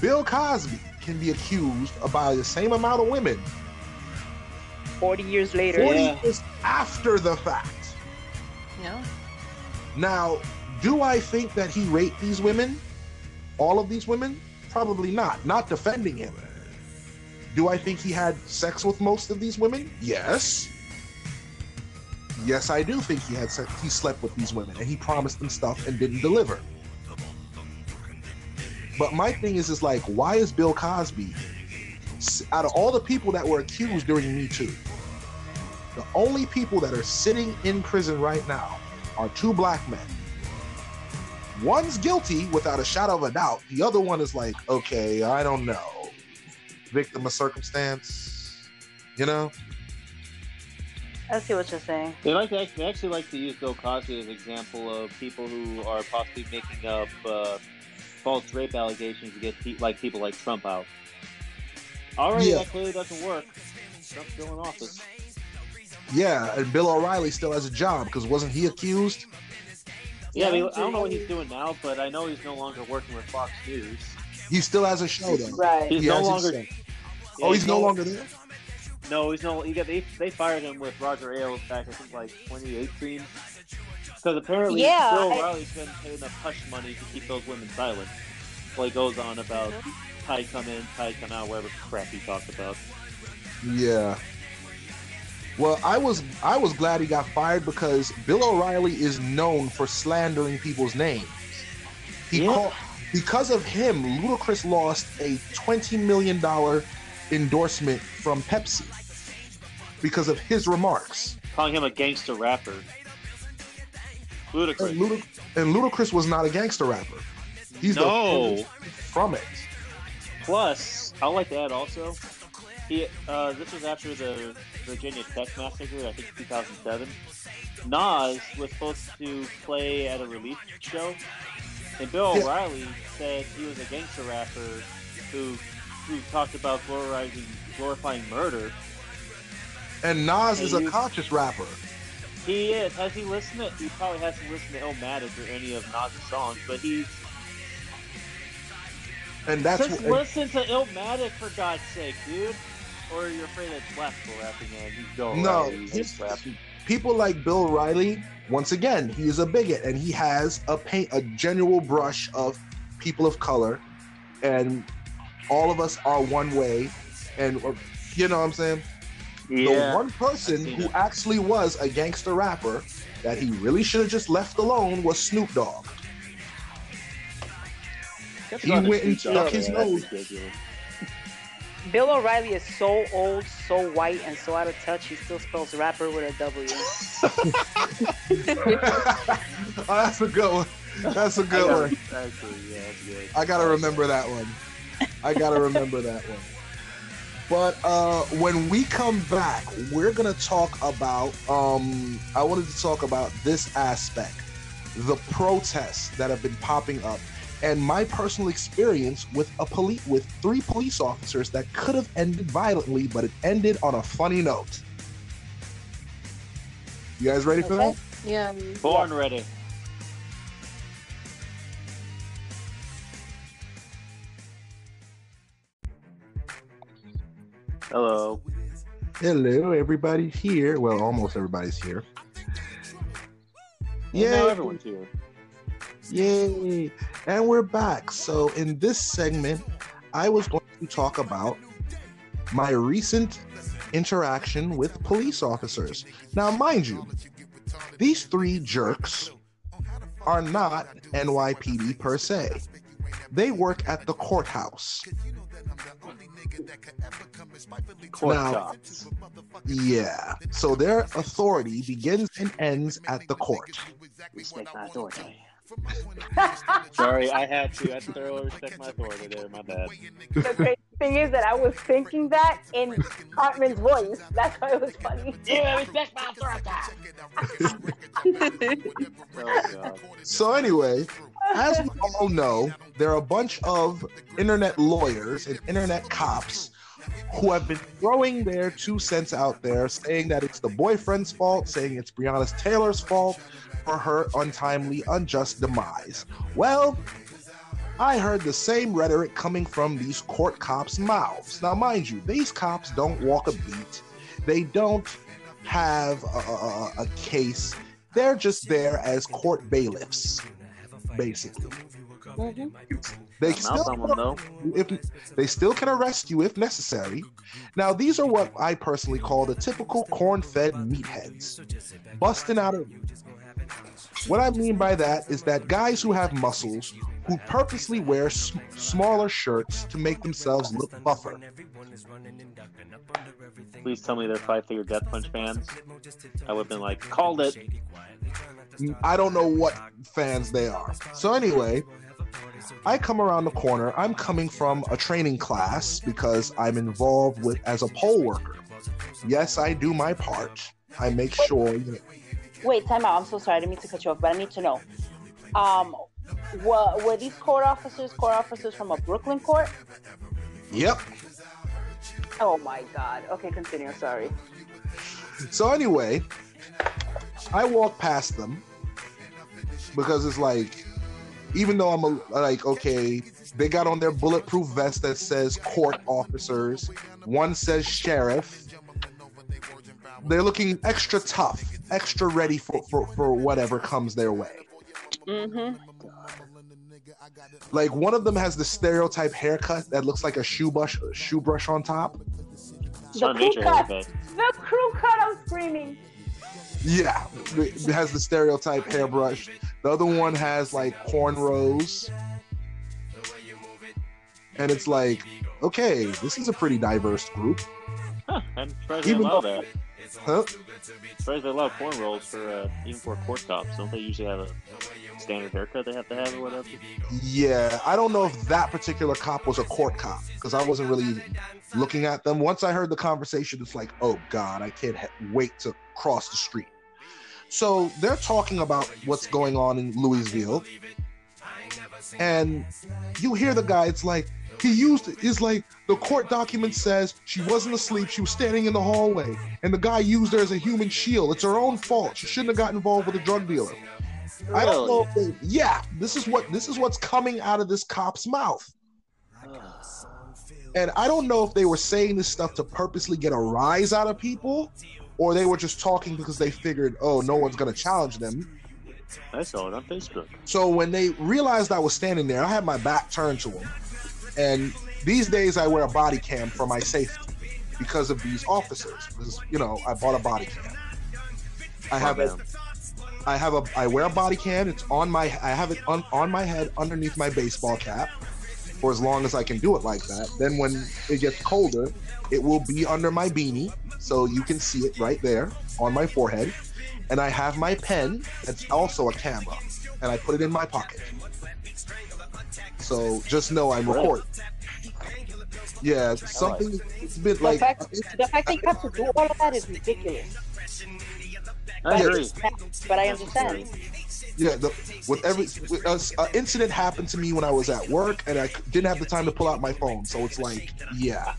[0.00, 3.40] Bill Cosby can be accused by the same amount of women
[5.00, 5.82] 40 years later.
[5.82, 6.22] 40 Yeah.
[6.22, 7.68] years after the fact.
[8.82, 9.02] Yeah.
[9.96, 10.38] Now,
[10.80, 12.80] do I think that he raped these women?
[13.58, 14.40] All of these women?
[14.70, 15.44] Probably not.
[15.44, 16.34] Not defending him.
[17.54, 19.90] Do I think he had sex with most of these women?
[20.00, 20.68] Yes.
[22.44, 23.50] Yes, I do think he had.
[23.82, 26.60] He slept with these women and he promised them stuff and didn't deliver.
[28.98, 31.34] But my thing is, is like, why is Bill Cosby,
[32.52, 34.72] out of all the people that were accused during Me Too,
[35.94, 38.78] the only people that are sitting in prison right now
[39.18, 40.06] are two black men.
[41.62, 43.62] One's guilty without a shadow of a doubt.
[43.70, 46.10] The other one is like, okay, I don't know.
[46.90, 48.68] Victim of circumstance,
[49.16, 49.50] you know?
[51.30, 52.14] I see what you're saying.
[52.22, 55.46] They like to, they actually like to use Bill Cosby as an example of people
[55.48, 57.58] who are possibly making up uh,
[58.22, 60.86] false rape allegations to get pe- like people like Trump out.
[62.16, 62.58] Already, Yeah.
[62.58, 63.44] that clearly doesn't work.
[64.08, 65.00] Trump's still in office.
[66.14, 69.26] Yeah, and Bill O'Reilly still has a job because wasn't he accused?
[70.32, 72.54] Yeah, I, mean, I don't know what he's doing now, but I know he's no
[72.54, 73.98] longer working with Fox News.
[74.50, 75.56] He still has a show though.
[75.56, 75.90] Right.
[75.90, 76.52] He's He no longer.
[76.52, 76.64] yeah,
[77.42, 78.24] oh, he's no longer there.
[79.10, 79.60] No, he's no.
[79.62, 83.22] He got they, they fired him with Roger Ailes back I think like 2018.
[84.06, 87.68] Because apparently Yeah, Bill I- O'Reilly's been paying enough hush money to keep those women
[87.70, 88.08] silent.
[88.76, 89.90] Well, he goes on about mm-hmm.
[90.26, 92.76] Tide come in, Tide come out, whatever crap he talked about.
[93.64, 94.18] Yeah.
[95.58, 99.86] Well, I was I was glad he got fired because Bill O'Reilly is known for
[99.86, 101.26] slandering people's names.
[102.30, 102.52] He Yeah.
[102.54, 102.72] called
[103.12, 106.84] because of him, Ludacris lost a twenty million dollar
[107.30, 108.84] endorsement from Pepsi
[110.06, 111.36] because of his remarks.
[111.56, 112.70] Calling him a gangster rapper.
[112.70, 114.96] And, Ludacris.
[114.96, 115.26] Ludic-
[115.56, 117.18] and Ludacris was not a gangster rapper.
[117.80, 118.56] He's No.
[118.58, 119.42] the from it.
[120.44, 122.14] Plus, I'd like to add also,
[122.88, 127.08] he uh, this was after the Virginia Tech massacre, I think 2007.
[127.86, 131.14] Nas was supposed to play at a relief show,
[131.98, 132.44] and Bill Yeah.
[132.44, 132.86] O'Reilly
[133.18, 134.82] said he was a gangster rapper
[135.32, 135.56] who
[136.06, 137.32] who talked about glorifying
[137.76, 138.70] glorifying murder.
[140.02, 141.66] And Nas is a conscious rapper.
[142.44, 142.94] He is.
[142.94, 143.70] Has he listened to?
[143.82, 147.08] He probably hasn't listened to Illmatic or any of Nas' songs, but he's
[149.48, 152.54] And that's just what, listen to Illmatic for God's sake, dude.
[153.14, 156.38] Or you're afraid that black people rapping and he's Bill No, O'Reilly, he hates rap.
[156.86, 161.08] people like Bill Riley, once again, he is a bigot and he has a paint
[161.12, 162.58] a general brush of
[162.98, 163.80] people of color,
[164.42, 164.84] and
[165.50, 166.90] all of us are one way,
[167.38, 167.62] and
[168.14, 168.82] you know what I'm saying.
[169.48, 170.94] The one person who it.
[170.94, 172.82] actually was a gangster rapper
[173.22, 175.86] that he really should have just left alone was Snoop Dogg.
[178.50, 180.10] That's he went and stuck his nose.
[180.10, 180.52] ridiculous.
[181.92, 185.06] Bill O'Reilly is so old, so white, and so out of touch.
[185.06, 186.68] He still spells rapper with a W.
[189.78, 190.66] oh, that's a good one.
[191.14, 191.96] That's a good one.
[192.12, 193.28] Actually, yeah, that's good.
[193.36, 194.46] I gotta remember that one.
[195.22, 196.38] I gotta remember that one.
[197.48, 201.32] But uh, when we come back, we're gonna talk about.
[201.48, 204.34] Um, I wanted to talk about this aspect,
[204.96, 207.20] the protests that have been popping up,
[207.62, 212.50] and my personal experience with a police with three police officers that could have ended
[212.50, 214.82] violently, but it ended on a funny note.
[217.20, 217.96] You guys ready for that?
[218.24, 218.52] Yeah.
[218.82, 219.44] Born ready.
[227.90, 228.40] Hello.
[229.20, 230.80] Hello, everybody here.
[230.80, 232.02] Well, almost everybody's here.
[234.12, 234.44] Yeah.
[234.44, 235.08] Yeah, everyone's here.
[236.10, 236.90] Yay!
[237.28, 238.10] And we're back.
[238.10, 239.62] So, in this segment,
[240.12, 241.58] I was going to talk about
[242.52, 243.38] my recent
[243.92, 246.06] interaction with police officers.
[246.34, 247.06] Now, mind you,
[247.98, 249.30] these three jerks
[250.22, 252.60] are not NYPD per se,
[253.30, 255.02] they work at the courthouse.
[258.12, 259.06] Court Now- cops.
[259.64, 260.34] Yeah.
[260.50, 263.78] So, their authority begins and ends at the court.
[264.34, 265.36] Respect my authority.
[266.92, 267.90] Sorry, I had to.
[267.90, 269.48] I had to thoroughly respect my authority there.
[269.48, 269.88] My bad.
[270.34, 272.94] the crazy thing is that I was thinking that in
[273.32, 274.20] Cartman's voice.
[274.32, 275.34] That's why it was funny.
[275.46, 276.70] Yeah, respect my authority.
[279.38, 281.06] Oh, So anyway,
[281.54, 284.04] as we all know, there are a bunch of
[284.38, 286.70] internet lawyers and internet cops
[287.34, 291.68] who have been throwing their two cents out there, saying that it's the boyfriend's fault,
[291.68, 293.38] saying it's Breonna Taylor's fault
[293.84, 296.26] for her untimely, unjust demise.
[296.54, 296.98] Well,
[297.98, 301.62] I heard the same rhetoric coming from these court cops' mouths.
[301.62, 304.02] Now, mind you, these cops don't walk a beat.
[304.44, 305.06] They don't
[305.64, 307.74] have a, a, a case.
[308.14, 310.42] They're just there as court bailiffs,
[311.16, 311.70] basically.
[312.36, 314.86] They Mouth still on them, if
[315.36, 317.22] they still can arrest you if necessary.
[317.76, 321.60] Now, these are what I personally call the typical corn-fed meatheads,
[322.18, 322.86] busting out of.
[324.26, 326.94] What I mean by that is that guys who have muscles
[327.26, 331.38] who purposely wear s- smaller shirts to make themselves look buffer.
[333.82, 335.66] Please tell me they're Five Finger Death Punch fans.
[336.48, 337.56] I would have been like, called it.
[338.78, 339.78] Mm, I don't know what
[340.14, 340.92] fans they are.
[341.14, 341.82] So anyway,
[342.84, 343.92] I come around the corner.
[343.96, 348.56] I'm coming from a training class because I'm involved with as a poll worker.
[349.26, 350.72] Yes, I do my part.
[350.98, 351.78] I make sure.
[351.78, 351.98] Know,
[352.64, 353.20] Wait, time out.
[353.20, 353.58] I'm so sorry.
[353.58, 354.80] I didn't mean to cut you off, but I need to know.
[355.54, 355.96] Um,
[356.64, 359.68] were, were these court officers court officers from a Brooklyn court?
[360.72, 360.98] yep.
[362.40, 363.22] Oh my God.
[363.30, 363.92] Okay, continue.
[363.92, 364.30] Sorry.
[365.50, 366.22] So anyway,
[367.52, 368.62] I walk past them
[369.94, 370.84] because it's like,
[371.56, 373.22] even though I'm a, like, okay,
[373.56, 376.90] they got on their bulletproof vest that says court officers.
[377.24, 378.66] One says sheriff.
[380.26, 384.66] They're looking extra tough, extra ready for, for, for whatever comes their way.
[385.26, 385.76] Mm-hmm.
[387.72, 391.40] Like one of them has the stereotype haircut that looks like a shoe brush, shoe
[391.40, 392.18] brush on top.
[393.12, 393.88] The crew cut.
[393.88, 395.18] The crew cut.
[395.20, 395.96] I'm screaming.
[396.86, 397.26] Yeah,
[397.56, 399.48] it has the stereotype hairbrush.
[399.82, 402.10] The other one has like cornrows.
[404.56, 405.22] And it's like,
[405.62, 407.60] okay, this is a pretty diverse group.
[408.28, 409.64] Huh, I'm surprised they Even allow though- that.
[410.20, 410.44] Huh?
[411.18, 413.76] Surprised they allow corn rolls for uh, even for court cops.
[413.76, 414.48] Don't they usually have a
[415.18, 416.68] standard haircut they have to have or whatever?
[417.22, 420.88] Yeah, I don't know if that particular cop was a court cop because I wasn't
[420.90, 421.20] really
[421.74, 422.38] looking at them.
[422.38, 426.28] Once I heard the conversation, it's like, oh God, I can't ha- wait to cross
[426.28, 426.68] the street.
[427.48, 430.64] So they're talking about what's going on in Louisville,
[432.18, 432.64] and
[433.20, 433.86] you hear the guy.
[433.86, 434.28] It's like
[434.60, 438.08] he used it's like the court document says she wasn't asleep.
[438.08, 441.32] She was standing in the hallway, and the guy used her as a human shield.
[441.32, 442.16] It's her own fault.
[442.16, 443.72] She shouldn't have got involved with a drug dealer.
[444.54, 445.06] I don't know.
[445.08, 448.68] If they, yeah, this is what this is what's coming out of this cop's mouth.
[450.74, 453.94] And I don't know if they were saying this stuff to purposely get a rise
[453.94, 454.70] out of people,
[455.18, 458.58] or they were just talking because they figured, oh, no one's gonna challenge them.
[459.32, 460.26] I saw it on Facebook.
[460.44, 463.68] So when they realized I was standing there, I had my back turned to them.
[464.36, 464.74] And
[465.04, 467.34] these days I wear a body cam for my safety
[467.78, 469.06] because of these officers.
[469.08, 470.74] Because you know, I bought a body cam.
[471.92, 472.36] I have a,
[473.26, 474.68] I have a I wear a body cam.
[474.68, 478.10] It's on my I have it on, on my head underneath my baseball cap
[478.80, 480.28] for as long as I can do it like that.
[480.38, 481.92] Then when it gets colder,
[482.30, 486.06] it will be under my beanie so you can see it right there on my
[486.06, 486.52] forehead.
[487.10, 489.56] And I have my pen that's also a camera
[490.02, 491.00] and I put it in my pocket.
[492.78, 494.26] So just know I'm recording.
[495.82, 499.26] Yeah, something it's been The like fact, the fact that you have to do all
[499.26, 500.36] of that is ridiculous.
[501.84, 502.28] I But, agree.
[502.88, 503.68] but I understand.
[504.36, 504.68] Yeah, the,
[505.08, 508.38] with every with us, uh, incident happened to me when I was at work, and
[508.38, 510.04] I didn't have the time to pull out my phone.
[510.04, 511.34] So it's like, yeah,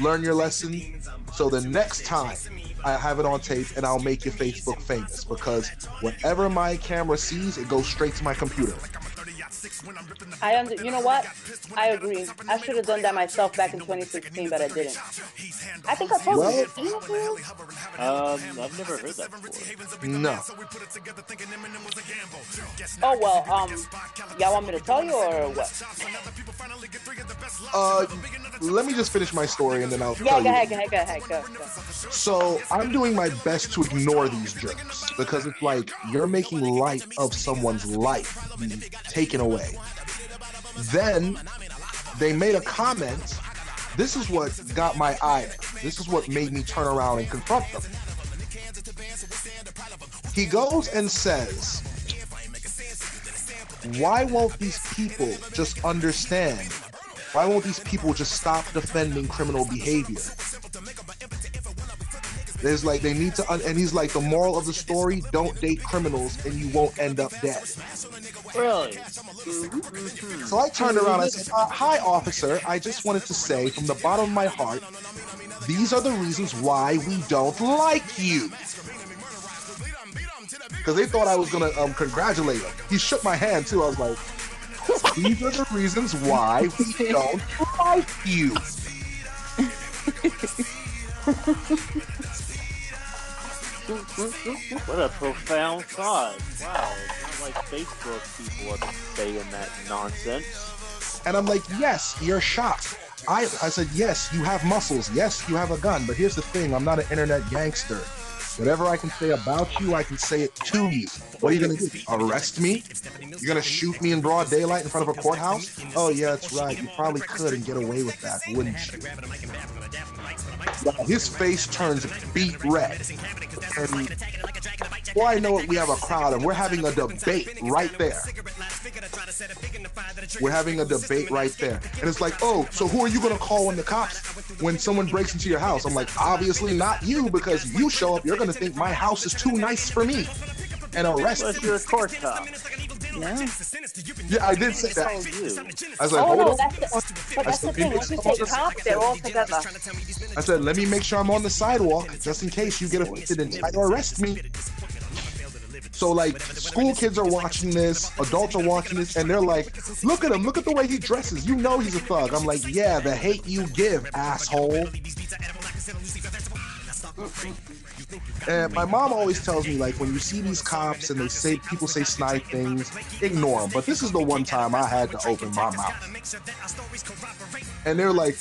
[0.00, 1.00] learn your lesson.
[1.32, 2.36] So the next time
[2.84, 5.68] I have it on tape, and I'll make your Facebook famous because
[6.00, 8.74] whatever my camera sees, it goes straight to my computer.
[10.42, 11.26] I under, you know what?
[11.76, 12.26] I agree.
[12.48, 14.98] I should have done that myself back in 2016, but I didn't.
[15.88, 16.66] I think I told Well- you.
[16.76, 17.44] Didn't I tell you?
[17.98, 20.08] Um, I've never heard that before.
[20.08, 20.40] No,
[23.02, 23.70] Oh well, um,
[24.38, 25.82] y'all want me to tell you or what?
[27.72, 28.06] uh,
[28.60, 30.54] let me just finish my story, and then I'll Yeah, tell go you.
[30.54, 31.42] ahead, go ahead, go ahead, go.
[31.42, 32.10] go.
[32.10, 37.04] So I'm doing my best to ignore these jerks because it's like you're making light
[37.18, 38.38] of someone's life
[39.08, 39.53] taken away.
[40.92, 41.38] Then
[42.18, 43.38] they made a comment.
[43.96, 45.52] This is what got my ire.
[45.82, 47.82] This is what made me turn around and confront them.
[50.34, 51.82] He goes and says,
[53.98, 56.72] Why won't these people just understand?
[57.32, 60.20] Why won't these people just stop defending criminal behavior?
[62.64, 65.54] There's like they need to, un- and he's like the moral of the story: don't
[65.60, 67.62] date criminals, and you won't end up dead.
[68.56, 68.92] Really?
[70.46, 71.20] So I turned around.
[71.20, 72.58] I said, uh, "Hi, officer.
[72.66, 74.82] I just wanted to say, from the bottom of my heart,
[75.66, 78.48] These are the reasons why we don't like you.
[80.70, 82.72] Because they thought I was gonna um, congratulate him.
[82.88, 83.82] He shook my hand too.
[83.82, 84.16] I was like,
[85.16, 87.42] these are the reasons why we don't
[87.78, 88.56] like you.
[93.86, 96.38] What a profound thought.
[96.62, 101.20] Wow, it's not like Facebook people are saying that nonsense.
[101.26, 102.96] And I'm like, yes, you're shot.
[103.28, 105.10] I, I said, yes, you have muscles.
[105.12, 106.06] Yes, you have a gun.
[106.06, 107.98] But here's the thing I'm not an internet gangster.
[108.56, 111.06] Whatever I can say about you, I can say it to you.
[111.44, 112.00] What are you to do?
[112.08, 112.82] Arrest me?
[113.42, 115.78] You're to shoot me in broad daylight in front of a courthouse?
[115.94, 116.80] Oh, yeah, that's right.
[116.80, 118.98] You probably could and get away with that, wouldn't you?
[120.86, 122.92] Well, his face turns beet red.
[123.76, 127.92] And before I know it, we have a crowd and we're having a debate right
[127.98, 128.22] there.
[130.40, 131.78] We're having a debate right there.
[132.00, 134.18] And it's like, oh, so who are you going to call when the cops,
[134.62, 135.84] when someone breaks into your house?
[135.84, 139.26] I'm like, obviously not you because you show up, you're going to think my house
[139.26, 140.26] is too nice for me
[140.96, 141.68] and arrest Unless me.
[141.68, 142.46] you're a court cop.
[143.16, 143.46] Yeah.
[144.28, 145.06] Yeah, I did say that.
[145.08, 146.56] I was like, Oh hold no, on.
[146.56, 147.92] that's the, but that's the thing.
[147.92, 149.54] Once you say cops, they're all together.
[150.36, 153.02] I said, let me make sure I'm on the sidewalk just in case you get
[153.02, 154.40] offended and try to arrest me.
[155.92, 159.66] So like school kids are watching this, adults are watching this, and they're like,
[160.02, 161.46] look at him, look at the way he dresses.
[161.46, 162.34] You know he's a thug.
[162.34, 164.88] I'm like, yeah, the hate you give, asshole.
[168.48, 171.56] And my mom always tells me like when you see these cops and they say
[171.56, 172.92] people say snide things,
[173.22, 173.70] ignore them.
[173.72, 175.94] But this is the one time I had to open my mouth.
[177.86, 178.36] And they're like,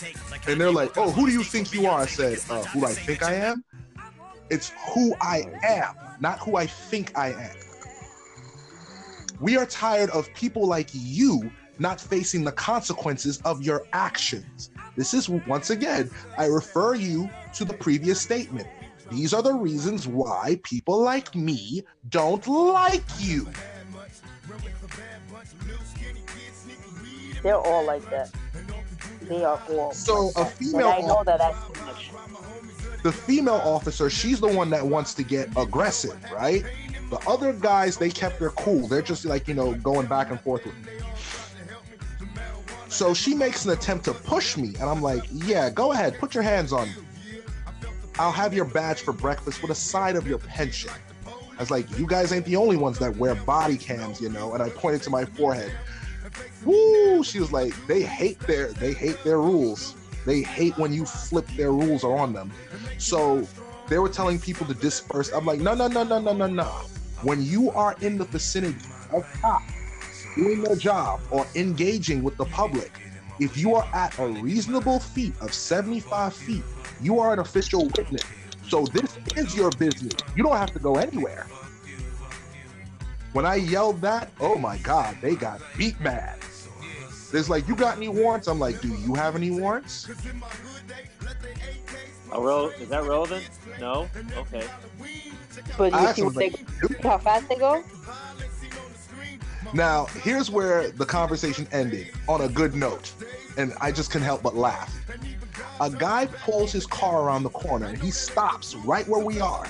[0.47, 2.01] and they're like, oh, who do you think you are?
[2.01, 3.63] I said, uh, who I think I am.
[4.49, 7.55] It's who I am, not who I think I am.
[9.39, 14.69] We are tired of people like you not facing the consequences of your actions.
[14.95, 18.67] This is once again, I refer you to the previous statement.
[19.11, 23.47] These are the reasons why people like me don't like you.
[27.41, 28.31] They're all like that.
[29.23, 29.91] They are all.
[29.93, 32.11] So like a female I know that that's too much.
[33.03, 36.63] the female officer, she's the one that wants to get aggressive, right?
[37.09, 38.87] The other guys, they kept their cool.
[38.87, 40.93] They're just like, you know, going back and forth with me.
[42.87, 46.33] So she makes an attempt to push me, and I'm like, yeah, go ahead, put
[46.33, 46.95] your hands on me.
[48.19, 50.91] I'll have your badge for breakfast with a side of your pension.
[51.27, 54.53] I was like, you guys ain't the only ones that wear body cams, you know,
[54.53, 55.71] and I pointed to my forehead.
[56.63, 57.23] Woo!
[57.23, 59.95] She was like, they hate their they hate their rules.
[60.25, 62.51] They hate when you flip their rules on them.
[62.97, 63.47] So
[63.87, 65.31] they were telling people to disperse.
[65.31, 66.71] I'm like, no, no, no, no, no, no, no.
[67.21, 69.73] When you are in the vicinity of cops
[70.35, 72.91] doing their job or engaging with the public,
[73.39, 76.63] if you are at a reasonable feet of 75 feet,
[77.03, 78.23] you are an official witness.
[78.67, 80.13] So this is your business.
[80.35, 81.45] You don't have to go anywhere.
[83.33, 86.39] When I yelled that, oh my God, they got beat mad.
[87.31, 88.47] There's like, you got any warrants?
[88.47, 90.09] I'm like, do you have any warrants?
[92.31, 93.49] Oh, rel- is that relevant?
[93.79, 94.07] No?
[94.37, 94.67] Okay.
[95.77, 97.83] But you asked see him, what they, like, how fast they go?
[99.73, 103.11] Now, here's where the conversation ended on a good note,
[103.57, 104.93] and I just couldn't help but laugh.
[105.79, 109.67] A guy pulls his car around the corner and he stops right where we are.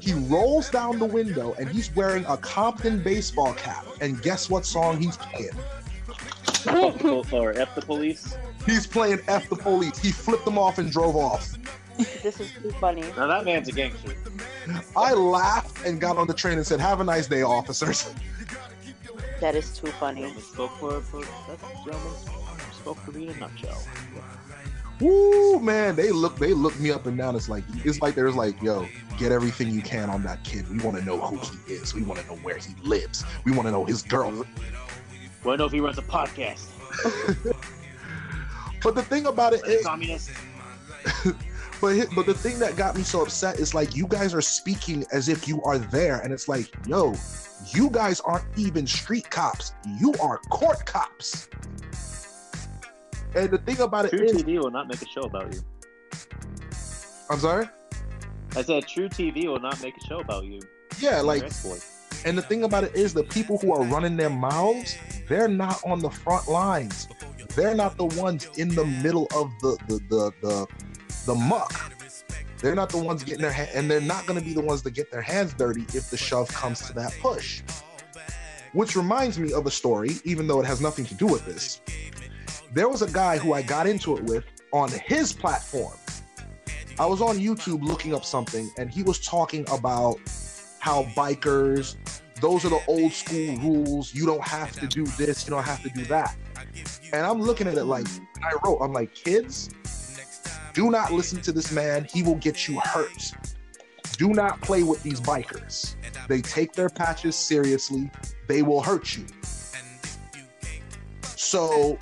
[0.00, 3.86] He rolls down the window and he's wearing a Compton baseball cap.
[4.00, 5.52] And guess what song he's playing?
[6.44, 8.36] Fuck the pol- or F the police.
[8.66, 9.98] He's playing F the police.
[9.98, 11.54] He flipped them off and drove off.
[12.22, 13.02] This is too funny.
[13.16, 14.14] Now that man's a gangster.
[14.96, 18.12] I laughed and got on the train and said, Have a nice day, officers.
[19.40, 20.22] That is too funny.
[20.22, 22.12] Gentleman spoke for, for that's gentleman
[22.72, 23.82] spoke for me in a nutshell.
[25.00, 27.34] Woo, man, they look they look me up and down.
[27.36, 28.86] It's like it's like there's like, yo,
[29.18, 30.68] get everything you can on that kid.
[30.70, 31.94] We want to know who he is.
[31.94, 33.24] We want to know where he lives.
[33.44, 34.30] We want to know his girl.
[34.30, 34.46] We want
[35.44, 36.70] to know if he runs a podcast?
[38.84, 40.30] But the thing about it is, Communist.
[41.80, 45.06] but but the thing that got me so upset is like you guys are speaking
[45.10, 47.14] as if you are there, and it's like, yo,
[47.74, 49.72] you guys aren't even street cops.
[49.98, 51.48] You are court cops.
[53.34, 55.60] And the thing about it True is, TV will not make a show about you.
[57.30, 57.68] I'm sorry.
[58.56, 60.60] I said truTV will not make a show about you.
[61.00, 61.50] Yeah, like.
[62.24, 64.96] And the thing about it is, the people who are running their mouths,
[65.28, 67.08] they're not on the front lines.
[67.54, 70.66] They're not the ones in the middle of the the the the,
[71.26, 71.92] the muck.
[72.58, 74.82] They're not the ones getting their hand, and they're not going to be the ones
[74.82, 77.62] that get their hands dirty if the shove comes to that push.
[78.72, 81.80] Which reminds me of a story, even though it has nothing to do with this.
[82.74, 85.96] There was a guy who I got into it with on his platform.
[86.98, 90.18] I was on YouTube looking up something, and he was talking about
[90.80, 91.94] how bikers,
[92.40, 94.12] those are the old school rules.
[94.12, 96.34] You don't have to do this, you don't have to do that.
[97.12, 98.08] And I'm looking at it like
[98.42, 99.70] I wrote, I'm like, kids,
[100.72, 102.08] do not listen to this man.
[102.12, 103.34] He will get you hurt.
[104.18, 105.94] Do not play with these bikers.
[106.26, 108.10] They take their patches seriously.
[108.48, 109.26] They will hurt you.
[111.36, 111.98] So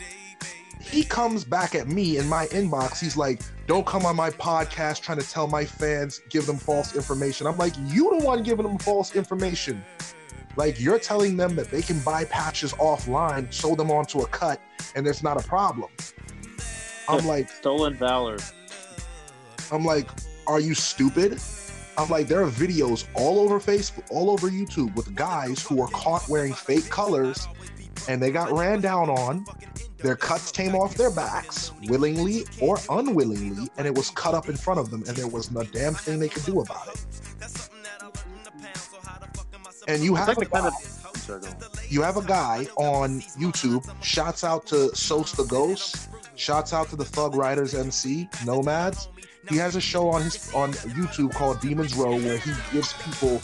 [0.92, 3.00] he comes back at me in my inbox.
[3.00, 6.94] He's like, don't come on my podcast trying to tell my fans, give them false
[6.94, 7.46] information.
[7.46, 9.82] I'm like, you the one giving them false information.
[10.56, 14.60] Like you're telling them that they can buy patches offline, sew them onto a cut,
[14.94, 15.90] and it's not a problem.
[17.08, 18.36] I'm like, Stolen valor.
[19.70, 20.10] I'm like,
[20.46, 21.40] are you stupid?
[21.96, 25.88] I'm like, there are videos all over Facebook, all over YouTube with guys who are
[25.88, 27.48] caught wearing fake colors
[28.08, 29.44] and they got ran down on.
[30.02, 34.56] Their cuts came off their backs, willingly or unwillingly, and it was cut up in
[34.56, 37.06] front of them, and there was no damn thing they could do about it.
[39.88, 43.84] And you have like a kind guy, of you have a guy on YouTube.
[44.02, 46.08] Shouts out to Sos the Ghost.
[46.34, 49.08] Shouts out to the Thug Riders MC Nomads.
[49.48, 53.40] He has a show on his on YouTube called Demons Row where he gives people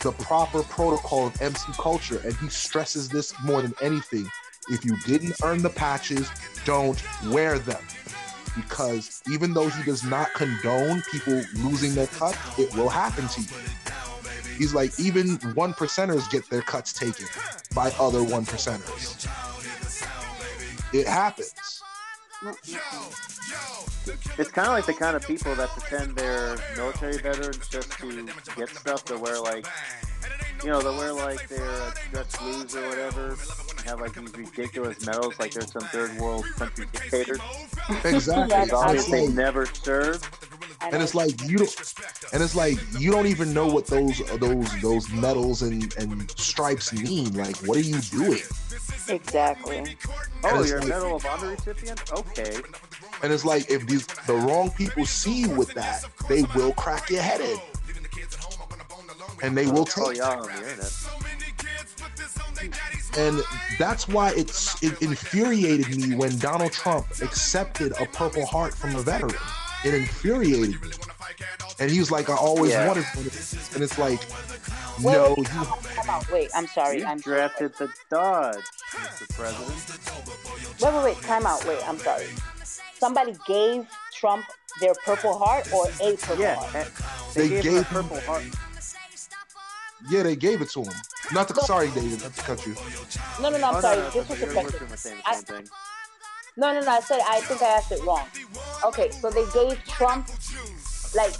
[0.00, 4.28] the proper protocol of MC culture, and he stresses this more than anything.
[4.68, 6.28] If you didn't earn the patches,
[6.64, 7.82] don't wear them.
[8.54, 13.40] Because even though he does not condone people losing their cut, it will happen to
[13.40, 13.48] you.
[14.58, 17.26] He's like, even one percenters get their cuts taken
[17.74, 19.26] by other one percenters.
[20.92, 21.82] It happens.
[24.38, 28.26] It's kind of like the kind of people that pretend they're military veterans just to
[28.56, 29.66] get stuff to wear like,
[30.64, 34.34] you know, they wear like their uh, dress blues or whatever, and have like these
[34.36, 37.36] ridiculous medals like they're some third world country dictator.
[38.04, 38.48] Exactly.
[38.56, 40.26] Yeah, As long as It's they like- never served.
[40.90, 41.94] And it's like you don't
[42.32, 46.92] and it's like you don't even know what those those those medals and and stripes
[46.92, 48.40] mean like what are you doing
[49.08, 49.96] exactly.
[50.42, 52.12] Oh, you're a Medal of Honor recipient?
[52.12, 52.56] Okay.
[53.22, 57.08] and it's like if these the wrong people see you with that they will crack
[57.10, 57.58] your head in
[59.42, 60.92] and they will Oh, take yeah, on the internet.
[63.18, 63.42] and
[63.78, 69.02] that's why it's it infuriated me when Donald Trump accepted a Purple Heart from a
[69.02, 69.34] veteran.
[69.84, 70.90] It infuriated me,
[71.80, 72.86] and he was like, "I always Yeah.
[72.86, 73.30] wanted one,"
[73.74, 74.20] and it's like,
[75.00, 76.50] Wait, "No, wait, you Come on, wait.
[76.54, 76.98] I'm sorry.
[77.00, 78.56] You I'm drafted the Dodge,
[78.92, 79.28] Mr.
[79.34, 80.80] President.
[80.80, 81.22] Wait, wait, wait.
[81.22, 81.64] Time out.
[81.64, 82.26] Wait, I'm sorry.
[82.98, 84.44] Somebody gave Trump
[84.80, 86.92] their Purple Heart or a Purple Yeah, Heart.
[87.34, 88.44] They they, gave, gave Purple Heart.
[90.10, 90.92] Yeah, they gave it to him."
[91.32, 92.74] Not to sorry, David, not to cut you.
[93.40, 93.68] No, no, no.
[93.68, 93.96] I'm Oh, sorry.
[93.98, 94.78] no, no, this was you're, the we're question.
[94.78, 95.68] doing the same, I- thing.
[96.56, 96.90] No, no, no.
[96.90, 98.26] I said I think I asked it wrong.
[98.84, 100.28] Okay, so they gave Trump,
[101.14, 101.32] like,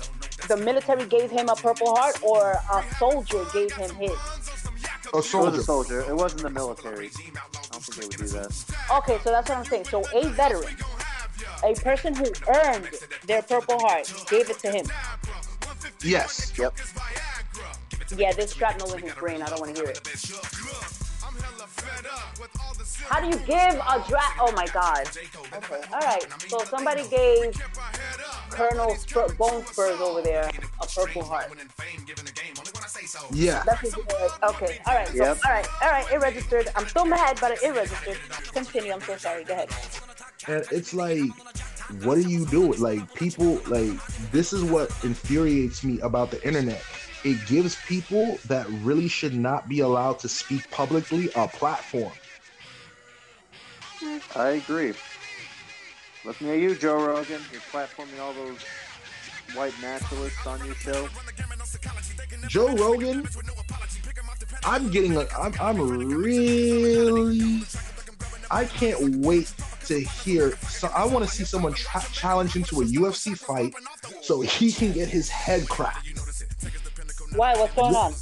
[0.49, 4.11] the military gave him a Purple Heart, or a soldier gave him his.
[4.11, 5.61] A It was soldier.
[5.61, 6.01] a soldier.
[6.01, 7.11] It wasn't the military.
[7.11, 7.41] I
[7.71, 8.65] don't think they would do that.
[8.99, 9.85] Okay, so that's what I'm saying.
[9.85, 10.75] So a veteran,
[11.65, 12.89] a person who earned
[13.27, 14.87] their Purple Heart, gave it to him.
[16.03, 16.53] Yes.
[16.59, 16.75] Yep.
[18.17, 19.43] Yeah, there's shrapnel in his brain.
[19.43, 20.01] I don't want to hear it.
[23.09, 24.39] How do you give a draft?
[24.41, 25.07] Oh my God.
[25.55, 25.81] Okay.
[25.93, 26.25] All right.
[26.49, 27.55] So somebody gave
[28.51, 31.53] Colonel Spur- Bone Spurs over there a Purple Heart.
[33.33, 33.63] Yeah.
[33.67, 34.31] That's what you did.
[34.51, 34.79] Okay.
[34.87, 35.09] All right.
[35.09, 35.39] So, Yep.
[35.45, 35.67] All right.
[35.83, 36.13] All right.
[36.13, 36.69] It registered.
[36.77, 38.19] I'm still mad, but it registered.
[38.53, 38.93] Continue.
[38.93, 39.45] I'm so sorry.
[39.45, 39.71] Go ahead.
[40.49, 41.31] And it's like,
[42.03, 42.81] what are you doing?
[42.81, 43.91] Like, people, like,
[44.33, 46.83] this is what infuriates me about the internet.
[47.25, 52.13] It gives people that really should not be allowed to speak publicly a platform.
[54.35, 54.95] I agree.
[56.25, 57.41] Looking at you, Joe Rogan.
[57.53, 58.59] You're platforming all those
[59.55, 61.09] white nationalists on your show.
[62.49, 63.29] Joe Rogan,
[64.65, 67.63] I'm getting, a, I'm, I'm really,
[68.51, 69.53] I can't wait
[69.87, 70.57] to hear.
[70.69, 73.75] So I want to see someone tra- challenge to a UFC fight
[74.23, 76.32] so he can get his head cracked.
[77.35, 77.55] Why?
[77.55, 78.13] What's going on?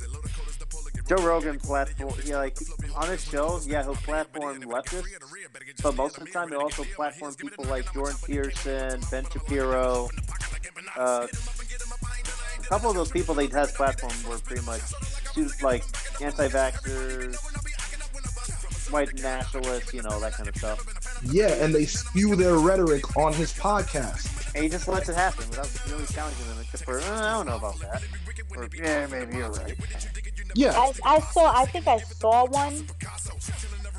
[1.08, 2.56] Joe Rogan platform, yeah, like
[2.94, 7.34] on his show, yeah, he'll platform leftists, but most of the time he'll also platform
[7.34, 10.08] people like Jordan Peterson, Ben Shapiro.
[10.96, 11.26] Uh,
[12.58, 14.82] a couple of those people they he has platformed were pretty much
[15.62, 15.82] like
[16.20, 17.36] anti-vaxxers,
[18.90, 21.20] white nationalists, you know, that kind of stuff.
[21.24, 24.54] Yeah, and they spew their rhetoric on his podcast.
[24.54, 27.46] And he just lets it happen without really challenging them, except for, "Uh, I don't
[27.46, 28.02] know about that.
[28.56, 29.76] Or, yeah, maybe you're right.
[30.54, 31.56] Yeah, I, I saw.
[31.56, 32.84] I think I saw one.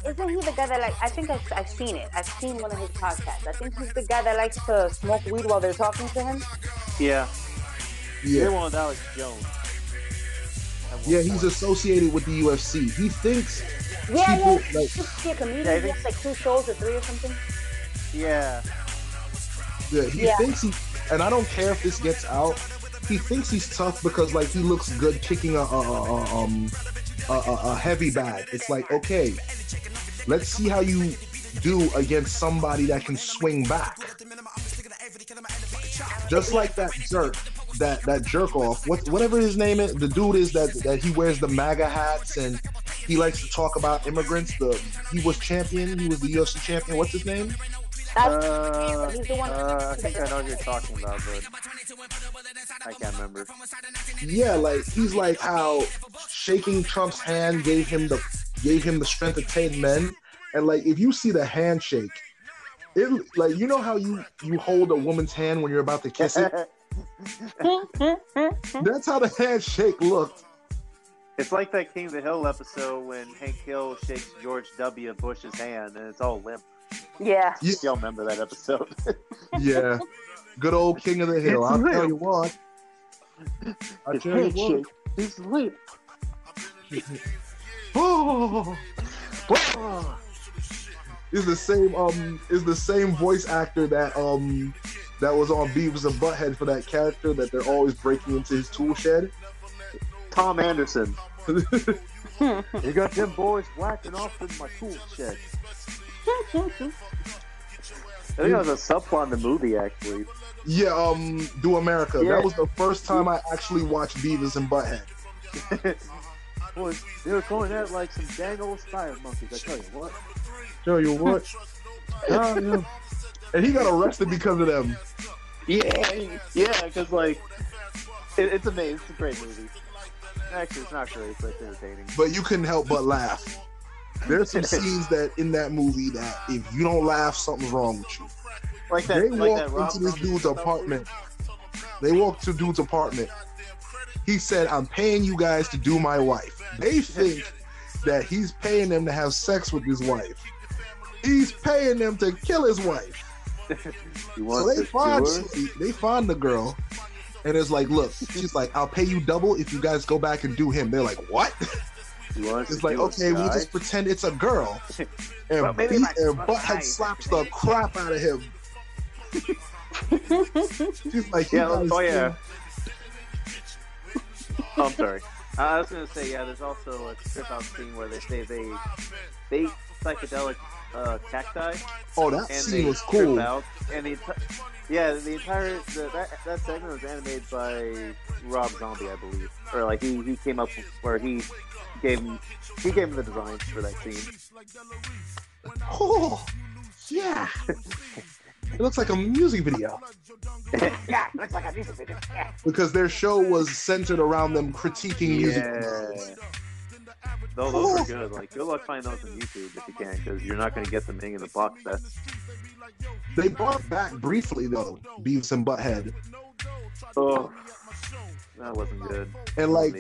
[0.06, 0.96] Isn't he the guy that like?
[1.02, 2.10] I think I've, I've seen it.
[2.14, 3.48] I've seen one of his podcasts.
[3.48, 6.44] I think he's the guy that likes to smoke weed while they're talking to him.
[7.00, 7.28] Yeah.
[8.26, 8.46] Yeah.
[8.46, 9.46] They wanted Alex Jones.
[11.08, 12.92] Yeah, he's associated with the UFC.
[12.96, 13.64] He thinks
[14.10, 14.80] Yeah, people yeah.
[14.80, 15.66] like He's a comedian.
[15.66, 17.32] Yeah, I he think- has like two shows or three or something.
[18.14, 18.62] Yeah.
[19.92, 20.38] yeah, he Yeah.
[20.38, 20.72] thinks he
[21.12, 22.58] and I don't care if this gets out.
[23.08, 26.70] He thinks he's tough because like he looks good kicking a, a, a, a um
[27.30, 28.48] a, a, a heavy bag.
[28.52, 29.34] It's like okay,
[30.28, 31.16] let's see how you
[31.62, 33.98] do against somebody that can swing back.
[36.30, 37.36] Just like that jerk,
[37.78, 41.12] that that jerk off, what whatever his name is, the dude is that that he
[41.12, 42.62] wears the MAGA hats and
[43.08, 44.58] he likes to talk about immigrants.
[44.58, 46.98] The he was champion, he was the UFC champion.
[46.98, 47.54] What's his name?
[48.16, 49.50] Uh, he's the one.
[49.50, 51.48] uh, I think I know what you're talking about, but
[52.86, 53.48] I can't remember.
[54.22, 55.84] Yeah, like he's like how
[56.30, 58.22] shaking Trump's hand gave him the
[58.64, 60.12] gave him the strength of ten men,
[60.54, 62.12] and like if you see the handshake,
[62.96, 66.10] it like you know how you you hold a woman's hand when you're about to
[66.10, 66.52] kiss it.
[68.84, 70.44] That's how the handshake looked.
[71.42, 75.14] It's like that King of the Hill episode when Hank Hill shakes George W.
[75.16, 76.62] Bush's hand and it's all limp.
[77.20, 77.56] yeah.
[77.62, 78.88] Yeah, Y'all remember that episode?
[79.60, 79.98] yeah.
[80.60, 81.64] Good old King of the Hill.
[81.64, 81.94] It's I'll real.
[81.94, 82.58] tell you what.
[84.06, 84.56] I'll His tell you what.
[84.58, 84.86] handshake
[85.18, 85.74] is limp.
[87.94, 88.78] Oh.
[91.34, 94.74] is the same um is the same voice actor that um
[95.20, 98.70] that was on Beavis and Butthead for that character that they're always breaking into his
[98.70, 99.30] tool shed.
[100.30, 101.14] Tom Anderson.
[101.48, 105.38] You got them boys whacking off in my tool shed.
[108.32, 110.26] I think that was a subplot in the movie, actually.
[110.66, 112.22] Yeah, um, Do America.
[112.24, 112.36] Yeah.
[112.36, 115.02] That was the first time I actually watched Beavis and Butthead.
[116.76, 119.52] Boys, they were going at like some dang old spider monkeys.
[119.52, 120.14] I tell you what.
[120.86, 121.46] Tell you what.
[122.30, 122.84] Oh, yeah.
[123.54, 124.96] And he got arrested because of them.
[125.66, 127.42] Yeah, yeah, because like
[128.38, 128.96] it, it's amazing.
[128.98, 129.68] It's a great movie.
[130.54, 132.06] Actually, it's not great, but it's entertaining.
[132.18, 133.60] But you couldn't help but laugh.
[134.28, 138.20] There's some scenes that in that movie that if you don't laugh, something's wrong with
[138.20, 138.28] you.
[138.90, 141.08] Like They that, like that walked into this dude's apartment.
[142.02, 143.30] They walked to dude's apartment.
[144.26, 146.62] He said, I'm paying you guys to do my wife.
[146.78, 147.52] They think
[148.06, 150.44] that he's paying them to have sex with his wife.
[151.24, 153.28] He's paying them to kill his wife.
[154.36, 155.26] So they find
[155.80, 156.76] they find the girl
[157.46, 160.44] and it's like, look, she's like, I'll pay you double if you guys go back
[160.44, 160.92] and do him.
[160.92, 161.54] They're like, what?
[162.36, 164.82] It's like, okay, we'll just pretend it's a girl.
[164.98, 165.08] Well,
[165.68, 168.44] And, maybe beat, my- and my Butthead slaps the crap out of him.
[171.12, 172.34] She's like, Yeah, oh yeah.
[174.78, 175.22] oh, I'm sorry.
[175.58, 176.46] Uh, I was gonna say yeah.
[176.46, 178.72] There's also a trip out scene where they say they
[179.50, 179.68] they
[180.02, 180.56] psychedelic
[180.96, 181.74] uh, cacti
[182.18, 183.40] Oh, that and scene they was cool.
[183.40, 183.64] out
[183.94, 184.62] and the enti-
[184.92, 188.14] yeah the entire the, that that segment was animated by
[188.46, 190.70] Rob Zombie I believe or like he, he came up
[191.02, 191.42] where he
[192.02, 192.40] gave him
[192.82, 194.34] he gave him the designs for that scene.
[195.90, 196.46] Oh,
[197.10, 197.48] yeah.
[198.74, 200.00] It looks like a music video
[201.08, 202.18] Yeah, looks like a music video.
[202.34, 202.52] Yeah.
[202.66, 205.64] because their show was centered around them critiquing music.
[205.64, 206.36] Yeah.
[207.56, 208.32] Those, those are good.
[208.32, 210.92] Like, good luck finding those on YouTube if you can, because you're not going to
[210.92, 212.00] get them hanging in the box set.
[213.36, 216.14] They brought back briefly though Beavis and Butthead,
[217.18, 217.52] Oh,
[218.58, 219.34] that wasn't good.
[219.58, 219.96] and like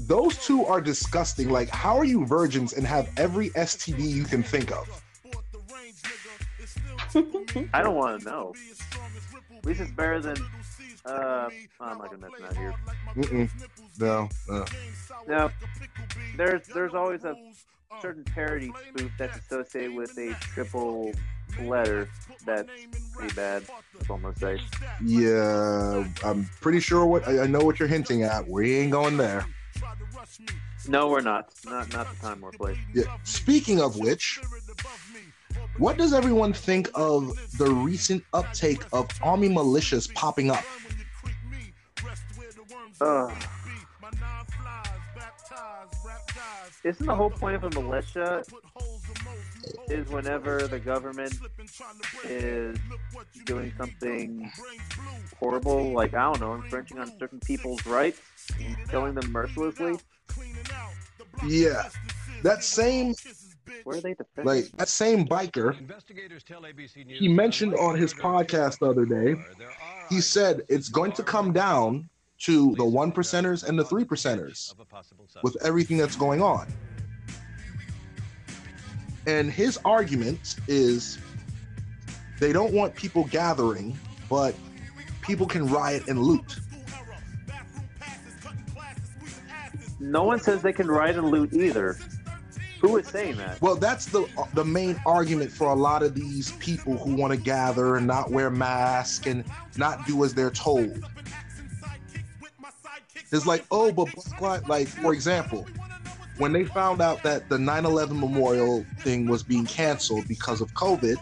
[0.00, 1.50] those two are disgusting.
[1.50, 4.88] Like, how are you virgins and have every STD you can think of?
[7.74, 8.54] I don't want to know.
[9.56, 10.36] At least it's better than.
[11.04, 11.48] Uh,
[11.80, 12.74] I'm not gonna mention that here.
[13.16, 13.50] Mm-mm.
[13.98, 14.28] No.
[14.50, 14.66] Uh.
[15.26, 15.50] Now,
[16.36, 17.34] there's there's always a
[18.00, 21.12] certain parody spoof that's associated with a triple
[21.62, 22.08] letter
[22.44, 22.70] that's
[23.12, 23.64] pretty bad.
[23.94, 24.60] That's all I'm say.
[25.04, 28.46] Yeah, I'm pretty sure what I, I know what you're hinting at.
[28.46, 29.46] We ain't going there.
[30.88, 31.50] No, we're not.
[31.64, 32.78] Not not the time or place.
[32.94, 33.04] Yeah.
[33.24, 34.40] Speaking of which,
[35.78, 40.64] what does everyone think of the recent uptake of army militias popping up?
[43.00, 43.32] Ugh.
[46.82, 48.42] Isn't the whole point of a militia
[49.88, 51.34] is whenever the government
[52.24, 52.78] is
[53.44, 54.50] doing something
[55.38, 58.20] horrible, like I don't know, infringing on certain people's rights,
[58.58, 59.98] and killing them mercilessly?
[61.46, 61.88] Yeah,
[62.42, 63.14] that same
[63.84, 64.44] Where are they defending?
[64.44, 65.78] like that same biker.
[65.78, 69.40] Investigators tell ABC News He mentioned on his podcast the other day.
[70.08, 72.08] He said it's going to come down
[72.40, 74.74] to the one percenters and the three percenters
[75.42, 76.66] with everything that's going on.
[79.26, 81.18] And his argument is
[82.38, 84.54] they don't want people gathering, but
[85.20, 86.58] people can riot and loot.
[90.00, 91.98] No one says they can riot and loot either.
[92.80, 93.60] Who is saying that?
[93.60, 97.32] Well, that's the uh, the main argument for a lot of these people who want
[97.32, 99.44] to gather and not wear masks and
[99.76, 101.04] not do as they're told.
[103.32, 104.08] It's like, oh, but
[104.38, 105.66] Black like for example,
[106.38, 111.16] when they found out that the 9/11 memorial thing was being canceled because of COVID,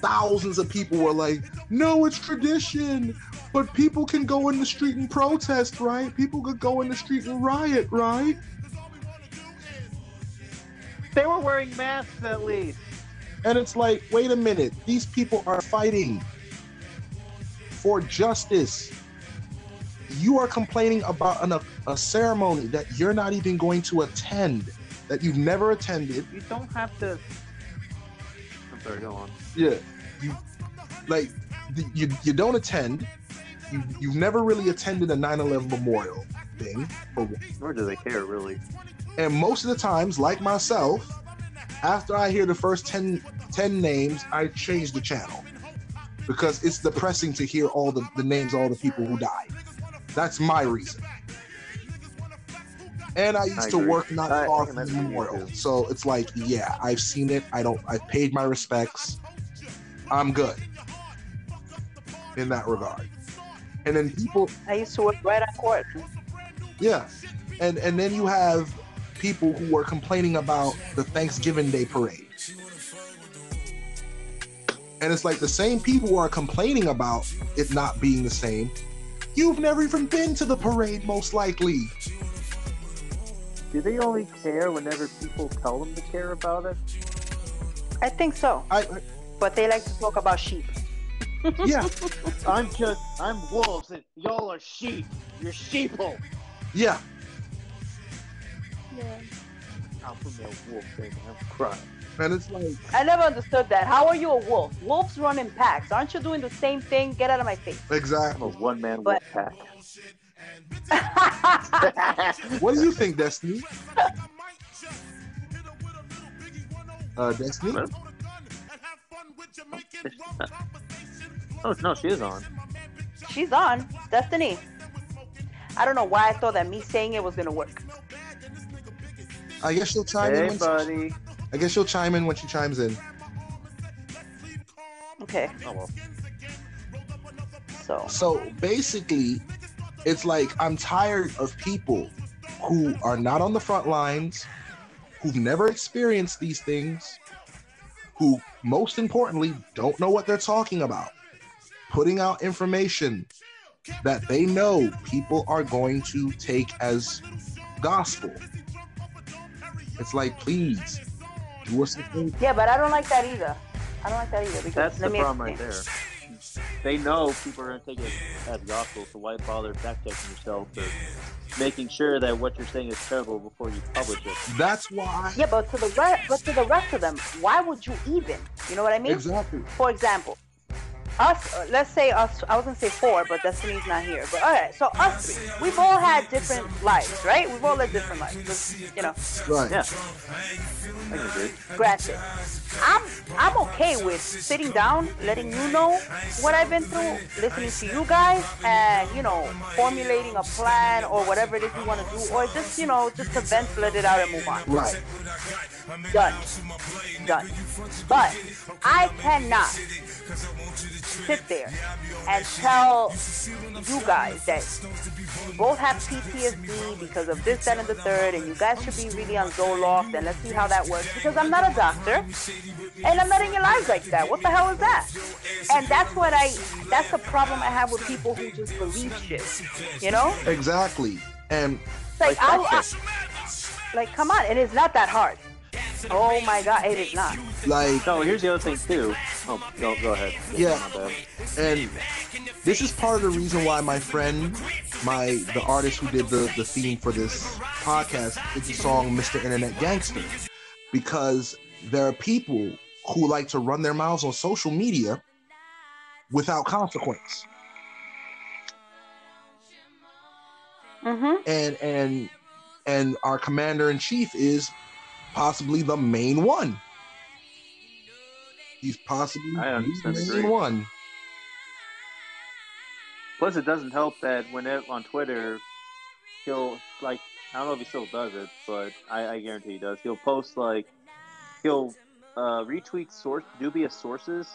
[0.00, 3.14] thousands of people were like, "No, it's tradition."
[3.52, 6.14] But people can go in the street and protest, right?
[6.14, 8.36] People could go in the street and riot, right?
[11.18, 12.78] They were wearing masks at least.
[13.44, 16.24] And it's like, wait a minute, these people are fighting
[17.70, 18.92] for justice.
[20.18, 24.70] You are complaining about an, a, a ceremony that you're not even going to attend,
[25.08, 26.24] that you've never attended.
[26.32, 27.18] You don't have to.
[28.72, 29.28] I'm sorry, go on.
[29.56, 29.74] Yeah,
[30.22, 30.36] you
[31.08, 31.30] like
[31.94, 33.08] you you don't attend.
[33.72, 36.24] You you've never really attended a 9/11 memorial
[36.58, 37.34] thing, one.
[37.60, 38.60] Nor do they care, really.
[39.18, 41.20] And most of the times, like myself,
[41.82, 43.22] after I hear the first 10,
[43.52, 45.44] 10 names, I change the channel
[46.26, 49.48] because it's depressing to hear all the, the names, of all the people who died.
[50.14, 51.02] That's my reason.
[53.16, 56.06] And I used I to work not I- far I from the memorial, so it's
[56.06, 57.42] like, yeah, I've seen it.
[57.52, 57.80] I don't.
[57.88, 59.18] I've paid my respects.
[60.10, 60.54] I'm good
[62.36, 63.08] in that regard.
[63.84, 65.86] And then people I used to work right on court.
[66.78, 67.08] yeah,
[67.60, 68.72] and and then you have
[69.18, 72.26] people who are complaining about the Thanksgiving Day parade,
[75.00, 78.70] and it's like the same people who are complaining about it not being the same.
[79.34, 81.82] You've never even been to the parade, most likely.
[83.72, 86.76] Do they only care whenever people tell them to care about it?
[88.00, 89.00] I think so, I, I
[89.38, 90.64] but they like to talk about sheep.
[91.64, 91.86] yeah,
[92.48, 95.06] I'm just, I'm wolves and y'all are sheep.
[95.40, 96.18] You're sheeple.
[96.74, 96.98] yeah.
[100.04, 101.12] Alpha male wolf thing.
[101.28, 101.78] I'm crying.
[102.18, 103.86] And it's like, I never understood that.
[103.86, 104.80] How are you a wolf?
[104.82, 105.92] Wolves run in packs.
[105.92, 107.12] Aren't you doing the same thing?
[107.12, 107.80] Get out of my face.
[107.90, 108.44] Exactly.
[108.44, 109.54] I'm a one man wolf pack.
[112.60, 113.62] What do you think, Destiny?
[117.16, 117.82] Uh, Destiny?
[121.64, 122.44] Oh no, she is on.
[123.30, 123.88] She's on.
[124.10, 124.58] Destiny.
[125.76, 127.82] I don't know why I thought that me saying it was gonna work.
[129.62, 130.42] I guess she'll chime in.
[130.42, 131.14] Hey, When buddy.
[131.52, 132.96] I guess she'll chime in when she chimes in.
[135.22, 135.90] Okay, Oh well.
[137.84, 139.40] so So basically,
[140.04, 142.08] it's like I'm tired of people
[142.62, 144.46] who are not on the front lines,
[145.20, 147.18] who've never experienced these things,
[148.16, 151.10] who most importantly don't know what they're talking about,
[151.90, 153.26] putting out information
[154.04, 157.22] that they know people are going to take as
[157.80, 158.32] gospel.
[159.98, 161.00] It's like, please,
[161.66, 162.34] do us something.
[162.40, 163.56] yeah, but I don't like that either.
[164.04, 165.72] I don't like that either because That's the me problem right there.
[166.82, 168.12] They know people are going to take it
[168.48, 170.84] as gospel, so why bother fact checking yourself or
[171.58, 174.36] making sure that what you're saying is terrible before you publish it?
[174.56, 175.32] That's why.
[175.36, 178.38] Yeah, but to the rest, but to the rest of them, why would you even?
[178.70, 179.12] You know what I mean?
[179.12, 179.60] Exactly.
[179.76, 180.38] For example,
[181.18, 181.54] us.
[181.54, 182.42] uh, Let's say us.
[182.48, 184.24] I was gonna say four, but Destiny's not here.
[184.30, 187.48] But all right, so us three, we've all had different lives, right?
[187.50, 188.36] We've all lived different lives.
[188.44, 189.14] Just, you know,
[189.48, 189.70] Right.
[189.70, 189.82] Yeah.
[191.10, 191.50] I can agree.
[191.76, 192.18] granted.
[192.82, 193.02] I'm
[193.36, 195.98] I'm okay with sitting down, letting you know
[196.40, 199.44] what I've been through, listening to you guys, and you know,
[199.76, 203.10] formulating a plan or whatever it is you want to do, or just you know,
[203.16, 204.62] just to vent, let it out, and move on.
[204.66, 205.00] Right.
[206.12, 206.34] Done.
[207.26, 207.50] Done.
[208.08, 208.36] But
[208.84, 211.72] I cannot sit there
[212.28, 214.64] and tell you guys that
[215.48, 218.96] you both have PTSD because of this, that, and the third, and you guys should
[218.96, 221.12] be really on Zoloft, and let's see how that works.
[221.14, 222.24] Because I'm not a doctor,
[223.04, 224.28] and I'm not in your lives like that.
[224.28, 225.08] What the hell is that?
[225.74, 226.54] And that's what I,
[226.90, 229.62] that's the problem I have with people who just believe shit.
[230.02, 230.34] You know?
[230.46, 231.18] Exactly.
[231.50, 231.78] And
[232.20, 232.82] Like, Like I, I,
[233.94, 235.38] like, come on, and it's not that hard.
[236.10, 237.36] Oh my god, it is not.
[237.66, 239.14] like No, here's the other thing too.
[239.48, 240.34] Oh, go, go ahead.
[240.54, 240.78] Yeah.
[240.94, 241.12] My
[241.58, 241.88] and
[242.64, 244.52] this is part of the reason why my friend,
[245.04, 249.42] my the artist who did the the theme for this podcast, did the song "Mr.
[249.42, 250.22] Internet Gangster,"
[250.92, 251.56] because
[251.90, 252.70] there are people
[253.14, 255.22] who like to run their mouths on social media
[256.30, 257.44] without consequence,
[261.04, 261.36] Mm-hmm.
[261.46, 262.30] and and
[262.86, 264.70] and our commander in chief is
[265.38, 266.76] possibly the main one.
[268.80, 270.42] He's possibly the main agree.
[270.42, 270.86] one.
[273.38, 275.60] Plus, it doesn't help that when it, on Twitter,
[276.44, 277.20] he'll like
[277.54, 279.98] I don't know if he still does it, but I, I guarantee he does.
[280.02, 280.86] He'll post like
[281.62, 281.94] he'll
[282.36, 284.48] uh, retweet source dubious sources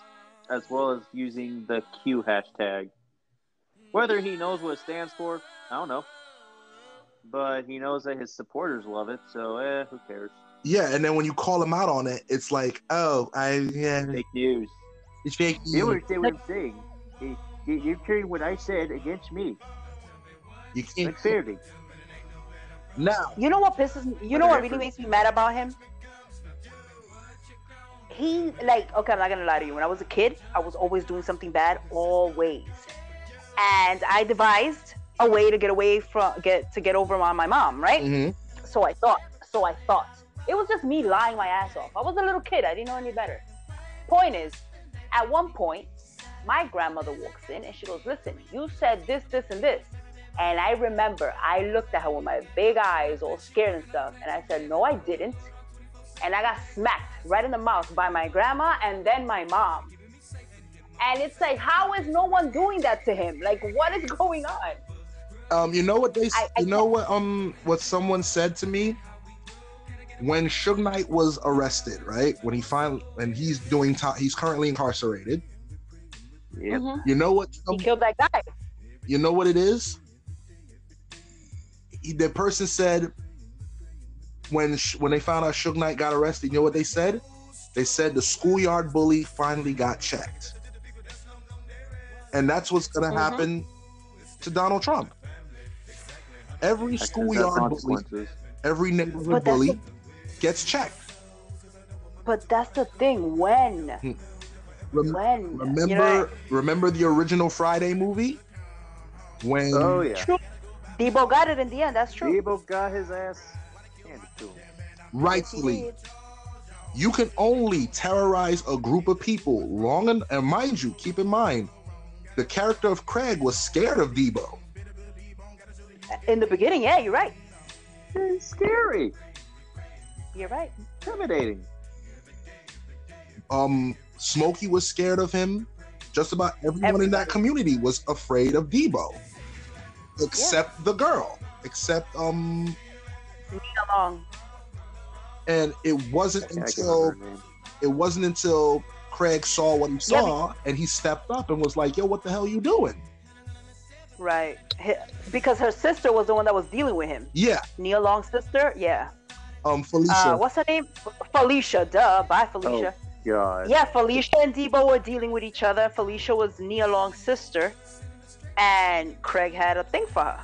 [0.49, 2.89] as well as using the Q hashtag.
[3.93, 5.41] Whether he knows what it stands for,
[5.71, 6.03] I don't know.
[7.31, 10.31] But he knows that his supporters love it, so eh, who cares?
[10.63, 14.05] Yeah, and then when you call him out on it, it's like, oh, I yeah,
[14.05, 14.71] Fake news.
[15.25, 15.59] it's fake.
[15.65, 16.83] You understand what I'm saying?
[17.19, 17.37] You,
[17.67, 19.57] you, you're carrying what I said against me.
[20.73, 21.59] You can't Unfairly.
[22.97, 23.13] now.
[23.37, 24.15] You know what pisses me?
[24.21, 25.73] You know what really makes me mad about him?
[28.09, 29.73] He like okay, I'm not gonna lie to you.
[29.73, 32.63] When I was a kid, I was always doing something bad, always,
[33.59, 37.47] and I devised a way to get away from get to get over on my
[37.47, 38.01] mom, right?
[38.01, 38.29] hmm
[38.65, 39.19] So I thought.
[39.51, 40.22] So I thought.
[40.47, 41.91] It was just me lying my ass off.
[41.95, 42.65] I was a little kid.
[42.65, 43.41] I didn't know any better.
[44.07, 44.51] Point is,
[45.13, 45.87] at one point,
[46.45, 49.85] my grandmother walks in and she goes, "Listen, you said this, this, and this."
[50.39, 54.13] And I remember I looked at her with my big eyes, all scared and stuff,
[54.21, 55.35] and I said, "No, I didn't."
[56.23, 59.91] And I got smacked right in the mouth by my grandma and then my mom.
[61.01, 63.41] And it's like, how is no one doing that to him?
[63.41, 64.71] Like, what is going on?
[65.51, 66.27] Um, you know what they?
[66.33, 67.09] I- I you know what?
[67.09, 68.95] Um, what someone said to me
[70.19, 72.35] when Suge Knight was arrested, right?
[72.41, 75.41] When he finally, and he's doing, ti he's currently incarcerated.
[76.57, 76.81] Yep.
[76.81, 77.01] Mhm.
[77.05, 77.49] You know what?
[77.69, 78.41] He killed that guy.
[79.05, 79.99] You know what it is?
[82.01, 83.11] He- The person said
[84.49, 87.21] when when they found out Suge Knight got arrested, you know what they said?
[87.73, 90.53] They said the schoolyard bully finally got checked,
[92.33, 93.17] and that's what's gonna Mhm.
[93.17, 93.65] happen
[94.41, 95.11] to Donald Trump.
[96.61, 98.27] Every That's- that's schoolyard bully,
[98.63, 99.79] every neighborhood But that's bully
[100.43, 100.99] gets checked.
[102.25, 103.37] But that's the thing.
[103.37, 103.89] When?
[103.89, 104.11] Hmm.
[104.91, 105.57] Rem- When?
[105.57, 108.37] remember, You know, remember the original Friday movie
[109.41, 110.13] when Oh yeah.
[110.15, 110.37] True.
[110.99, 111.95] Debo got it in the end.
[111.95, 112.29] That's true.
[112.31, 113.41] Debo got his ass
[114.05, 114.53] handed to him.
[115.13, 115.91] rightfully
[116.95, 121.25] you can only terrorize a group of people long en- and mind you keep in
[121.25, 121.67] mind
[122.35, 124.59] the character of craig was scared of debo.
[126.27, 127.33] In the beginning, yeah, you're right.
[128.15, 129.13] It's scary.
[130.35, 130.71] You're right.
[131.01, 131.65] Intimidating.
[133.49, 135.67] um smokey was scared of him
[136.13, 139.13] just about everyone in that community was afraid of debo
[140.21, 142.65] except the girl except um
[143.51, 143.61] Leave
[143.93, 144.25] along.
[145.47, 147.43] and it wasn't I until remember her name.
[147.81, 151.75] it wasn't until craig saw what he Yeah, saw and he stepped up and was
[151.75, 152.99] like yo what the hell are you doing
[154.19, 154.57] Right.
[155.31, 157.27] Because her sister was the one that was dealing with him.
[157.33, 158.71] yeah Nia Long's sister.
[158.77, 159.09] Yeah.
[159.65, 160.87] Um felicia Uh, what's her name?
[161.31, 161.85] Felicia.
[161.85, 162.23] Duh.
[162.23, 162.93] Bye, Felicia.
[163.25, 163.69] God.
[163.69, 165.89] Yeah, Felicia and Debo were dealing with each other.
[165.95, 167.71] Felicia was Nia Long's sister,
[168.57, 170.39] and Craig had a thing for her.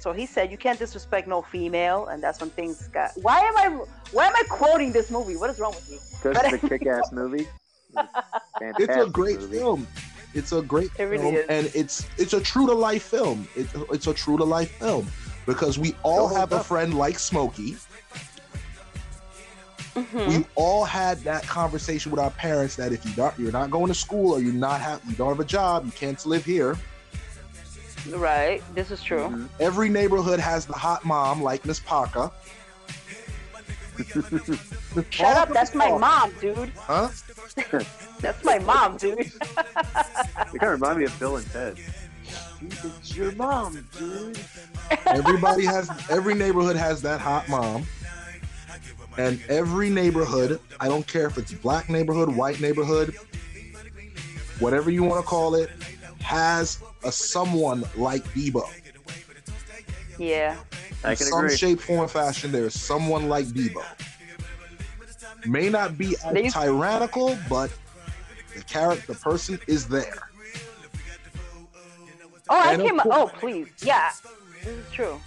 [0.00, 3.10] So he said, "You can't disrespect no female," and that's when things got.
[3.20, 3.66] Why am I?
[4.12, 5.36] Why am I quoting this movie?
[5.36, 5.98] What is wrong with me?
[6.22, 7.46] Because it's a kick-ass movie.
[8.60, 9.58] it's a great movie.
[9.58, 9.86] film
[10.34, 11.46] it's a great It really film is.
[11.48, 15.06] and it's it's a true to life film it, it's a true to life film
[15.46, 17.76] because we all hold have a friend like smokey
[19.94, 20.28] Mhm.
[20.28, 23.86] we all had that conversation with our parents that if you not you're not going
[23.88, 26.76] to school or you're not have you don't have a job you can't live here
[28.10, 28.62] Right.
[28.74, 29.28] This is true.
[29.28, 29.48] Mhm.
[29.58, 32.30] every neighborhood has the hot mom like miss parker
[35.10, 35.48] Shut up.
[35.54, 36.70] That's my mom, dude.
[36.76, 37.08] huh
[38.20, 39.20] That's my mom, dude.
[39.20, 41.78] It kind of remind me of Bill and Ted.
[42.60, 44.38] It's your mom, dude.
[45.06, 47.84] everybody has every neighborhood has that hot mom
[49.18, 53.16] and every neighborhood i don't care if it's black neighborhood white neighborhood
[54.58, 55.70] whatever you want to call it
[56.20, 58.62] has a someone like debo
[60.18, 60.56] Yeah.
[61.04, 61.56] I in can some agree.
[61.56, 63.82] shape form fashion there's someone like debo
[65.46, 67.70] may not be as tyrannical but
[68.54, 70.28] the character the person is there
[72.48, 73.00] Oh, I And of came.
[73.00, 73.68] Oh, course- Oh, please.
[73.80, 74.10] Yeah.
[74.64, 75.20] This is true.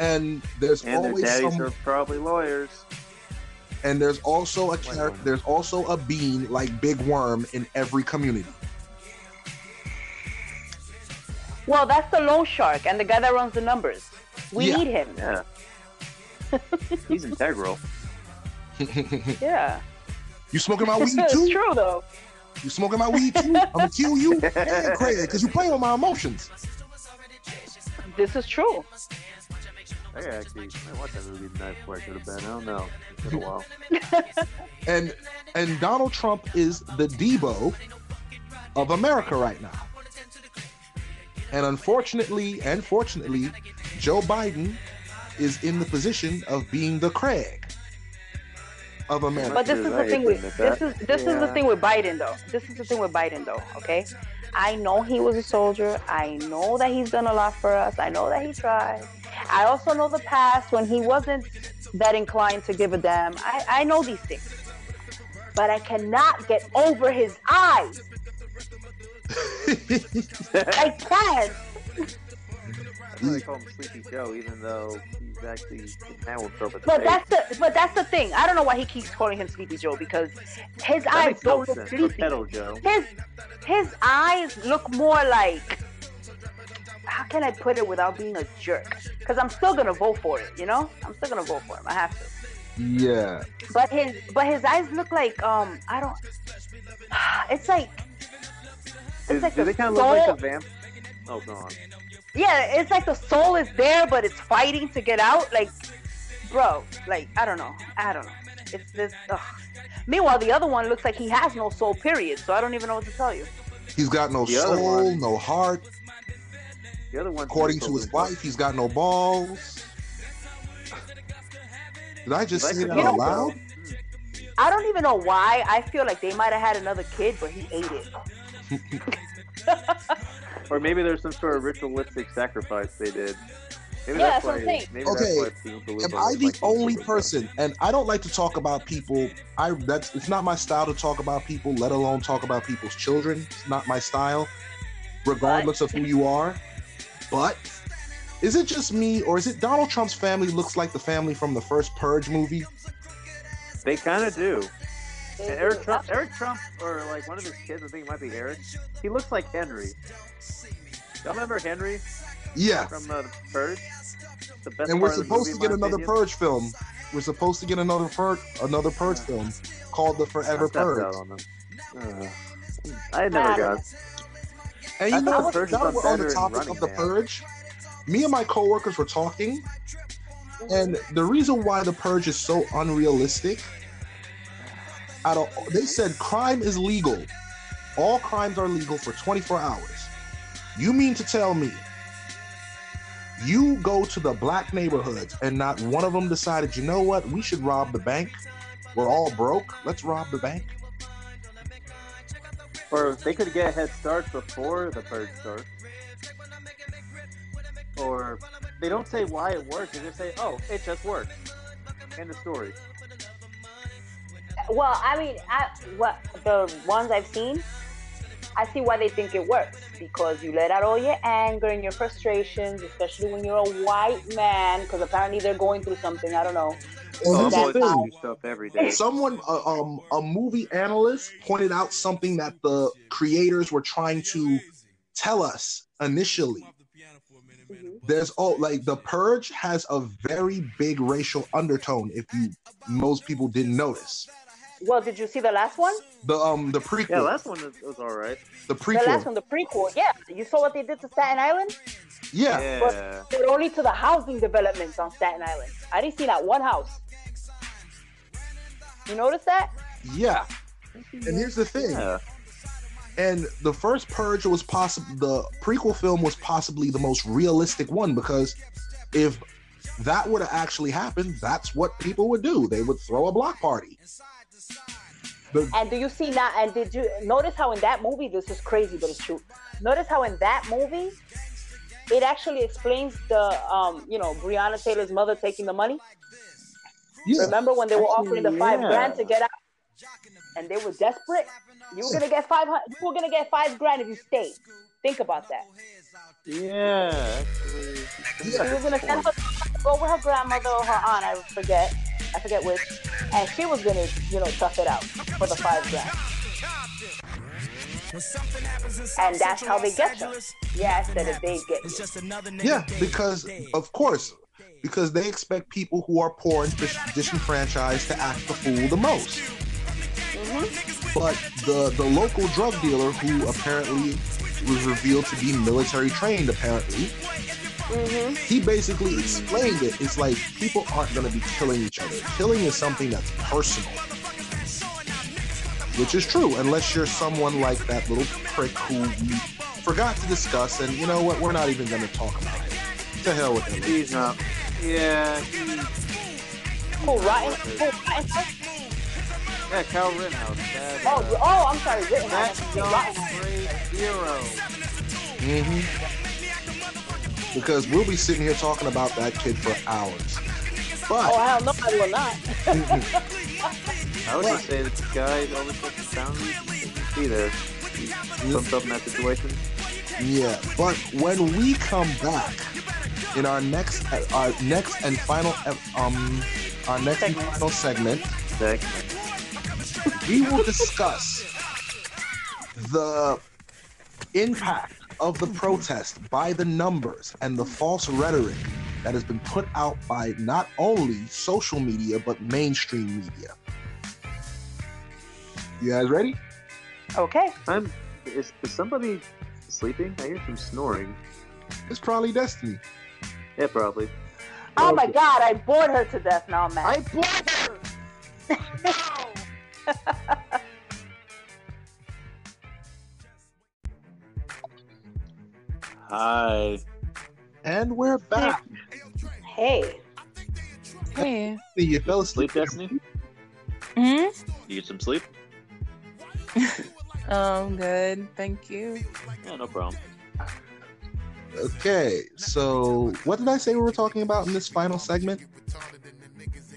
[0.00, 2.70] and there's And their always daddies some are probably lawyers.
[3.84, 8.48] and there's also a character there's also a bean like big worm in every community
[11.66, 14.04] Well, that's the loan shark and the guy that runs the numbers.
[14.52, 14.76] We Yeah.
[14.76, 15.08] need him.
[15.16, 15.42] Yeah.
[17.08, 17.78] He's integral.
[19.40, 19.80] Yeah.
[20.50, 22.02] you smoking my weed it's too true though.
[22.62, 23.54] You smoking my weed too?
[23.56, 26.50] I'm gonna kill you and Craig because you play with my emotions.
[28.16, 28.84] This is true.
[30.14, 32.38] I actually I watched that movie tonight before I could have been.
[32.38, 32.86] I don't know.
[33.10, 33.64] It's been a while.
[34.86, 35.14] And
[35.54, 37.74] and Donald Trump is the Debo
[38.76, 39.86] of America right now.
[41.52, 43.50] And unfortunately, and fortunately,
[43.98, 44.76] Joe Biden
[45.38, 47.63] is in the position of being the Craig
[49.08, 49.54] of America.
[49.54, 50.82] But this is the Right, thing with this that.
[50.82, 52.34] is this is the thing with Biden though.
[52.50, 53.62] This is the thing with Biden though.
[53.76, 54.04] Okay,
[54.54, 56.00] I know he was a soldier.
[56.08, 57.98] I know that he's done a lot for us.
[57.98, 59.02] I know that he tried.
[59.50, 61.46] I also know the past when he wasn't
[61.94, 63.34] that inclined to give a damn.
[63.38, 64.72] I, I know these things,
[65.54, 68.02] but I cannot get over his eyes.
[70.54, 71.52] I can't.
[73.32, 75.88] They call him Sleepy Joe, even though he's actually
[76.26, 77.08] now himself at the But face.
[77.08, 78.32] that's the but that's the thing.
[78.34, 80.30] I don't know why he keeps calling him Sleepy Joe because
[80.82, 82.22] his That eyes don't look sleepy.
[82.22, 82.76] Joe.
[82.82, 83.04] his
[83.66, 85.78] his eyes look more like
[87.06, 88.96] how can I put it without being a jerk?
[89.18, 90.90] Because I'm still gonna vote for it, you know?
[91.04, 91.84] I'm still gonna vote for him.
[91.86, 92.82] I have to.
[92.82, 93.42] yeah.
[93.72, 96.16] But his but his eyes look like um I don't
[97.50, 97.90] it's like
[99.28, 100.64] it's Do, like do the they kind of look like a vamp?
[101.28, 101.70] Oh, go on.
[102.34, 105.52] Yeah, it's like the soul is there but it's fighting to get out.
[105.52, 105.70] Like
[106.50, 107.74] bro, like I don't know.
[107.96, 108.32] I don't know.
[108.72, 109.40] It's this ugh.
[110.06, 112.88] Meanwhile the other one looks like he has no soul period, so I don't even
[112.88, 113.46] know what to tell you.
[113.96, 115.88] He's got no The soul, one- no heart.
[117.12, 117.44] The other one.
[117.44, 119.84] According to his wife, he's got no balls.
[122.24, 123.54] Did I just say that You know- out loud?
[124.56, 125.64] I don't even know why.
[125.68, 128.08] I feel like they might have had another kid, but he ate it.
[130.70, 133.36] Or maybe there's some sort of ritualistic sacrifice they did.
[134.06, 134.60] Maybe Yeah, that's that's what why.
[134.60, 134.86] I'm saying.
[134.92, 137.48] Maybe Okay, that's why Am I the like only Oompa person?
[137.58, 139.30] And I don't like to talk about people.
[139.56, 142.94] I that's it's not my style to talk about people, let alone talk about people's
[142.94, 143.46] children.
[143.50, 144.46] It's not my style,
[145.26, 146.54] regardless of who you are.
[147.30, 147.56] But
[148.42, 151.54] is it just me, or is it Donald Trump's family looks like the family from
[151.54, 152.64] the first Purge movie?
[153.84, 154.62] They kind of do.
[155.40, 155.82] And Eric.
[155.82, 158.58] Trump, Eric Trump, or like one of his kids, I think it might be Eric.
[159.02, 159.88] He looks like Henry.
[161.24, 162.00] Y'all remember Henry
[162.54, 162.86] Yeah.
[162.86, 163.80] from uh, the Purge?
[164.62, 166.06] The best And we're part of the supposed movie, to get another opinion.
[166.16, 166.72] Purge film.
[167.12, 169.52] We're supposed to get another Purge, another Purge film
[169.90, 171.04] called The Forever I Purge.
[171.04, 171.38] out on them.
[171.98, 172.26] Uh,
[173.12, 173.78] I never got.
[175.00, 175.70] And you I know, what?
[175.72, 176.96] Now we're on the topic of the Man.
[176.96, 177.42] Purge.
[178.06, 179.62] Me and my coworkers were talking,
[180.70, 183.62] and the reason why the Purge is so unrealistic,
[185.24, 187.22] out of they said crime is legal.
[187.96, 190.08] All crimes are legal for 24 hours.
[190.78, 191.72] You mean to tell me
[193.44, 197.26] you go to the black neighborhoods and not one of them decided, you know what,
[197.28, 198.32] we should rob the bank?
[198.94, 199.84] We're all broke.
[199.84, 200.64] Let's rob the bank.
[202.90, 205.64] Or they could get a head start before the Purge starts.
[207.96, 208.38] Or
[208.80, 209.92] they don't say why it works.
[209.92, 211.32] They just say, "Oh, it just works."
[212.18, 212.72] End of story.
[214.70, 217.62] Well, I mean, I, what the ones I've seen,
[218.56, 221.82] I see why they think it works because you let out all your anger and
[221.82, 224.82] your frustrations, especially when you're a white man.
[224.82, 226.34] Because apparently they're going through something.
[226.34, 226.70] I don't know.
[226.70, 228.18] And Oh, here's I'm the always thing.
[228.18, 228.90] stuff every day.
[228.90, 234.58] Someone, uh, um, a movie analyst pointed out something that the creators were trying to
[235.14, 236.66] tell us initially.
[238.06, 242.10] There's all like the purge has a very big racial undertone.
[242.14, 242.50] If you
[242.88, 244.28] most people didn't notice
[244.82, 245.94] Well, did you see the last one?
[246.24, 248.38] the um the prequel, Yeah, last one was, was all right.
[248.68, 249.04] the prequel.
[249.04, 249.94] The last one, the prequel.
[249.96, 251.78] Yeah, you saw what they did to Staten Island,
[252.32, 252.60] yeah.
[252.60, 253.22] Yeah.
[253.30, 255.70] but only to the housing developments on Staten Island.
[255.92, 257.00] I didn't see that one house.
[259.06, 259.70] You notice that?
[260.14, 260.44] yeah.
[261.12, 261.90] And here's the thing.
[261.90, 262.18] Yeah.
[263.18, 265.06] And the first Purge was possible.
[265.16, 268.54] The prequel film was possibly the most realistic one because
[269.12, 269.38] if
[270.00, 272.66] that were to actually happen, that's what people would do.
[272.68, 273.98] They would throw a block party.
[275.74, 276.50] And do you see now?
[276.56, 279.40] And did you notice how in that movie, this is crazy, but it's true.
[279.80, 281.10] Notice how in that movie,
[282.10, 285.98] it actually explains the, um, you know, Breonna Taylor's mother taking the money.
[287.26, 287.44] Yeah.
[287.44, 288.88] Remember when they were offering the five yeah.
[288.88, 289.48] grand to get out,
[290.56, 291.46] and they were desperate.
[291.96, 292.82] You were gonna get five hundred.
[293.00, 294.52] You were gonna get five grand if you stayed.
[295.02, 295.66] Think about that.
[296.44, 297.44] Yeah.
[298.42, 301.24] She was gonna send her to go with her grandmother or her aunt.
[301.24, 301.94] I forget.
[302.34, 302.80] I forget which.
[303.32, 306.10] And she was gonna, you know, tough it out for the five grand.
[309.18, 310.34] And that's how they get them.
[310.74, 311.40] Yeah, I said it.
[311.42, 312.62] They get you.
[312.62, 314.34] Yeah, because of course,
[314.82, 318.96] because they expect people who are poor and dis- disenfranchised to act the fool the
[318.96, 319.40] most.
[320.34, 321.18] Mm-hmm.
[321.18, 321.34] But
[321.64, 324.10] the the local drug dealer, who apparently
[324.68, 327.06] was revealed to be military trained, apparently,
[328.46, 330.00] he basically explained it.
[330.00, 332.16] It's like people aren't going to be killing each other.
[332.36, 333.90] Killing is something that's personal,
[335.98, 339.36] which is true, unless you're someone like that little prick who we
[339.82, 341.38] forgot to discuss, and you know what?
[341.40, 342.72] We're not even going to talk about it.
[343.24, 343.84] To hell with it.
[343.84, 344.36] He's not.
[344.82, 345.40] Yeah.
[345.40, 345.58] He,
[347.06, 347.54] Who, Rotten?
[347.78, 347.84] Who,
[349.70, 350.56] yeah, Kyle Rittenhouse.
[350.56, 352.58] That, Oh, uh, oh, I'm sorry, Rittenhouse.
[352.60, 353.22] that young Rotten.
[353.40, 353.68] great
[353.98, 354.40] hero.
[357.54, 360.38] Because we'll be sitting here talking about that kid for hours.
[361.08, 362.36] But Oh, hell no, I will not.
[364.28, 366.58] I would just say that this guy always puts his boundaries.
[366.70, 367.50] He shouldn't be there.
[367.50, 369.50] He puts himself in that situation.
[370.22, 372.54] Yeah, but when we come back
[373.36, 375.54] in our next, our next and final,
[375.96, 376.40] um,
[376.88, 378.20] our next and final segment,
[378.58, 378.84] Segment.
[380.28, 381.42] we will discuss
[382.92, 383.38] the
[384.34, 388.56] impact of the protest by the numbers and the false rhetoric
[389.02, 393.54] that has been put out by not only social media but mainstream media.
[395.82, 396.34] You guys ready?
[397.16, 397.50] Okay.
[397.68, 397.92] I'm.
[398.24, 399.20] Is, is somebody
[399.68, 400.14] sleeping?
[400.20, 401.14] I hear some snoring.
[401.90, 402.78] It's probably Destiny.
[403.58, 404.08] Yeah, probably.
[404.76, 406.84] Oh my god, I bored her to death now, man.
[406.84, 407.63] I blocked her.
[416.64, 416.78] Hi.
[417.64, 418.64] And we're back.
[419.44, 420.00] Hey,
[421.14, 421.58] Hey.
[421.76, 422.52] You fell asleep.
[422.52, 423.00] Sleep, Destiny?
[423.94, 424.28] Hmm?
[424.68, 425.22] You get some sleep?
[427.30, 428.28] Oh, good.
[428.36, 429.02] Thank you.
[429.46, 429.98] Yeah, no problem.
[431.56, 435.40] Okay, so what did I say we were talking about in this final segment?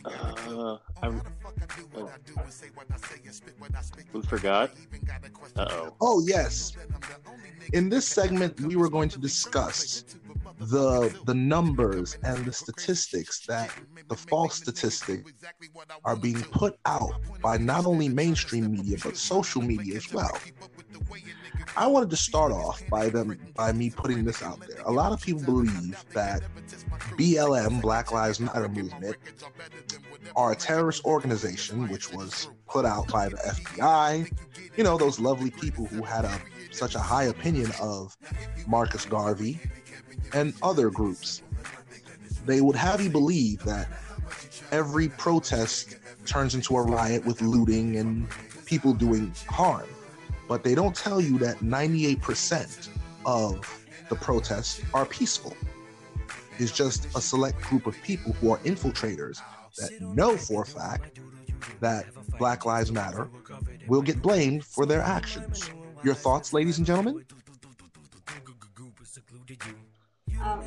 [0.06, 2.08] Uh, I, uh,
[4.14, 4.72] we forgot.
[5.58, 5.94] Uh oh.
[6.00, 6.78] Oh, yes.
[7.74, 10.04] In this segment, we were going to discuss
[10.60, 13.72] the the numbers and the statistics that
[14.08, 15.32] the false statistics
[16.04, 17.14] are being put out
[17.44, 20.36] by not only mainstream media but social media as well.
[21.76, 24.82] I wanted to start off by them by me putting this out there.
[24.86, 26.42] A lot of people believe that
[27.18, 29.18] BLM, Black Lives Matter movement,
[30.36, 34.32] are a terrorist organization which was put out by the FBI.
[34.76, 36.42] You know, those lovely people who had a
[36.78, 38.16] such a high opinion of
[38.68, 39.60] Marcus Garvey
[40.34, 41.42] and other groups.
[42.46, 43.88] They would have you believe that
[44.72, 48.28] every protest turns into a riot with looting and
[48.66, 49.88] people doing harm.
[50.48, 52.90] But they don't tell you that 98%
[53.26, 55.56] of the protests are peaceful.
[56.60, 59.42] It's just a select group of people who are infiltrators
[59.78, 61.20] that know for a fact
[61.80, 62.06] that
[62.38, 63.30] Black Lives Matter
[63.88, 65.70] will get blamed for their actions.
[66.04, 67.26] Your thoughts, ladies and gentlemen?
[70.42, 70.64] um,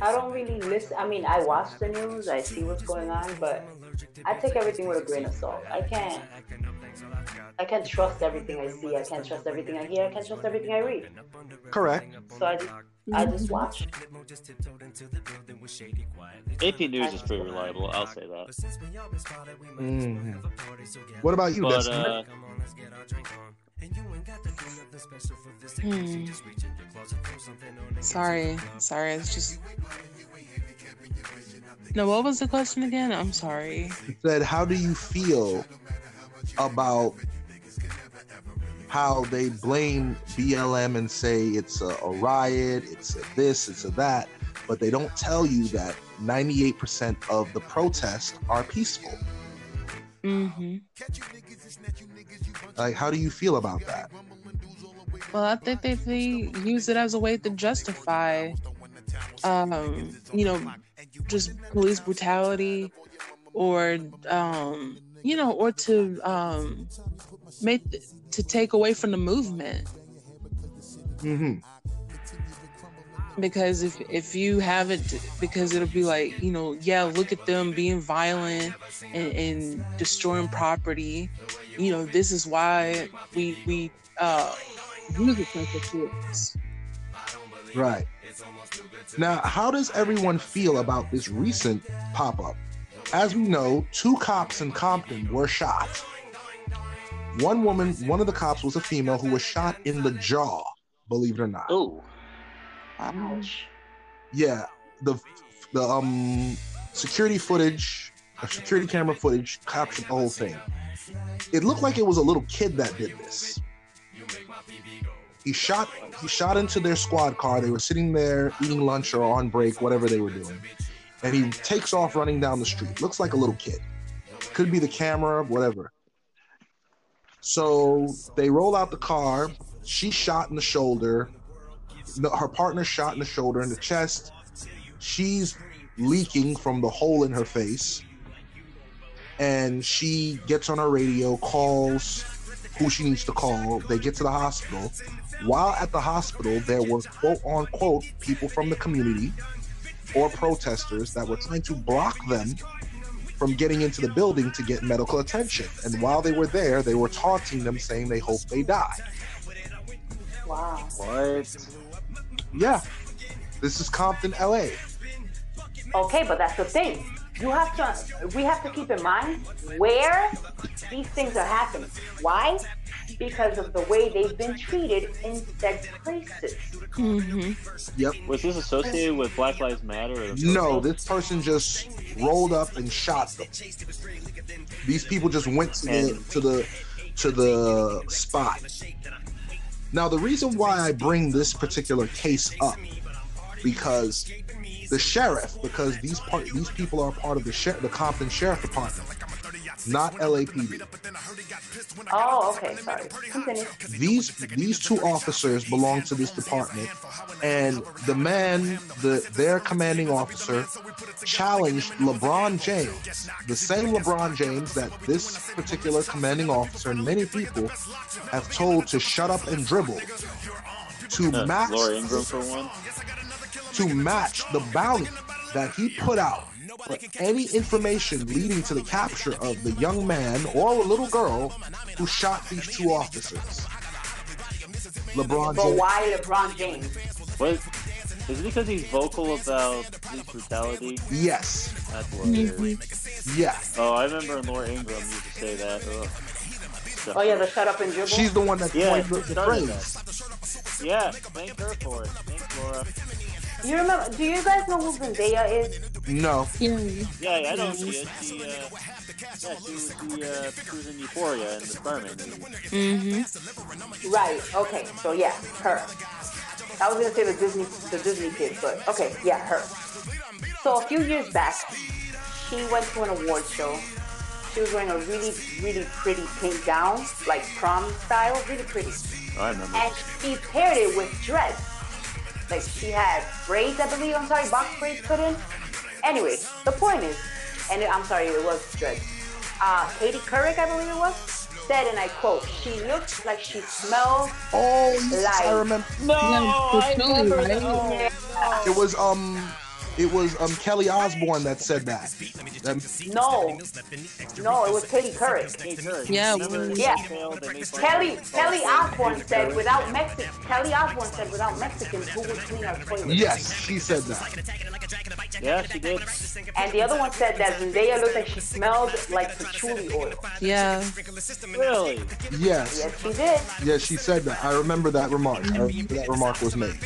[0.00, 0.96] I don't really listen.
[0.98, 3.66] I mean, I watch the news, I see what's going on, but
[4.24, 5.62] I take everything with a grain of salt.
[5.70, 6.22] I can't.
[7.58, 8.96] I can't trust everything I see.
[8.96, 10.04] I can't trust everything I hear.
[10.04, 11.08] I can't trust everything I read.
[11.70, 12.14] Correct.
[12.38, 12.70] So I just,
[13.14, 13.86] I just watch.
[16.62, 17.90] AP News is pretty reliable.
[17.90, 18.48] I'll say that.
[19.80, 20.42] Mhm.
[21.22, 21.96] What about you, But Destiny?
[21.96, 22.22] uh,
[25.80, 26.26] Hmm.
[28.00, 28.58] Sorry.
[28.78, 29.12] Sorry.
[29.14, 29.60] It's just.
[31.94, 33.12] No, what was the question again?
[33.12, 33.90] I'm sorry.
[34.24, 35.64] said, how do you feel
[36.58, 37.14] about
[38.88, 43.90] how they blame BLM and say it's a, a riot, it's a this, it's a
[43.92, 44.28] that,
[44.66, 49.18] but they don't tell you that 98% of the protests are peaceful.
[50.24, 50.78] hmm
[52.76, 54.10] Like, how do you feel about that?
[55.32, 58.52] Well, I think they, they use it as a way to justify,
[59.44, 60.72] um, you know,
[61.28, 62.92] just police brutality,
[63.52, 63.98] or
[64.28, 66.88] um, you know, or to um,
[67.60, 67.82] make
[68.32, 69.88] to take away from the movement.
[71.22, 71.58] hmm
[73.38, 75.02] because if if you have it
[75.38, 78.76] because it'll be like you know yeah look at them being violent
[79.12, 81.30] and, and destroying property
[81.76, 84.54] you know this is why we we uh
[85.08, 86.56] use excessive force
[87.72, 88.06] Right.
[89.16, 92.58] Now, how does everyone feel about this recent pop up?
[93.12, 95.88] As we know, two cops in Compton were shot.
[97.40, 100.62] One woman, one of the cops was a female who was shot in the jaw,
[101.08, 101.66] believe it or not.
[101.70, 102.02] oh,
[102.98, 103.66] Ouch.
[104.32, 104.66] Yeah,
[105.02, 105.14] the
[105.72, 106.56] the um
[106.92, 110.56] security footage, the security camera footage captured the whole thing.
[111.52, 113.60] It looked like it was a little kid that did this.
[115.44, 115.88] He shot
[116.20, 117.60] he shot into their squad car.
[117.60, 120.60] They were sitting there eating lunch or on break, whatever they were doing.
[121.22, 123.00] And he takes off running down the street.
[123.00, 123.78] Looks like a little kid.
[124.54, 125.92] Could be the camera, whatever.
[127.48, 129.50] So they roll out the car,
[129.82, 131.30] She's shot in the shoulder.
[132.38, 134.32] Her partner shot in the shoulder and the chest.
[134.98, 135.56] She's
[135.96, 138.02] leaking from the hole in her face.
[139.38, 142.22] And she gets on her radio, calls
[142.78, 143.78] who she needs to call.
[143.78, 144.92] They get to the hospital.
[145.46, 149.32] While at the hospital, there were quote unquote people from the community
[150.14, 152.56] or protesters that were trying to block them
[153.38, 155.66] from getting into the building to get medical attention.
[155.84, 158.96] And while they were there, they were taunting them, saying they hope they die.
[160.46, 160.88] Wow.
[160.96, 161.56] What?
[162.54, 162.80] Yeah,
[163.60, 164.68] this is Compton, LA.
[165.94, 167.04] Okay, but that's the thing.
[167.40, 168.36] You have to.
[168.36, 169.46] We have to keep in mind
[169.76, 170.30] where
[170.90, 171.90] these things are happening.
[172.20, 172.58] Why?
[173.18, 176.54] Because of the way they've been treated in said places.
[176.92, 177.52] hmm
[177.96, 178.14] Yep.
[178.26, 180.30] Was this associated with Black Lives Matter?
[180.30, 183.46] Or No, this person just rolled up and shot them.
[184.86, 186.66] These people just went to the to the
[187.16, 188.62] to the spot.
[189.92, 192.78] Now, the reason why I bring this particular case up
[193.62, 194.30] because
[194.90, 198.62] the sheriff, because these part these people are part of the sheriff, the Compton Sheriff
[198.62, 199.08] Department,
[199.86, 200.82] not LAPD.
[202.12, 202.76] Oh, okay.
[202.76, 203.08] Sorry.
[203.30, 203.64] Continue.
[203.90, 206.88] these these two officers belong to this department
[207.42, 210.66] and the man the their commanding officer
[211.24, 213.28] challenged LeBron James.
[213.46, 217.68] The same LeBron James that this particular commanding officer and many people
[218.30, 220.00] have told to shut up and dribble.
[221.10, 222.68] to Uh, match Laura Ingraham for one.
[223.72, 225.08] to match the bounty
[225.54, 226.48] that he put out
[226.78, 231.48] for any information leading to the capture of the young man or a little girl
[231.96, 233.66] who shot these two officers.
[235.14, 235.78] LeBron But James.
[235.80, 236.94] why LeBron James?
[237.38, 237.58] What?
[238.28, 240.98] Is it because he's vocal about police brutality?
[241.10, 241.72] Yes.
[241.90, 243.38] That's what it is.
[243.38, 243.58] Yeah.
[243.78, 245.82] Oh, I remember Laura Ingraham used to say that.
[245.88, 246.08] Ugh.
[247.16, 248.08] Oh yeah, the shut up and dribble.
[248.08, 250.82] She's the one that Yeah, coined the, she the started phrase.
[250.84, 252.08] Yeah, thank her for it.
[252.08, 252.84] Thanks, Laura.
[253.64, 254.08] You remember?
[254.16, 255.80] Do you guys know who Zendaya is?
[256.08, 256.46] No.
[256.60, 256.78] Yeah.
[257.20, 258.08] Yeah, yeah, I know she is.
[258.22, 262.16] She, uh, yeah, she was the, uh, she was in Euphoria in the Spider-Man
[262.70, 263.24] movie.
[263.24, 264.40] hmm Right.
[264.54, 264.84] Okay.
[265.02, 265.32] So yeah,
[265.62, 265.82] her.
[266.80, 269.60] I was gonna say the Disney, the Disney kid, but okay, yeah, her.
[270.62, 271.54] So a few years back,
[272.48, 273.76] she went to an award show.
[274.54, 278.92] She was wearing a really, really pretty pink gown, like prom style, really pretty.
[279.36, 279.76] Oh, I remember.
[279.76, 281.60] And she paired it with dreads.
[282.50, 284.14] Like she had braids, I believe.
[284.16, 285.36] I'm sorry, box braids put in.
[286.04, 287.16] Anyway, the point is,
[287.70, 289.00] and I'm sorry, it was dreads.
[289.60, 291.14] Uh, Katie Couric, I believe it was,
[291.66, 295.86] said, and I quote, "She looks like she smells Oh, yes, I Like- remember.
[296.02, 297.60] No, I remember that.
[298.32, 298.66] that.
[298.66, 299.36] It was um,
[299.98, 302.14] it was um Kelly Osbourne that said that.
[302.66, 302.80] Um,
[303.12, 303.58] No,
[304.42, 306.08] no, it was Katie Couric.
[306.08, 306.94] Yeah, Remember Yeah.
[306.96, 311.58] Seinfeld, they made fun Kelly of- Kelly Osbourne said, "Without Mexican, Kelly Osbourne said, without
[311.58, 315.40] Mexicans, who would clean our toilets?" yes, she said that.
[315.42, 316.00] Yeah, she did.
[316.56, 320.14] And the other one said that Zendaya looked like she smelled like patchouli oil.
[320.40, 320.82] Yeah.
[321.56, 322.00] Really?
[322.38, 323.40] Yes, Yes, she did.
[323.64, 324.44] yes, she said that.
[324.44, 325.44] I remember that remark.
[325.52, 326.76] I remember that remark was made.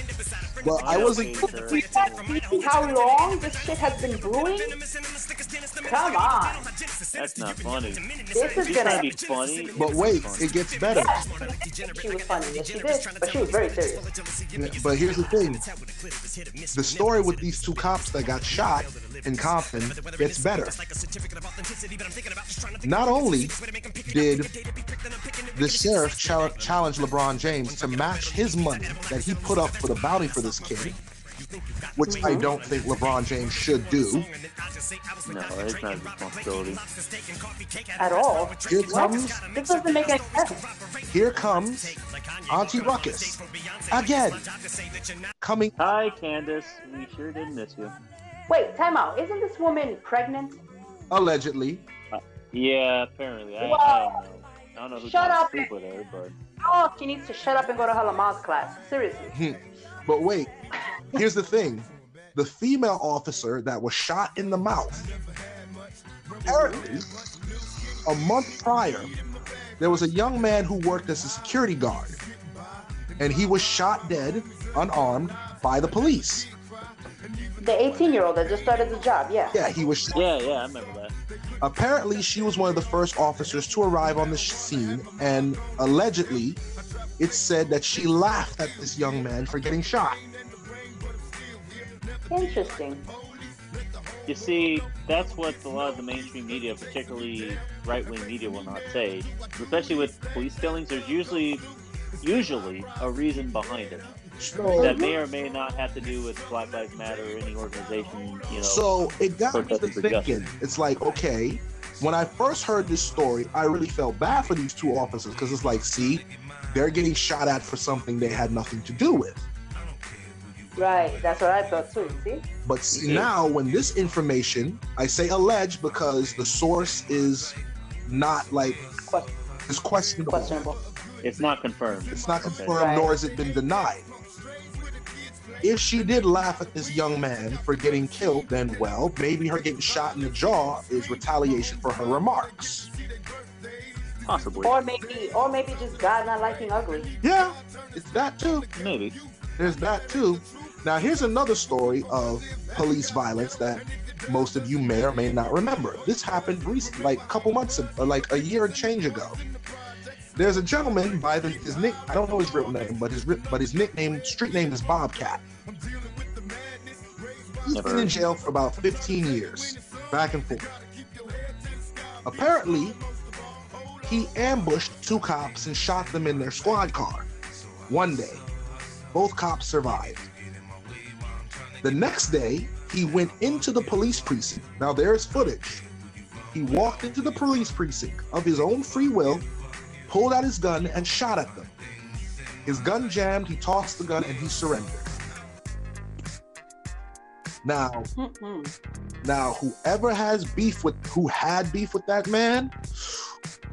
[0.64, 1.28] But I wasn't.
[1.36, 2.48] Katie Couric.
[2.51, 4.59] See how long this shit has been brewing?
[5.84, 6.56] Come on.
[7.12, 7.90] That's not funny.
[7.90, 9.01] This is She's gonna.
[9.01, 9.68] be funny.
[9.78, 11.02] But wait, it gets better.
[12.01, 12.47] She was funny.
[12.55, 12.84] Yes, she did.
[13.20, 14.82] But she was very serious.
[14.82, 18.84] But here's the thing: the story with these two cops that got shot
[19.24, 19.82] in Compton
[20.18, 20.66] gets better.
[22.84, 23.48] Not only
[24.12, 24.40] did
[25.56, 29.86] the sheriff chal- challenge LeBron James to match his money that he put up for
[29.89, 30.95] the bounty for this kid,
[31.97, 34.24] which I don't think LeBron James should do.
[35.33, 36.77] No, it's not his responsibility.
[37.99, 38.51] At all.
[38.69, 41.11] Here comes, This doesn't make any sense.
[41.12, 41.95] here comes
[42.53, 43.41] Auntie Ruckus
[43.93, 44.33] again,
[45.41, 45.73] coming.
[45.79, 46.66] Hi, Candace.
[46.95, 47.91] We sure didn't miss you.
[48.49, 49.19] Wait, time out.
[49.19, 50.55] Isn't this woman pregnant?
[51.11, 51.81] Allegedly,
[52.12, 52.19] uh,
[52.53, 53.57] Yeah, apparently.
[53.57, 54.23] I, I Wow.
[54.24, 54.39] don't know.
[54.77, 55.51] I don't know who's Shut up.
[55.51, 56.31] sleep with her, but
[56.65, 58.77] Oh, she needs to shut up and go to her Lamaze class.
[58.89, 59.27] Seriously.
[59.35, 59.53] Hmm.
[60.07, 60.49] But wait,
[61.12, 61.83] here's the thing.
[62.35, 64.97] The female officer that was shot in the mouth,
[66.31, 66.99] apparently,
[68.09, 69.05] a month prior,
[69.79, 72.11] there was a young man who worked as a security guard,
[73.20, 74.43] and he was shot dead,
[74.77, 76.47] unarmed, by the police.
[77.61, 79.51] The 18 year old that just started the job, yeah.
[79.55, 79.99] Yeah, he was.
[80.01, 80.16] Shot.
[80.16, 81.12] yeah, yeah, I remember that.
[81.62, 86.57] Apparently, she was one of the first officers to arrive on the scene, and allegedly,
[87.23, 90.19] it's said that she laughed at this young man for getting shot.
[92.32, 93.01] Interesting.
[94.27, 98.81] You see, that's what a lot of the mainstream media, particularly right-wing media, will not
[98.93, 99.23] say.
[99.61, 101.61] Especially with police killings, there's usually
[102.23, 104.03] usually a reason behind it
[104.39, 107.55] So, that may or may not have to do with Black Lives Matter or any
[107.55, 108.40] organization.
[108.51, 110.11] You know, so it got me to thinking.
[110.40, 110.57] justice.
[110.61, 111.61] It's like, okay,
[112.03, 115.53] when I first heard this story, I really felt bad for these two officers because
[115.53, 116.20] it's like, see,
[116.74, 119.36] they're getting shot at for something they had nothing to do with.
[120.77, 121.20] Right.
[121.20, 122.11] That's what I thought too.
[122.24, 122.40] See?
[122.66, 127.55] But see, now when this information, I say alleged because the source is
[128.09, 128.74] not like
[129.07, 129.23] Que-
[129.69, 130.32] it's questionable.
[130.32, 130.78] questionable.
[131.23, 132.09] it's not confirmed.
[132.11, 132.57] It's not Okay.
[132.57, 132.97] confirmed, Right.
[132.97, 134.03] nor has it been denied.
[135.62, 139.59] If she did laugh at this young man for getting killed, then well, maybe her
[139.61, 142.90] getting shot in the jaw is retaliation for her remarks.
[144.27, 147.03] Possibly, Or maybe, or maybe just God not liking ugly.
[147.23, 147.53] Yeah,
[147.94, 148.62] it's that too.
[148.82, 149.12] maybe.
[149.59, 150.40] There's that too.
[150.85, 152.43] Now, here's another story of
[152.74, 153.82] police violence that
[154.31, 155.97] most of you may or may not remember.
[156.07, 159.31] This happened recently, like a couple months ago, or like a year and change ago.
[160.35, 163.24] There's a gentleman by the his nick I don't know his real name, but his
[163.24, 165.40] but his nickname street name is Bobcat.
[167.66, 169.78] He's Never been in jail for about 15 years,
[170.11, 170.69] back and forth.
[172.27, 172.93] Apparently,
[174.12, 177.24] he ambushed two cops and shot them in their squad car.
[177.89, 178.36] One day,
[179.14, 180.20] both cops survived.
[181.82, 184.66] The next day, he went into the police precinct.
[184.78, 185.82] Now, there's footage.
[186.52, 189.40] He walked into the police precinct of his own free will,
[190.09, 191.66] pulled out his gun, and shot at them.
[192.66, 194.93] His gun jammed, he tossed the gun, and he surrendered.
[197.64, 199.24] Now, Mm-mm.
[199.24, 202.70] now, whoever has beef with who had beef with that man,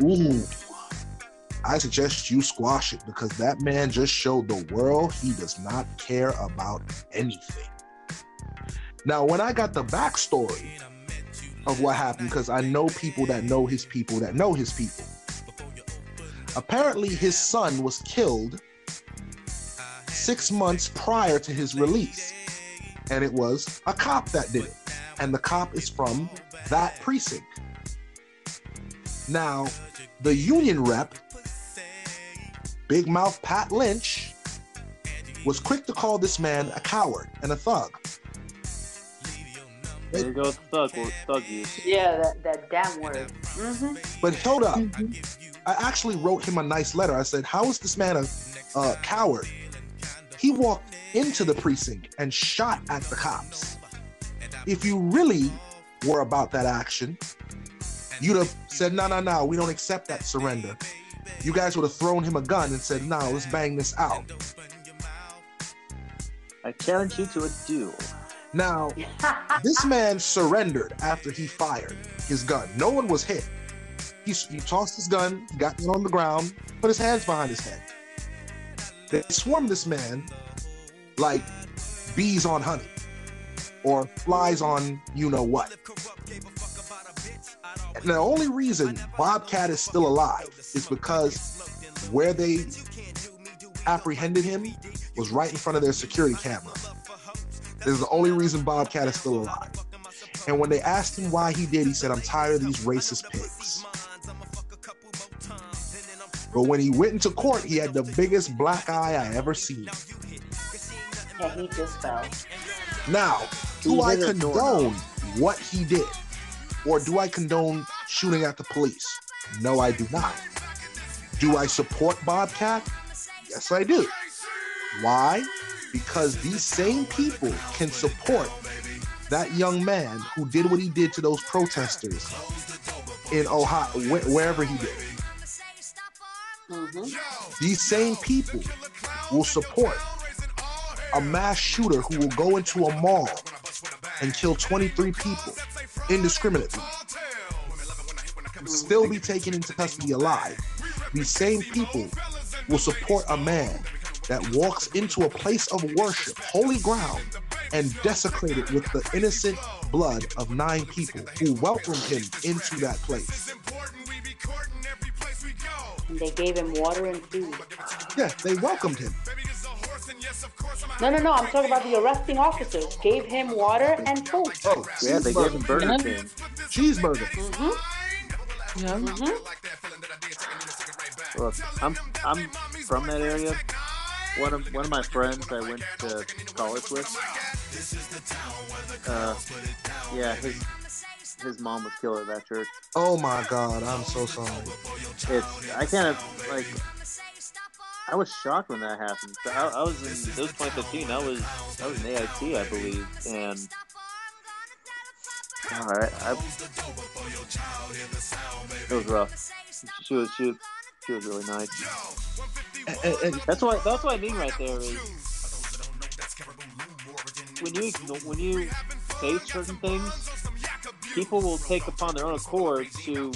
[0.04, 0.42] ooh,
[1.66, 5.86] I suggest you squash it because that man just showed the world he does not
[5.98, 6.82] care about
[7.12, 7.68] anything.
[9.06, 10.82] Now, when I got the backstory
[11.68, 15.06] of what happened, because I know people that know his people that know his people.
[16.56, 18.62] Apparently, his son was killed
[20.08, 22.34] six months prior to his release
[23.12, 24.74] and it was a cop that did it.
[25.20, 26.30] And the cop is from
[26.70, 27.46] that precinct.
[29.28, 29.68] Now,
[30.22, 31.16] the union rep,
[32.88, 34.34] Big Mouth Pat Lynch,
[35.46, 37.92] was quick to call this man a coward and a thug.
[40.12, 40.92] There you go, thug,
[41.28, 41.86] thug use.
[41.86, 43.32] Yeah, that, that damn word.
[43.44, 43.96] Mm-hmm.
[44.22, 45.48] But hold up, Mhm.
[45.68, 47.16] I actually wrote him a nice letter.
[47.16, 48.26] I said, How is this man a,
[48.80, 49.48] a coward?
[50.40, 53.78] He walked into the precinct and shot at the cops.
[54.66, 55.52] If you really
[56.08, 57.18] were about that action,
[58.22, 60.78] you'd have said, No, no, no, we don't accept that surrender.
[61.42, 64.32] You guys would have thrown him a gun and said, No, let's bang this out.
[66.64, 67.96] I challenge you to a duel.
[68.54, 68.92] Now,
[69.64, 71.96] this man surrendered after he fired
[72.28, 72.68] his gun.
[72.78, 73.48] No one was hit.
[74.26, 77.60] He, he tossed his gun, got down on the ground, put his hands behind his
[77.60, 77.82] head.
[79.10, 80.26] They swarmed this man
[81.18, 81.42] like
[82.16, 82.84] bees on honey
[83.84, 85.76] or flies on you know what.
[87.96, 92.66] And the only reason Bobcat is still alive is because where they
[93.86, 94.66] apprehended him
[95.18, 96.74] was right in front of their security camera.
[97.80, 99.72] This is the only reason Bobcat is still alive.
[100.48, 103.30] And when they asked him why he did, he said, I'm tired of these racist
[103.30, 103.86] pigs.
[106.54, 109.88] But when he went into court, he had the biggest black eye I ever seen.
[111.40, 112.26] Yeah, he just fell.
[113.08, 113.48] Now,
[113.82, 114.54] do I hit a door.
[114.54, 114.94] condone
[115.38, 116.06] what he did?
[116.86, 119.06] Or do I condone shooting at the police?
[119.62, 120.36] No, I do not.
[121.40, 122.88] Do I support Bobcat?
[123.50, 124.08] Yes, I do.
[125.02, 125.44] Why?
[125.92, 128.50] Because these same people can support
[129.30, 132.34] that young man who did what he did to those protesters
[133.32, 134.96] in Ohio, wh- wherever he did.
[136.70, 137.66] Mm-hmm.
[137.66, 138.62] These same people
[139.32, 139.98] will support
[141.14, 143.30] a mass shooter who will go into a mall
[144.22, 145.54] and kill 23 people
[146.10, 146.84] indiscriminately,
[148.66, 150.58] still be taken into custody alive.
[151.14, 152.08] These same people
[152.68, 153.80] will support a man
[154.28, 157.24] that walks into a place of worship, holy ground,
[157.74, 159.58] and desecrate it with the innocent
[159.92, 163.54] blood of nine people who welcomed him into that place.
[166.08, 167.56] And they gave him water and food.
[168.18, 169.14] Yeah, they welcomed him.
[171.02, 171.32] No, no, no.
[171.34, 172.98] I'm talking about the arresting officers.
[172.98, 174.52] Gave him water and food.
[174.66, 175.98] Oh, Yeah, they gave him Burger Yeah.
[175.98, 176.24] King.
[176.70, 177.28] cheeseburger.
[177.28, 178.82] Mm-hmm.
[178.86, 178.98] Yeah.
[179.00, 179.36] Mm-hmm.
[181.42, 181.96] Look, I'm
[182.26, 182.50] I'm
[182.88, 183.56] from that area.
[184.38, 186.26] One of one of my friends I went to
[186.56, 187.08] college with.
[189.08, 189.36] Uh,
[190.16, 190.64] yeah, his
[191.42, 192.68] his mom was killed at that church.
[192.96, 194.52] Oh my God, I'm so sorry.
[195.30, 196.66] It's I kind of like
[198.12, 199.36] I was shocked when that happened.
[199.46, 201.12] I, I was in it was 2015.
[201.12, 201.44] I was
[201.82, 203.60] I was in AIT, I believe, and
[205.80, 206.32] all right, I,
[208.90, 209.52] it was rough.
[210.04, 210.56] She was she was,
[211.06, 211.70] she was really nice.
[213.04, 214.98] And, and- That's why that's what I mean right there is
[217.62, 217.92] when you
[218.26, 218.70] when you
[219.22, 220.30] say certain things,
[221.14, 223.32] people will take upon their own accord to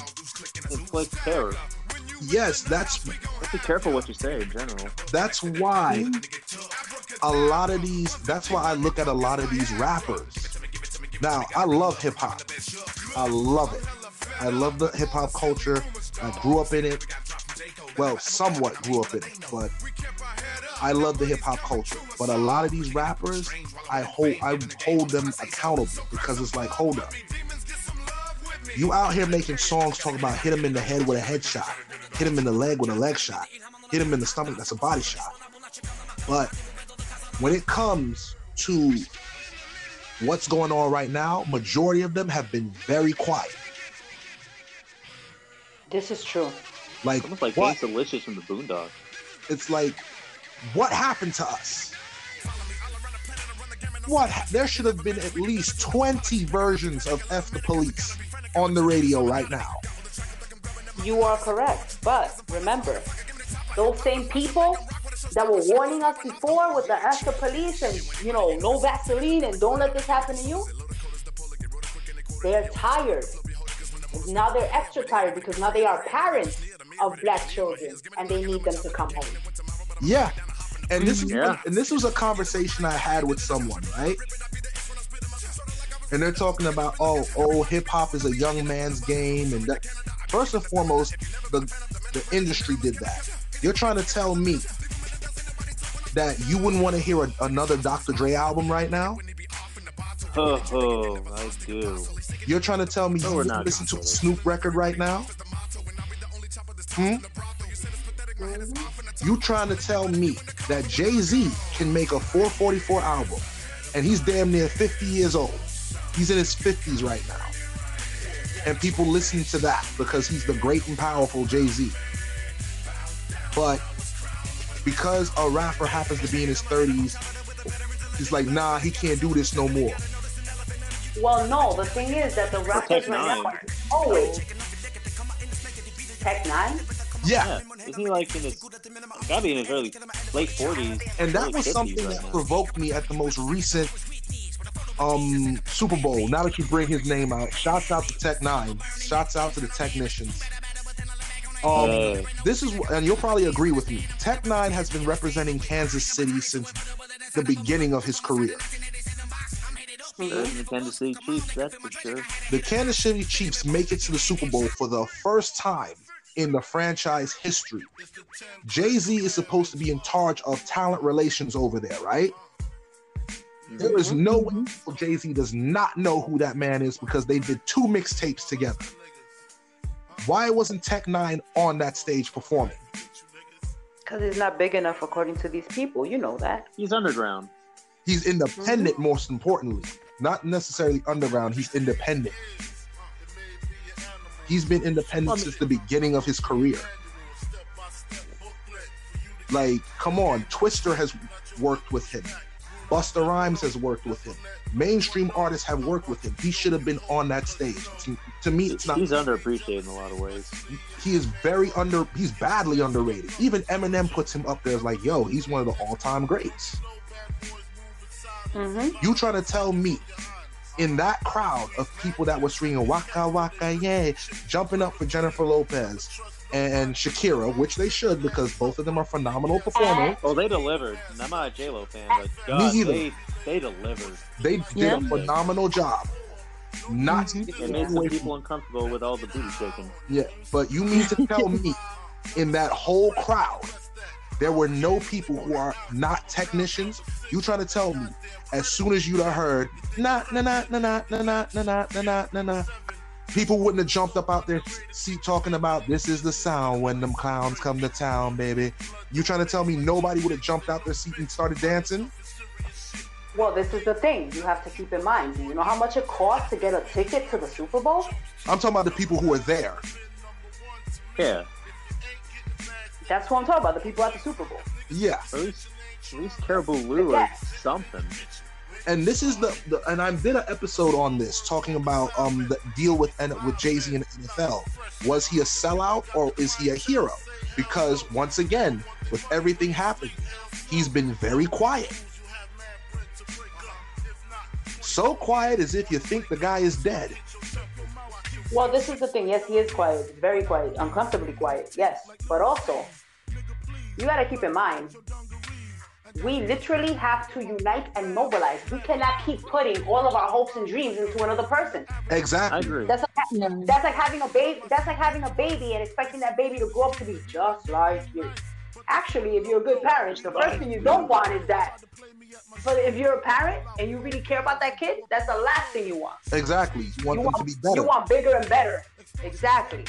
[0.72, 1.54] inflict terror.
[2.30, 3.00] Yes, that's
[3.52, 4.88] be careful what you say in general.
[5.12, 6.06] that's why
[7.22, 10.60] a lot of these that's why I look at a lot of these rappers.
[11.22, 12.42] Now, I love hip hop.
[13.16, 13.84] I love it.
[14.42, 15.84] I love the hip hop culture.
[16.22, 17.06] I grew up in it.
[17.98, 19.72] Well, somewhat grew up in it, but
[20.82, 22.00] I love the hip hop culture.
[22.18, 23.50] But a lot of these rappers,
[23.90, 27.14] I hold I hold them accountable because it's like, hold up.
[28.76, 31.70] You out here making songs talking about hit him in the head with a headshot,
[32.18, 33.48] hit him in the leg with a leg shot,
[33.92, 35.32] hit him in the stomach, that's a body shot.
[36.28, 36.54] But
[37.40, 38.96] when it comes to
[40.22, 43.56] what's going on right now, majority of them have been very quiet.
[45.92, 46.50] This is true.
[47.04, 47.78] Like, Almost like what?
[47.80, 48.90] Delicious from the Boondocks.
[49.50, 49.94] It's like,
[50.74, 51.94] what happened to us?
[54.08, 54.30] What?
[54.30, 58.18] ha- There should have been at least 20 versions of F the Police
[58.56, 59.76] on the radio right now.
[61.04, 61.98] You are correct.
[62.04, 63.02] But remember,
[63.76, 64.78] those same people
[65.34, 69.44] that were warning us before with the ask the police and you know, no Vaseline
[69.44, 70.66] and don't let this happen to you.
[72.42, 73.26] They're tired.
[74.28, 76.62] Now they're extra tired because now they are parents
[77.02, 79.26] of black children and they need them to come home.
[80.02, 80.32] Yeah.
[80.92, 81.58] And this hmm, is Yeah.
[81.66, 84.18] and this was a conversation I had with someone, right?
[86.14, 89.84] And they're talking about, oh, oh, hip hop is a young man's game, and that
[90.30, 91.18] first and foremost,
[91.52, 91.62] the
[92.14, 93.28] the industry did that.
[93.64, 94.60] You're trying to tell me
[96.14, 98.12] that you wouldn't want to hear a, another Dr.
[98.12, 99.18] Dre album right now?
[100.36, 102.06] Oh, oh, I do.
[102.46, 104.98] You're trying to tell me No, you wouldn't not listen to a Snoop record right
[105.00, 105.26] now?
[106.92, 107.16] Hmm?
[109.26, 113.40] You trying to tell me that Jay Z can make a 444 album
[113.96, 115.60] and he's damn near 50 years old?
[116.16, 117.46] He's in his 50s right now.
[118.66, 121.92] And people listen to that because he's the great and powerful Jay Z.
[123.56, 123.82] But
[124.86, 127.18] because a rapper happens to be in his 30s,
[128.18, 129.94] he's like, nah, he can't do this no more.
[131.22, 133.46] Well, no, the thing is that the rappers Tech right now Nine.
[133.46, 133.62] are
[133.92, 134.40] always
[136.20, 137.00] Tech N9ne.
[137.26, 137.60] Yeah.
[137.60, 138.56] Yeah, isn't he like in his
[139.30, 139.94] gotta be in his early
[140.34, 141.00] late forties?
[141.20, 143.90] and that was something that provoked me at the most recent
[145.04, 146.28] um Super Bowl.
[146.28, 149.60] Now that you bring his name out, shouts out to Tech N9ne, shouts out to
[149.60, 150.42] the technicians.
[151.64, 154.06] Um, Uh, this is, and you'll probably agree with me.
[154.20, 156.72] Tech N9ne has been representing Kansas City since
[157.34, 158.58] the beginning of his career.
[160.18, 162.22] the Kansas City Chiefs, that's for sure.
[162.52, 165.96] The Kansas City Chiefs make it to the Super Bowl for the first time
[166.36, 167.84] in the franchise history.
[168.66, 172.34] Jay Z is supposed to be in charge of talent relations over there, right?
[173.78, 174.96] There is no way mm-hmm.
[174.96, 178.86] Jay Z does not know who that man is because they did two mixtapes together.
[180.26, 182.78] Why wasn't Tech N9ne on that stage performing?
[184.00, 186.06] Because he's not big enough according to these people.
[186.06, 186.68] You know that.
[186.78, 187.50] He's underground.
[188.06, 189.04] He's independent, mm-hmm.
[189.04, 191.56] most importantly, not necessarily underground.
[191.56, 192.36] He's independent.
[194.48, 196.78] He's been independent um, since the beginning of his career.
[199.52, 201.16] Like, come on, Twista has
[201.60, 202.24] worked with him.
[202.94, 204.36] Busta Rhymes has worked with him.
[204.72, 206.36] Mainstream artists have worked with him.
[206.40, 207.88] He should have been on that stage.
[208.02, 209.00] To, to me, it's not.
[209.00, 210.52] He's underappreciated in a lot of ways.
[211.02, 212.08] He is very under.
[212.16, 213.32] He's badly underrated.
[213.40, 216.78] Even Eminem puts him up there as like, yo, he's one of the all-time greats.
[218.54, 218.96] Mm-hmm.
[219.04, 219.98] You trying to tell me
[220.78, 224.14] in that crowd of people that were screaming waka waka yay,
[224.48, 226.22] jumping up for Jennifer Lopez
[226.54, 230.18] and Shakira, which they should because both of them are phenomenal performers.
[230.24, 231.00] Oh, they delivered.
[231.12, 232.92] And I'm not a J Lo fan, but God, either.
[232.94, 233.12] they
[233.46, 234.18] they delivered.
[234.42, 234.98] They did Yeah.
[234.98, 236.08] a phenomenal job.
[236.90, 237.50] Not Mhm.
[237.50, 239.92] It made some people uncomfortable with all the booty shaking.
[240.10, 241.74] yeah, but you mean to tell me
[242.36, 243.62] in that whole crowd
[244.40, 247.02] there were no people who are not technicians?
[247.32, 248.08] You trying to tell me
[248.52, 251.86] as soon as you'd have heard nah nah nah nah nah nah nah nah nah
[251.94, 252.64] nah nah nah nah
[253.28, 254.62] people wouldn't have jumped up out their
[254.92, 258.74] seat talking about this is the sound when them clowns come to town, baby.
[259.12, 262.12] You trying to tell me nobody would have jumped out their seat and started dancing?
[263.36, 265.36] Well, this is the thing you have to keep in mind.
[265.36, 268.06] Do you know how much it costs to get a ticket to the Super Bowl?
[268.48, 269.78] I'm talking about the people who are there.
[271.18, 271.44] Yeah,
[273.08, 273.76] That's what I'm talking about.
[273.76, 274.60] The people at the Super Bowl.
[274.90, 275.68] Yeah, At least,
[276.14, 278.04] at least Caribou Lou or something.
[278.88, 282.48] And this is the, the and I did an episode on this talking about um
[282.48, 284.64] the deal with with Jay Z and NFL.
[285.06, 287.12] Was he a sellout or is he a hero?
[287.56, 290.14] Because once again, with everything happening,
[290.70, 291.94] he's been very quiet.
[294.82, 297.16] So quiet as if you think the guy is dead.
[298.52, 299.28] Well, this is the thing.
[299.28, 301.74] Yes, he is quiet, very quiet, uncomfortably quiet.
[301.76, 302.86] Yes, but also,
[303.98, 304.96] you got to keep in mind,
[306.22, 308.60] we literally have to unite and mobilize.
[308.72, 311.86] We cannot keep putting all of our hopes and dreams into another person.
[312.12, 312.12] Exactly.
[312.12, 312.60] I Exactly.
[312.60, 312.86] agree.
[312.86, 313.50] That's like, Yeah.
[313.66, 314.62] that's like having a baby.
[314.70, 317.70] That's like having a baby and expecting that baby to grow up to be just
[317.70, 318.30] like you.
[318.88, 321.82] Actually, if you're a good parent, the first thing you don't want is that.
[322.66, 325.72] But if you're a parent and you really care about that kid, that's the last
[325.72, 326.18] thing you want.
[326.32, 326.88] Exactly.
[326.98, 327.76] You want you them want, to be better.
[327.76, 328.84] You want bigger and better.
[329.24, 329.86] Exactly.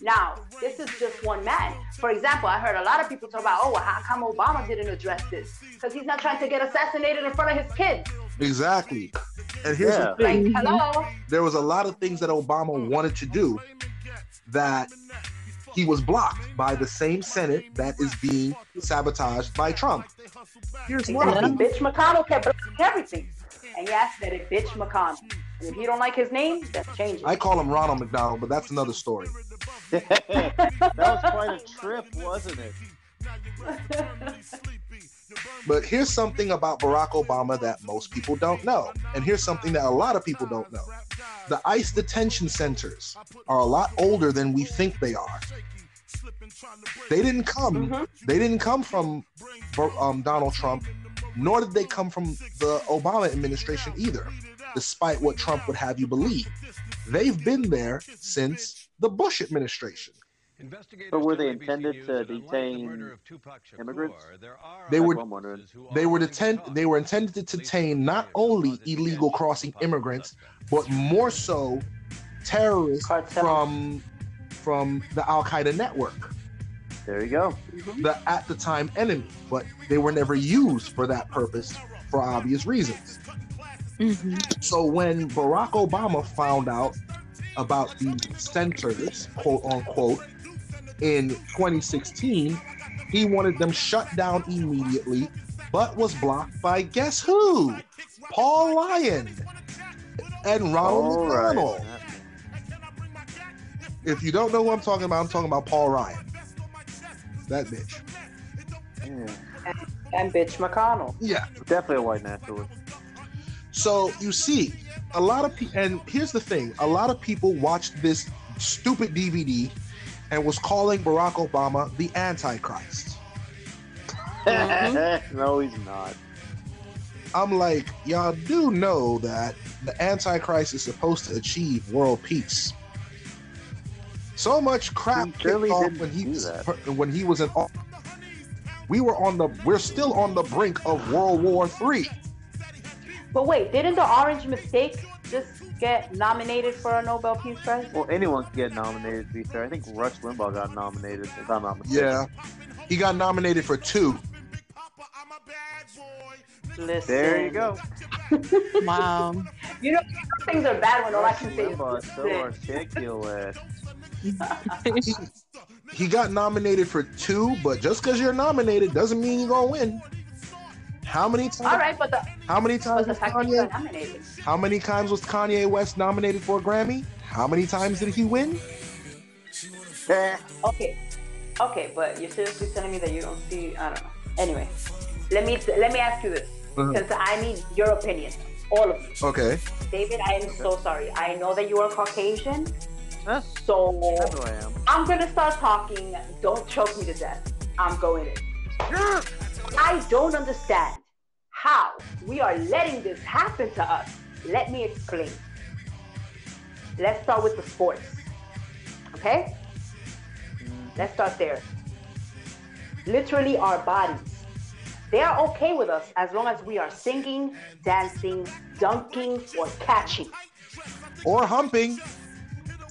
[0.00, 1.74] Now, this is just one man.
[1.98, 4.66] For example, I heard a lot of people talk about, oh, well, how come Obama
[4.66, 5.58] didn't address this?
[5.74, 8.10] Because he's not trying to get assassinated in front of his kids.
[8.38, 9.12] Exactly.
[9.64, 10.14] And here's Yeah.
[10.16, 10.52] the thing.
[10.52, 11.06] Like, hello?
[11.28, 13.58] there was a lot of things that Obama wanted to do
[14.48, 14.88] that
[15.74, 20.06] he was blocked by the same Senate that is being sabotaged by Trump.
[20.88, 21.56] Here's one of them.
[21.56, 23.30] Bitch McConnell kept blocking everything.
[23.78, 25.18] And yes, that is bitch McConnell.
[25.60, 27.26] And if you don't like his name, then change it.
[27.26, 29.28] I call him Ronald McDonald, but that's another story.
[29.90, 32.72] that was quite a trip, wasn't it?
[35.66, 38.92] But here's something about Barack Obama that most people don't know.
[39.14, 40.84] And here's something that a lot of people don't know.
[41.48, 43.16] The ICE detention centers
[43.46, 45.40] are a lot older than we think they are.
[47.08, 47.88] They didn't come.
[47.88, 48.06] Mhm.
[48.26, 49.24] They didn't come from
[49.98, 50.84] um, Donald Trump,
[51.36, 54.26] nor did they come from the Obama administration either,
[54.74, 56.48] despite what Trump would have you believe.
[57.08, 60.14] They've been there since the Bush administration.
[61.10, 63.10] But were they intended to detain
[63.78, 64.26] immigrants?
[64.90, 65.62] They were- That's what I'm wondering.
[65.94, 66.74] They were detent.
[66.74, 70.36] They were intended to detain not only illegal crossing immigrants,
[70.70, 71.80] but more so
[72.44, 74.02] terrorists from
[74.50, 76.34] from the Al Qaeda network,
[77.06, 77.56] There you go.
[77.74, 78.02] Mm-hmm.
[78.02, 79.24] the at the time enemy.
[79.48, 81.74] But they were never used for that purpose
[82.10, 83.18] for obvious reasons.
[84.00, 86.96] Hmm So when Barack Obama found out
[87.56, 90.20] about the centers, quote unquote,
[91.02, 92.58] in 2016,
[93.10, 95.28] he wanted them shut down immediately,
[95.70, 97.74] but was blocked by guess who?
[98.30, 99.28] Paul Lyon
[100.44, 101.54] and Ronald All right.
[101.54, 101.86] McDonald.
[104.04, 106.24] If you don't know who I'm talking about, I'm talking about Paul Ryan.
[107.48, 108.00] That bitch.
[109.04, 109.74] Yeah.
[110.14, 111.14] and bitch McConnell.
[111.20, 111.46] Yeah.
[111.66, 112.79] Definitely a white nationalist.
[113.72, 114.74] So you see,
[115.14, 119.14] a lot of people, and here's the thing: a lot of people watched this stupid
[119.14, 119.70] DVD
[120.30, 123.16] and was calling Barack Obama the Antichrist.
[124.44, 125.36] Mm-hmm.
[125.36, 126.14] no, he's not.
[127.34, 132.72] I'm like, y'all do know that the Antichrist is supposed to achieve world peace.
[134.34, 136.50] So much crap He off when he was
[136.86, 137.50] when he was in.
[138.88, 139.48] We were on the.
[139.64, 142.08] We're still on the brink of World War Three.
[143.32, 147.86] But wait, didn't the Orange Mistake just get nominated for a Nobel Peace Prize?
[147.92, 149.64] Well, anyone can get nominated, to be fair.
[149.64, 152.04] I think Rush Limbaugh got nominated, if I'm not mistaken.
[152.04, 152.26] Yeah,
[152.88, 154.18] he got nominated for two.
[156.76, 157.14] Listen.
[157.14, 157.76] There you go.
[158.84, 159.32] Wow.
[159.82, 160.00] You know,
[160.44, 162.40] things are bad when all I can say is Limbaugh, so listen.
[162.40, 163.56] articulate.
[165.92, 170.00] he got nominated for two, but just because you're nominated doesn't mean you're gonna win.
[171.10, 171.60] How many times?
[171.62, 173.84] All right, but the How many but times the was fact that you got Kanye?
[173.84, 174.22] nominated.
[174.44, 177.04] How many times was Kanye West nominated for a Grammy?
[177.24, 178.58] How many times did he win?
[180.08, 180.96] Eh, Okay,
[181.60, 183.76] okay, but you're seriously telling me that you don't see?
[183.76, 184.10] I don't know.
[184.38, 184.68] Anyway,
[185.32, 186.48] let me let me ask you this,
[186.78, 186.92] Uh-huh.
[186.94, 188.32] since I need your opinion,
[188.70, 189.10] all of you.
[189.30, 189.58] Okay.
[189.90, 191.10] David, I am so sorry.
[191.16, 192.66] I know that you are Caucasian,
[193.26, 193.40] Huh?
[193.66, 193.76] so
[194.20, 194.72] That's who I am.
[194.86, 196.14] I'm gonna start talking.
[196.40, 197.42] Don't choke me to death.
[197.78, 198.38] I'm going in.
[199.88, 200.96] I don't understand
[201.62, 201.92] how
[202.26, 204.08] we are letting this happen to us.
[204.46, 205.28] Let me explain.
[206.98, 208.00] Let's start with the sports.
[209.16, 209.54] Okay?
[210.96, 211.60] Let's start there.
[213.06, 214.44] Literally, our bodies.
[215.10, 218.46] They are okay with us as long as we are singing, dancing,
[218.78, 220.30] dunking, or catching.
[221.26, 221.98] Or humping.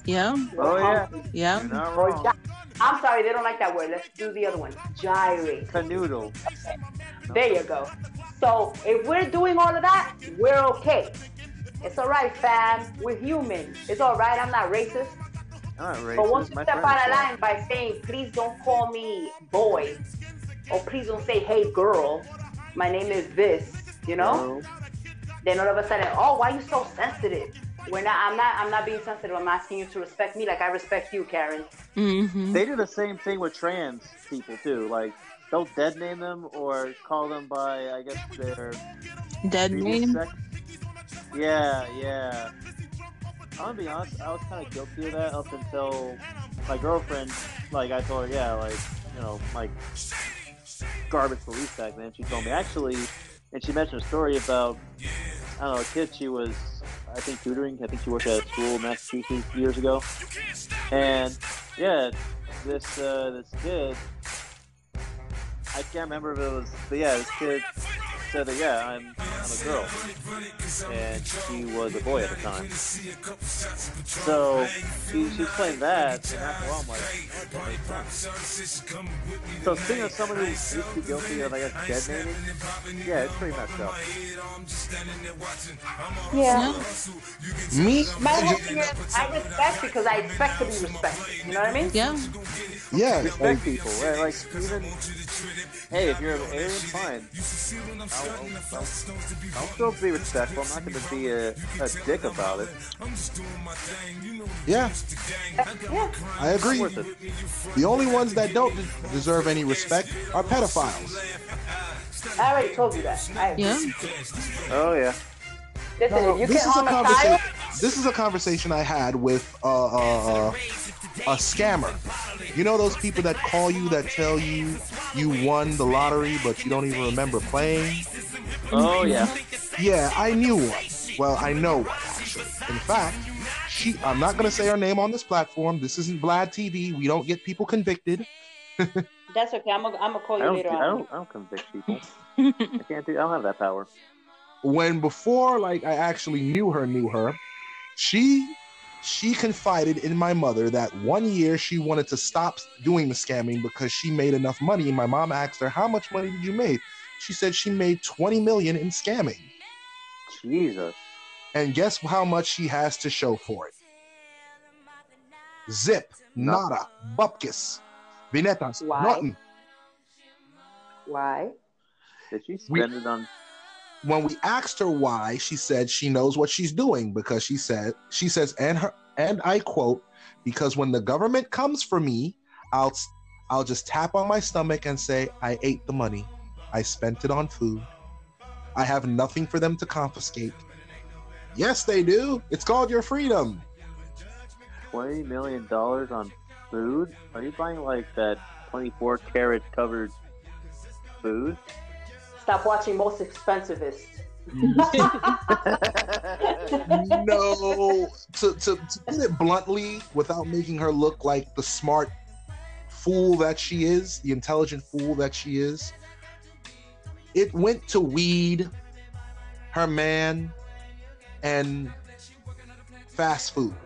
[0.04, 0.36] Yeah.
[0.58, 1.08] Oh, yeah.
[1.32, 1.60] Yeah.
[1.62, 2.22] You're not Or wrong.
[2.24, 2.50] gy-
[2.80, 3.90] I'm sorry, they don't like that word.
[3.90, 4.72] Let's do the other one.
[4.94, 5.66] Gyrate.
[5.68, 6.32] Canoodle.
[7.34, 7.88] There you go.
[8.40, 11.12] So if we're doing all of that, we're okay.
[11.82, 12.86] It's all right, fam.
[13.00, 13.74] We're human.
[13.88, 14.40] It's all right.
[14.40, 15.08] I'm not racist.
[15.78, 16.16] I'm not racist.
[16.16, 19.96] But once you My step out of line by saying, please don't call me boy,
[20.70, 22.22] or please don't say hey girl.
[22.74, 23.76] My name is this.
[24.06, 24.62] You know.
[25.44, 27.54] Then all of a sudden, oh, why are you so sensitive?
[27.90, 28.16] We're not.
[28.18, 28.54] I'm not.
[28.56, 29.34] I'm not being sensitive.
[29.34, 31.64] I'm asking you to respect me like I respect you, Karen.
[31.96, 32.52] Mm-hmm.
[32.52, 34.88] They do the same thing with trans people too.
[34.88, 35.12] Like
[35.50, 38.72] they'll dead name them or call them by I guess their
[39.48, 40.12] Dead name.
[40.12, 40.30] sex.
[41.34, 42.50] Yeah, yeah.
[43.52, 44.20] I'm gonna be honest.
[44.20, 46.16] I was kind of guilty of that up until
[46.68, 47.30] my girlfriend.
[47.72, 48.76] Like I told her, yeah, like
[49.14, 49.70] you know, like
[51.10, 52.12] garbage police back then.
[52.16, 52.96] She told me actually,
[53.52, 54.78] and she mentioned a story about
[55.60, 56.54] I don't know a kid she was
[57.14, 57.78] I think tutoring.
[57.82, 60.02] I think she worked at a school in Massachusetts years ago,
[60.90, 61.36] and
[61.76, 62.10] yeah,
[62.64, 63.96] this uh, this kid.
[65.76, 67.62] I can't remember if it was, but yeah, this kid
[68.30, 69.86] said that yeah, I'm I'm a girl,
[70.92, 72.68] and she was a boy at the time.
[74.04, 74.66] So
[75.10, 78.84] she she explained that, and after a while I'm like, that makes sense.
[79.64, 83.24] So speaking of someone who used to be guilty of I guess dead naming, yeah,
[83.24, 83.94] it's pretty messed up.
[86.32, 86.72] Yeah.
[87.76, 91.46] Me, My whole thing is, I respect because I expect to be respected.
[91.46, 91.90] You know what I mean?
[91.92, 92.16] Yeah.
[92.92, 94.18] yeah, Respect people, right?
[94.18, 94.84] Like even
[95.90, 97.28] hey, if you're an alien, fine.
[98.00, 100.62] I'll, I'll, I'll, I'll still be respectful.
[100.62, 101.50] I'm not going to be a,
[101.82, 102.68] a dick about it.
[104.66, 104.90] yeah,
[105.90, 106.10] Yeah.
[106.38, 106.80] I agree.
[106.80, 107.74] Worth it.
[107.74, 108.74] The only ones that don't
[109.12, 111.16] deserve any respect are pedophiles.
[112.38, 113.30] I already told you that.
[113.36, 113.78] I, Yeah.
[114.70, 115.14] Oh yeah.
[115.98, 117.38] Listen, No, if you this is a harm a conversation.
[117.80, 120.52] This is a conversation I had with uh, uh, uh,
[121.26, 121.92] a scammer.
[122.56, 124.76] You know those people that call you that tell you
[125.14, 128.04] you won the lottery, but you don't even remember playing.
[128.72, 129.28] Oh yeah.
[129.78, 130.84] Yeah, I knew one.
[131.18, 132.44] Well, I know one actually.
[132.68, 133.16] In fact,
[133.68, 133.96] she.
[134.04, 135.80] I'm not gonna say her name on this platform.
[135.80, 136.92] This isn't Vlad TV.
[136.96, 138.26] We don't get people convicted.
[139.34, 139.70] that's okay.
[139.70, 140.80] I'm gonna I'm gonna call I you don't, later I on.
[140.98, 142.00] don't, I don't convict people.
[142.38, 142.52] I
[142.88, 143.12] can't do.
[143.12, 143.86] I don't have that power.
[144.62, 147.34] when before like I actually knew her, knew her,
[147.96, 148.46] she
[149.02, 153.62] she confided in my mother that one year she wanted to stop doing the scamming
[153.62, 154.88] because she made enough money.
[154.88, 156.80] And my mom asked her, "How much money did you make?"
[157.18, 159.40] She said she made 20 million in scamming.
[160.42, 160.94] Jesus.
[161.54, 163.74] And guess how much she has to show for it?
[165.70, 166.52] Zip, No.
[166.68, 167.80] nada, bupkis,
[168.32, 169.02] vinetas, Why?
[169.02, 169.36] nothing.
[171.06, 171.50] Why?
[172.30, 173.28] Did she We- spend it on?
[174.02, 177.92] When we asked her why, she said she knows what she's doing because she said
[178.10, 180.02] she says and her and I quote
[180.44, 182.36] because when the government comes for me,
[182.72, 182.92] I'll
[183.50, 186.24] I'll just tap on my stomach and say I ate the money.
[186.72, 187.82] I spent it on food.
[188.76, 190.54] I have nothing for them to confiscate.
[191.56, 192.42] Yes, they do.
[192.50, 193.60] It's called your freedom.
[194.90, 196.32] Twenty million dollars on
[196.70, 197.12] food?
[197.34, 198.38] Are you buying like that
[198.70, 200.12] twenty-four karat covered
[201.20, 201.58] food?
[202.50, 204.06] Stop watching Most Expensivest.
[207.24, 212.10] no, to, to, to put it bluntly, without making her look like the smart
[212.88, 215.92] fool that she is, the intelligent fool that she is,
[217.34, 218.68] it went to weed,
[219.70, 220.52] her man,
[221.44, 221.92] and
[223.06, 223.76] fast food.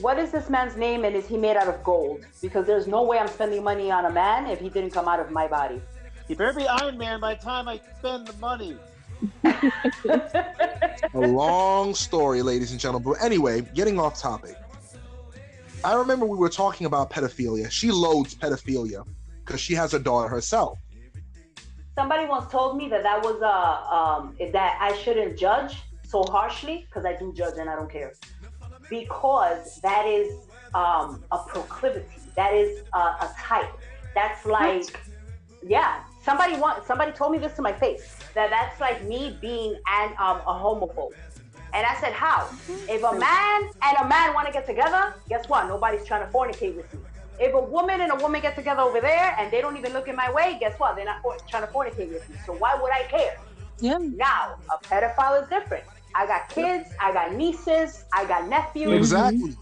[0.00, 2.24] What is this man's name and is he made out of gold?
[2.40, 5.20] Because there's no way I'm spending money on a man if he didn't come out
[5.20, 5.82] of my body.
[6.28, 8.78] You better be Iron Man by the time I spend the money.
[11.14, 13.12] A long story, ladies and gentlemen.
[13.12, 14.56] But anyway, getting off topic.
[15.84, 17.70] I remember we were talking about pedophilia.
[17.70, 19.04] She loads pedophilia
[19.44, 20.78] because she has a daughter herself.
[21.98, 26.86] Somebody once told me that that was uh, um, that I shouldn't judge so harshly
[26.88, 28.12] because I do judge and I don't care
[28.92, 30.30] because that is
[30.74, 32.04] um, a proclivity.
[32.36, 33.72] That is a, a type.
[34.14, 35.00] That's like,
[35.66, 36.04] yeah.
[36.22, 40.10] Somebody want somebody told me this to my face that that's like me being an
[40.18, 41.14] um, a homophobe.
[41.74, 42.50] And I said, how?
[42.68, 45.66] If a man and a man want to get together, guess what?
[45.66, 47.00] Nobody's trying to fornicate with me.
[47.40, 50.06] If a woman and a woman get together over there and they don't even look
[50.06, 50.96] in my way, guess what?
[50.96, 52.36] They're not for- trying to fornicate with me.
[52.44, 53.38] So why would I care?
[53.80, 53.98] Yeah.
[53.98, 55.84] Now, a pedophile is different.
[56.14, 58.96] I got kids, I got nieces, I got nephews, mhm.
[58.96, 59.56] Exactly.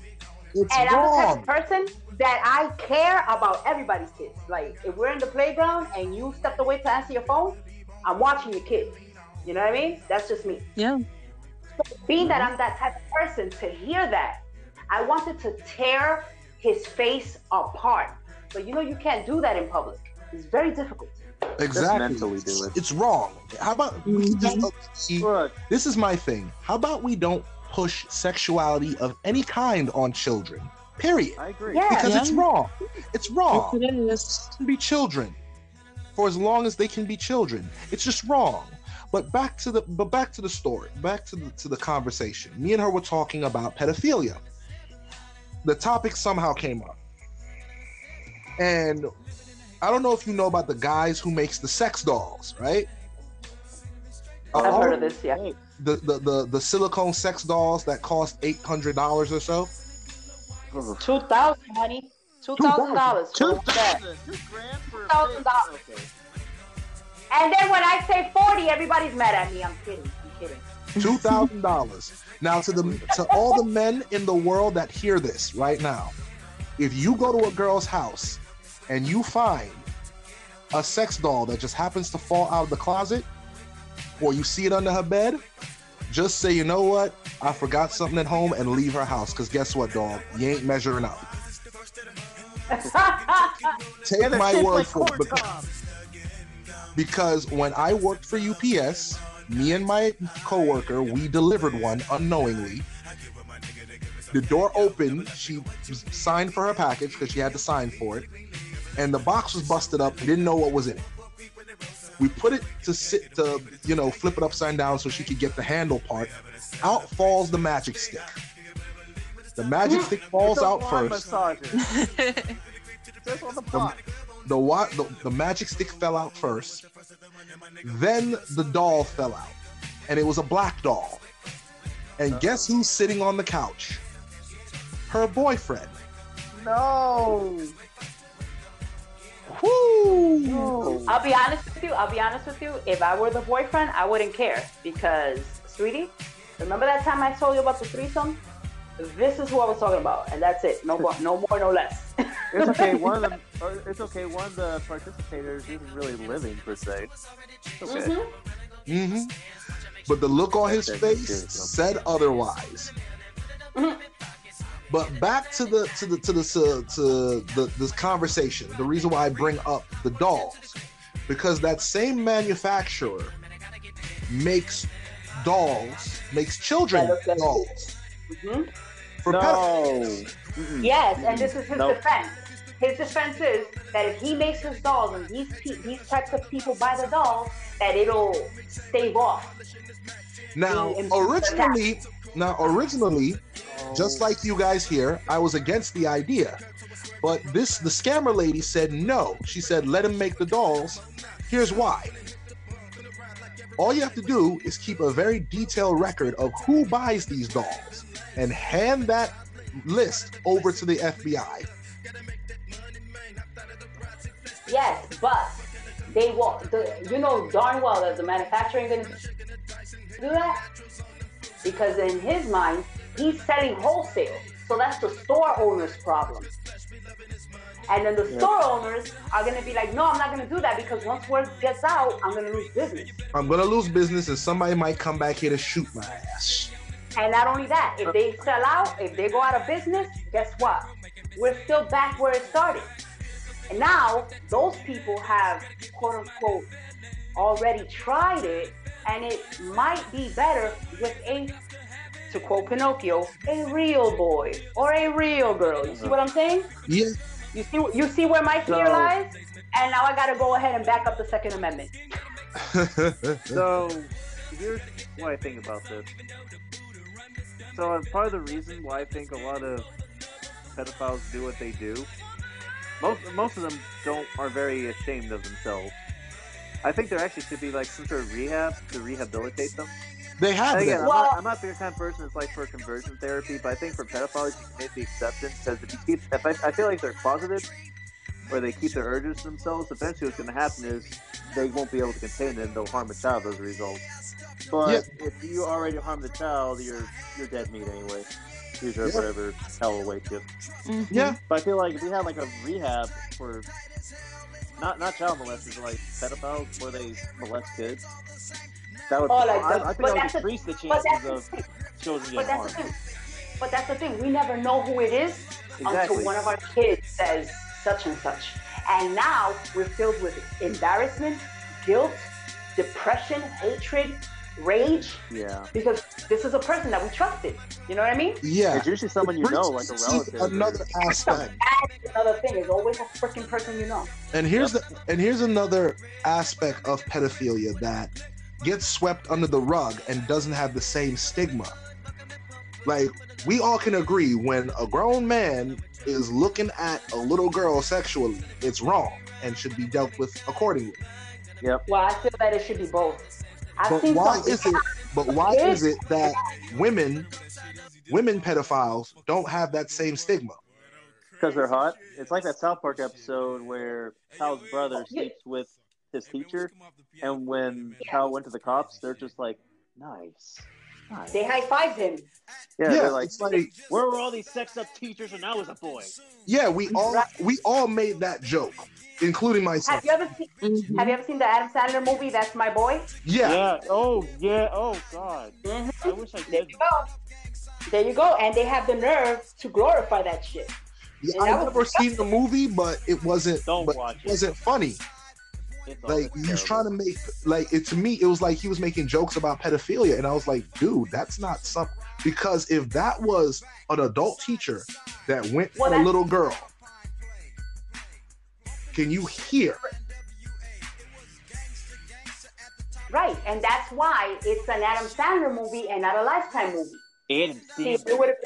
[0.55, 1.87] It's and I'm the type of person
[2.19, 4.37] that I care about everybody's kids.
[4.49, 7.57] Like, if we're in the playground and you stepped away to answer your phone,
[8.05, 8.97] I'm watching your kids.
[9.47, 10.03] You know what I mean?
[10.09, 10.61] That's just me.
[10.75, 10.99] Yeah.
[12.07, 14.43] Being that I'm that type of person, to hear that,
[14.91, 16.25] I wanted to tear
[16.59, 18.11] his face apart.
[18.53, 20.01] But you know, you can't do that in public.
[20.33, 21.11] It's very difficult.
[21.59, 21.99] Exactly.
[21.99, 22.77] mentally do it.
[22.77, 23.33] It's wrong.
[23.61, 24.41] How about we mhm.
[24.41, 26.53] just Look, this is my thing.
[26.63, 30.63] How about we don't push sexuality of any kind on children?
[30.99, 31.39] Period.
[31.39, 31.75] I agree.
[31.75, 31.89] Yeah.
[31.89, 32.21] Because Yeah.
[32.21, 32.71] it's wrong.
[33.15, 33.81] It's wrong.
[33.81, 34.57] Yes, it is.
[34.57, 35.35] can be children
[36.15, 37.69] for as long as they can be children.
[37.91, 38.67] It's just wrong.
[39.13, 42.53] But back to the but back to the story, back to the to the conversation.
[42.57, 44.37] Me and her were talking about pedophilia.
[45.65, 46.97] The topic somehow came up.
[48.59, 49.07] And
[49.83, 52.87] I don't know if you know about the guys who makes the sex dolls, right?
[54.55, 55.23] I've Uh, heard of this.
[55.23, 55.37] Yeah.
[55.81, 59.69] The, the the the silicone sex dolls that cost eight hundred dollars or so.
[61.01, 62.11] Two thousand, honey.
[62.43, 63.31] Two thousand dollars.
[63.33, 64.01] Two for that.
[64.01, 66.15] thousand, two grand for a $2,000.
[67.33, 69.63] And then when I say forty, everybody's mad at me.
[69.63, 70.05] I'm kidding.
[70.25, 70.59] I'm kidding.
[71.01, 72.23] Two thousand dollars.
[72.41, 72.83] Now to the
[73.15, 76.11] to all the men in the world that hear this right now,
[76.79, 78.39] if you go to a girl's house
[78.91, 79.71] and you find
[80.75, 83.25] a sex doll that just happens to fall out of the closet,
[84.21, 85.39] or you see it under her bed,
[86.13, 89.33] just say, you know what, I forgot something at home, and leave her house.
[89.33, 91.25] Cause guess what, dog, you ain't measuring up.
[94.05, 95.19] Take my word for it.
[95.19, 95.77] because-
[96.97, 100.13] because when I worked for UPS, me and my
[100.45, 102.83] coworker, we delivered one unknowingly.
[104.33, 105.29] The door opened.
[105.31, 105.61] She
[106.11, 108.25] signed for her package because she had to sign for it,
[108.99, 110.17] and the box was busted up.
[110.19, 111.05] Didn't know what was in it.
[112.19, 115.39] We put it to sit to you know flip it upside down so she could
[115.39, 116.29] get the handle part.
[116.83, 118.21] Out falls the magic stick.
[119.57, 120.05] The magic hmm.
[120.07, 121.31] stick falls out first.
[121.31, 122.57] massager.
[123.25, 123.95] Just on the
[124.47, 126.87] the wa- the, the magic stick fell out first
[127.85, 129.49] then the doll fell out
[130.09, 131.21] and it was a black doll
[132.19, 133.99] and guess who's sitting on the couch
[135.09, 135.89] her boyfriend
[136.65, 137.61] No.
[139.63, 140.39] Woo!
[140.41, 141.05] No.
[141.09, 141.93] I'll be honest with you.
[141.93, 142.75] I'll be honest with you.
[142.87, 146.09] If I were the boyfriend, I wouldn't care because, sweetie,
[146.59, 148.39] remember that time I told you about the threesome?
[149.17, 150.85] This is who I was talking about, and that's it.
[150.85, 152.15] No more, no more, no less.
[152.53, 152.95] It's okay.
[152.97, 153.41] One of them.
[153.63, 154.27] Or it's okay.
[154.27, 157.07] One of the participators isn't really living per se.
[157.07, 158.01] It's okay.
[158.87, 159.13] Mhm.
[159.13, 159.23] hmm
[160.09, 162.93] But the look on his face said otherwise.
[164.93, 168.69] But back to the to the to the to, to the this conversation.
[168.77, 170.75] The reason why I bring up the dolls,
[171.29, 173.33] because that same manufacturer
[174.31, 174.87] makes
[175.45, 177.97] dolls, makes children That look like- dolls
[178.43, 178.73] Mhm.
[179.23, 180.25] for pedophiles.
[180.57, 180.63] No.
[180.65, 180.85] Mm-mm.
[180.85, 181.97] Yes, and this is his Nope.
[181.97, 182.29] defense.
[182.81, 186.49] His defense is that if he makes his dolls and these pe- these types of
[186.51, 188.35] people buy the dolls, that it'll
[188.69, 189.55] stave off.
[190.57, 192.01] Now, And- originally,
[192.35, 193.35] now originally,
[193.97, 196.59] just like you guys here, I was against the idea.
[197.23, 199.37] But this, the scammer lady said no.
[199.45, 201.01] She said, let him make the dolls.
[201.49, 202.09] Here's why.
[203.77, 207.49] All you have to do is keep a very detailed record of who buys these
[207.49, 208.05] dolls
[208.37, 209.33] and hand that
[209.85, 211.67] list over to the FBI.
[214.69, 215.51] Yes, but
[216.15, 216.71] they won't.
[216.71, 220.71] The, you know darn well that the manufacturing gonna do that
[221.63, 222.85] because in his mind,
[223.17, 224.41] he's selling wholesale.
[224.67, 226.47] So that's the store owner's problem.
[227.89, 228.39] And then the Yeah.
[228.39, 231.51] store owners are gonna be like, no, I'm not gonna do that because once word
[231.61, 233.11] gets out, I'm gonna lose business.
[233.35, 236.71] I'm gonna lose business, and somebody might come back here to shoot my ass.
[237.17, 240.53] And not only that, if they sell out, if they go out of business, guess
[240.59, 240.85] what?
[241.37, 242.83] We're still back where it started.
[243.71, 246.65] And now those people have quote unquote
[247.37, 248.73] already tried it,
[249.07, 251.49] and it might be better with a,
[252.33, 255.87] to quote Pinocchio, a real boy or a real girl.
[255.87, 256.65] You see what I'm saying?
[256.87, 257.07] Yeah,
[257.55, 259.35] You see, you see where my fear So- lies?
[259.77, 261.91] And now I gotta go ahead and back up the Second Amendment.
[263.45, 263.89] So
[264.59, 264.81] here's
[265.19, 266.05] what I think about this.
[267.77, 269.85] So part of the reason why I think a lot of
[270.77, 272.05] pedophiles do what they do,
[273.01, 275.93] most most of them don't are very ashamed of themselves.
[276.85, 279.87] I think there actually should be like some sort of rehab to rehabilitate them.
[280.41, 281.01] they have And again.
[281.01, 283.71] I'm, Well- not, I'm not the kind of person that's like for conversion therapy, but
[283.71, 286.51] I think for pedophiles you can make the exception because if you keep, if I,
[286.69, 287.69] I feel like they're closeted
[288.51, 291.07] or they keep their urges to themselves, eventually what's going to happen is
[291.55, 294.01] they won't be able to contain it and they'll harm a child as a result.
[294.71, 297.05] But if you already harm the child, you're
[297.37, 298.23] you're dead meat anyway.
[298.81, 299.15] You deserve Yeah.
[299.21, 300.41] whatever hell awaits you.
[300.85, 301.07] Mhm.
[301.11, 303.63] Yeah, But I feel like if we had like a rehab for
[304.81, 308.05] not not child molesters, like pedophiles where they molest kids,
[309.09, 311.25] that would Oh, like I, the- I think that would that's the- decrease the chances
[311.29, 311.65] of the
[312.01, 312.95] children getting harmed.
[313.59, 314.19] But that's the thing.
[314.21, 315.47] We never know who it is
[315.79, 315.87] Exactly.
[316.17, 317.51] until one of our kids says
[317.83, 318.55] such and such.
[318.89, 321.39] And now we're filled with embarrassment,
[321.85, 322.13] guilt,
[322.77, 324.15] depression, hatred,
[324.59, 325.67] rage Yeah.
[325.73, 327.57] because this is a person that we trusted.
[327.89, 328.37] You know what I mean?
[328.43, 328.77] Yeah.
[328.77, 330.41] It's usually someone you know, like a relative.
[330.41, 331.53] Another aspect.
[332.05, 332.57] That's another thing.
[332.57, 334.07] It's always a freaking person you know.
[334.33, 338.23] And here's the and here's another aspect of pedophilia that
[338.63, 341.73] gets swept under the rug and doesn't have the same stigma.
[342.87, 343.11] Like
[343.47, 348.39] we all can agree when a grown man is looking at a little girl sexually,
[348.63, 349.13] it's wrong
[349.43, 350.95] and should be dealt with accordingly.
[351.63, 353.40] Yeah, well, I feel that it should be both.
[353.81, 354.75] I've But why some is it
[355.15, 356.35] but why is it that
[356.77, 357.27] women
[358.11, 360.55] women pedophiles don't have that same stigma?
[361.33, 361.95] Because they're hot.
[362.19, 365.69] It's like that South Park episode where Hal's brother sleeps with
[366.13, 366.71] his teacher,
[367.23, 369.59] and when Hal went to the cops, they're just like,
[369.97, 370.59] nice.
[371.11, 371.33] nice.
[371.33, 372.19] They high fived him.
[372.79, 375.55] Yeah, Yeah, they're like, it's like where were all these sex up teachers when I
[375.55, 376.03] was a boy?
[376.47, 378.75] yeah, we all we all made that joke,
[379.21, 379.97] including myself.
[379.97, 380.49] Have you ever seen?
[380.61, 380.99] Mhm.
[380.99, 382.31] Have you ever seen the Adam Sandler movie?
[382.31, 383.01] That's my boy.
[383.25, 384.69] Yeah, Oh, yeah.
[384.73, 385.53] Oh, God.
[385.65, 385.91] Mhm.
[386.05, 387.05] I wish I There you go.
[387.91, 388.35] There you go.
[388.37, 390.71] And they have the nerve to glorify that shit.
[391.23, 393.65] Yeah, I've never seen the movie, but it wasn't.
[393.67, 394.31] Don't but watch it it.
[394.31, 394.97] wasn't funny.
[395.87, 398.19] It's Like he was trying to make like it to me.
[398.21, 401.39] It was like he was making jokes about pedophilia, and I was like, dude, that's
[401.39, 401.97] not something.
[402.23, 404.85] Because if that was an adult teacher
[405.27, 406.57] that went Well, for a little girl,
[408.95, 409.77] can you hear?
[413.11, 413.37] Right.
[413.47, 416.91] And that's why it's an Adam Sandler movie and not a Lifetime movie.
[417.31, 418.37] Adam See, if it would have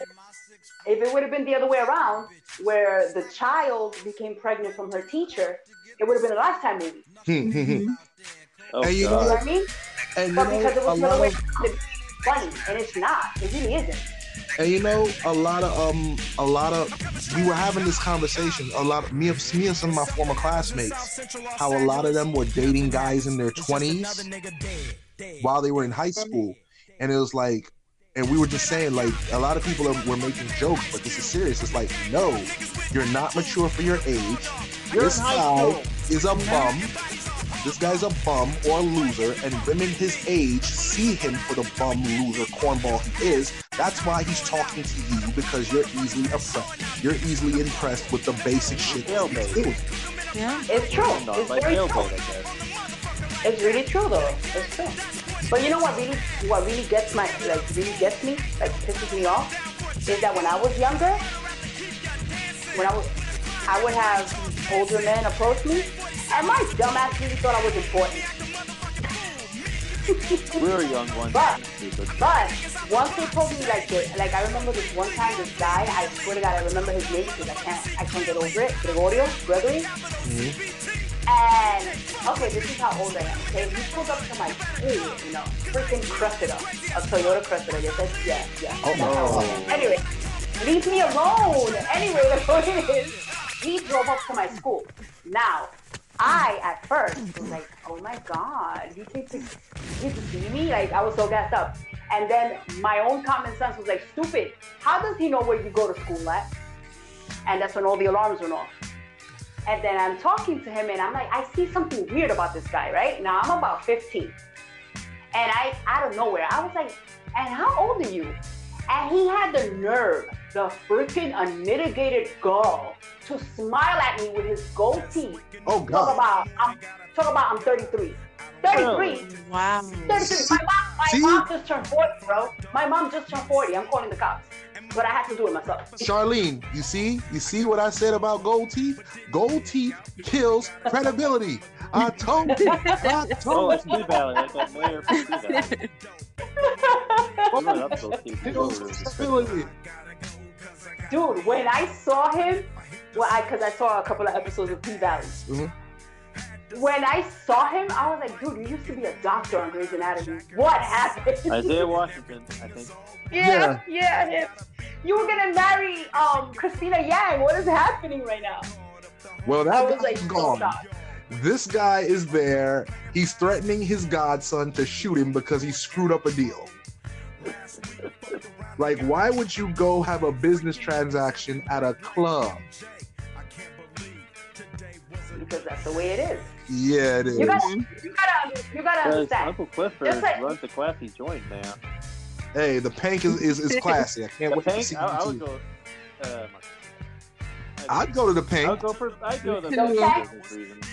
[0.87, 2.29] if it would have been the other way around,
[2.63, 5.59] where the child became pregnant from her teacher,
[5.99, 7.05] it would have been a Lifetime movie.
[7.27, 7.97] Mhm.
[8.73, 9.65] Oh, And you You know know what I mean?
[10.17, 11.79] And you But know, because it was the other way of,
[12.25, 13.25] funny, and it's not.
[13.43, 14.14] It really isn't.
[14.59, 16.91] And you know, a lot of um, a lot of
[17.37, 18.71] we were having this conversation.
[18.77, 21.21] A lot of me, and- me and some of my former classmates,
[21.59, 24.25] how a lot of them were dating guys in their twenties
[25.43, 26.55] while they were in high school,
[27.01, 27.71] and it was like,
[28.17, 31.03] and we were just saying like a lot of people are, were making jokes, but
[31.03, 31.63] this is serious.
[31.63, 32.41] It's like, no,
[32.93, 34.49] you're not mature for your age.
[34.93, 36.79] You're this guy is a bum.
[37.65, 41.69] This guy's a bum or a loser, and women his age see him for the
[41.79, 43.64] bum, loser, cornball he is.
[43.77, 47.03] That's why he's talking to you because you're easily impressed.
[47.03, 49.75] You're easily impressed with the basic shit that he's doing.
[50.35, 50.63] Yeah.
[50.69, 51.05] It's true.
[51.27, 51.87] No, It's like very true.
[51.87, 53.45] jailbait, I guess.
[53.47, 54.35] It's really true though.
[54.55, 55.49] It's true.
[55.51, 56.17] But you know what really
[56.49, 59.53] what really gets my like really gets me, like pisses me off,
[60.09, 61.13] is that when I was younger,
[62.79, 63.09] when I was
[63.69, 64.25] I would have
[64.73, 65.83] older men approach me
[66.33, 68.23] and my dumbass really thought I was important.
[70.55, 71.33] We were young ones.
[71.33, 71.61] But-
[72.19, 72.51] But
[72.91, 76.07] once they told me like the, like I remember this one time this guy, I
[76.09, 78.75] swear to God I remember his name because I can't I can't get over it.
[78.83, 79.81] Gregorio, Gregory.
[79.81, 80.75] Mm-hmm.
[81.27, 81.89] And
[82.29, 83.39] okay, this is how old I am.
[83.49, 84.91] Okay, he pulled up to my school,
[85.25, 87.81] you know, freaking Cressida, a Toyota Cressida.
[87.81, 88.77] Yes, that's yeah, yeah.
[88.85, 89.67] Oh, that's how old I am.
[89.67, 89.75] no.
[89.75, 89.99] Anyway,
[90.67, 91.75] leave me alone.
[91.95, 93.15] Anyway, the point is,
[93.63, 94.85] he drove up to my school.
[95.25, 95.71] Now,
[96.19, 100.49] I at first was like, oh my god, he came to, he came to see
[100.51, 100.69] me.
[100.69, 101.77] Like I was so gassed up.
[102.13, 104.53] And then my own common sense was like, stupid.
[104.81, 106.53] How does he know where you go to school at?
[107.47, 108.69] And that's when all the alarms went off.
[109.67, 112.67] And then I'm talking to him and I'm like, I see something weird about this
[112.67, 113.23] guy, right?
[113.23, 114.25] Now I'm about 15.
[114.25, 116.95] And I, out of nowhere, I was like,
[117.37, 118.35] and how old are you?
[118.91, 124.63] And he had the nerve, the freaking unmitigated gall to smile at me with his
[124.75, 125.41] gold teeth.
[125.67, 126.05] Oh God.
[126.05, 126.79] Talk about, I'm,
[127.15, 128.15] talk about I'm 33.
[128.65, 129.37] 33.
[129.51, 129.83] Wow.
[129.83, 130.07] 33.
[130.09, 131.21] My mom, my See?
[131.21, 132.49] mom just turned 40, bro.
[132.73, 133.77] My mom just turned 40.
[133.77, 134.47] I'm calling the cops.
[134.95, 135.91] But I had to do it myself.
[135.93, 139.01] Charlene, you see, you see what I said about gold teeth?
[139.33, 141.59] Gold teeth kills credibility.
[141.93, 142.71] I told you.
[142.71, 145.91] I Oh, told it's P Valley, like that mayor from P Valley.
[147.53, 148.37] We went up those two you.
[148.37, 148.69] people.
[148.71, 148.79] Kills
[149.15, 149.65] credibility.
[151.11, 152.65] Dude, when I saw him,
[153.17, 155.25] well, I because I saw a couple of episodes of P Valley.
[155.49, 155.73] Mhm.
[156.79, 159.71] When I saw him, I was like, dude, you used to be a doctor on
[159.71, 160.41] Grey's Anatomy.
[160.55, 161.39] What happened?
[161.53, 162.89] Isaiah Washington, I think.
[163.31, 164.49] yeah, yeah, him.
[165.05, 167.41] You were gonna marry um Cristina Yang.
[167.41, 168.61] What is happening right now?
[169.47, 170.73] Well, I that was like, guy's so gone.
[171.31, 172.87] This guy is there.
[173.13, 176.69] He's threatening his godson to shoot him because he screwed up a deal.
[178.79, 182.59] Like, why would you go have a business transaction at a club?
[185.39, 186.41] because that's the way it is.
[186.69, 187.39] Yeah, it is.
[187.39, 187.85] You gotta, you
[188.15, 189.49] gotta, you gotta understand.
[189.49, 191.65] Uncle Clifford Just like- runs the classy joint man.
[192.55, 194.25] Hey, the Pynk is, is, is classy.
[194.25, 195.61] I can't The wait to see I, I you would go.
[196.23, 196.47] Uh,
[197.91, 198.67] I'd go to the Pynk.
[198.67, 199.13] I would go for.
[199.23, 200.85] I'd go the The for Pynk?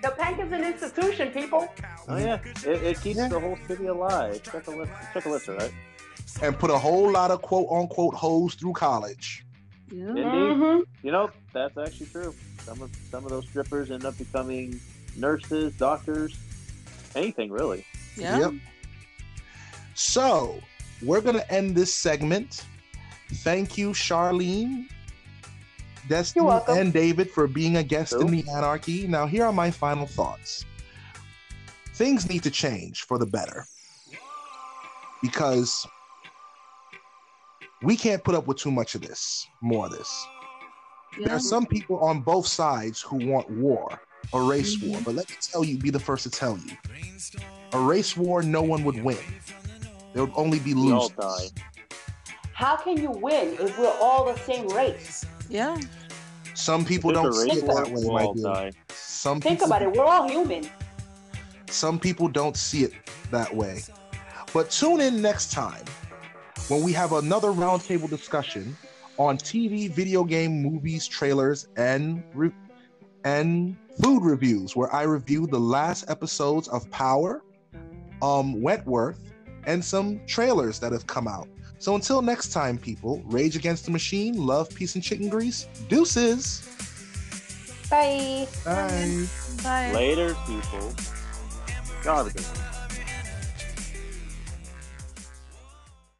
[0.00, 1.68] The Pynk is an institution, people.
[2.08, 3.28] Oh yeah, it, it keeps Yeah.
[3.28, 4.40] the whole city alive.
[4.44, 4.92] Check a list.
[5.12, 5.72] Check a list, right?
[6.40, 9.44] And put a whole lot of quote unquote hoes through college.
[9.90, 10.08] Yeah.
[10.10, 10.22] Indeed.
[10.24, 10.82] Mhm.
[11.02, 12.32] You know that's actually true.
[12.60, 14.78] Some of some of those strippers end up becoming
[15.18, 16.36] nurses, doctors,
[17.14, 17.84] anything really.
[18.16, 18.38] Yeah.
[18.38, 18.52] Yep.
[19.94, 20.60] So
[21.02, 22.64] we're gonna end this segment.
[23.44, 24.86] Thank you, Charlene,
[26.08, 29.06] Destiny, and David for being a guest in the Anarchy.
[29.06, 30.64] Now, here are my final thoughts.
[31.94, 33.66] Things need to change for the better
[35.20, 35.86] because
[37.82, 40.26] we can't put up with too much of this, more of this.
[41.22, 44.00] There are some people on both sides who want war,
[44.32, 45.00] a race war.
[45.04, 46.76] But let me tell you, be the first to tell you,
[47.72, 49.18] a race war, no one would win.
[50.14, 51.16] There would only be We all losers.
[51.52, 51.62] die.
[52.52, 55.24] How can you win if we're all the same race?
[55.48, 55.78] Yeah.
[56.54, 58.42] Some people don't it's see it that way, we'll my dear.
[58.42, 58.72] die.
[58.88, 59.92] Some Think people, about it.
[59.92, 60.68] We're all human.
[61.70, 62.92] Some people don't see it
[63.30, 63.82] that way.
[64.52, 65.84] But tune in next time
[66.68, 68.76] when we have another roundtable discussion
[69.18, 72.50] on TV, video game, movies, trailers, and re-
[73.28, 77.42] and food reviews, where I review the last episodes of Power,
[78.22, 79.20] um, Wentworth,
[79.66, 81.46] and some trailers that have come out.
[81.78, 85.68] So until next time, people, Rage Against the Machine, love, peace, and chicken grease.
[85.88, 86.66] Deuces.
[87.90, 88.48] Bye.
[88.64, 89.26] Bye.
[89.62, 89.92] Bye.
[89.92, 90.94] Later, people.
[92.02, 92.32] God,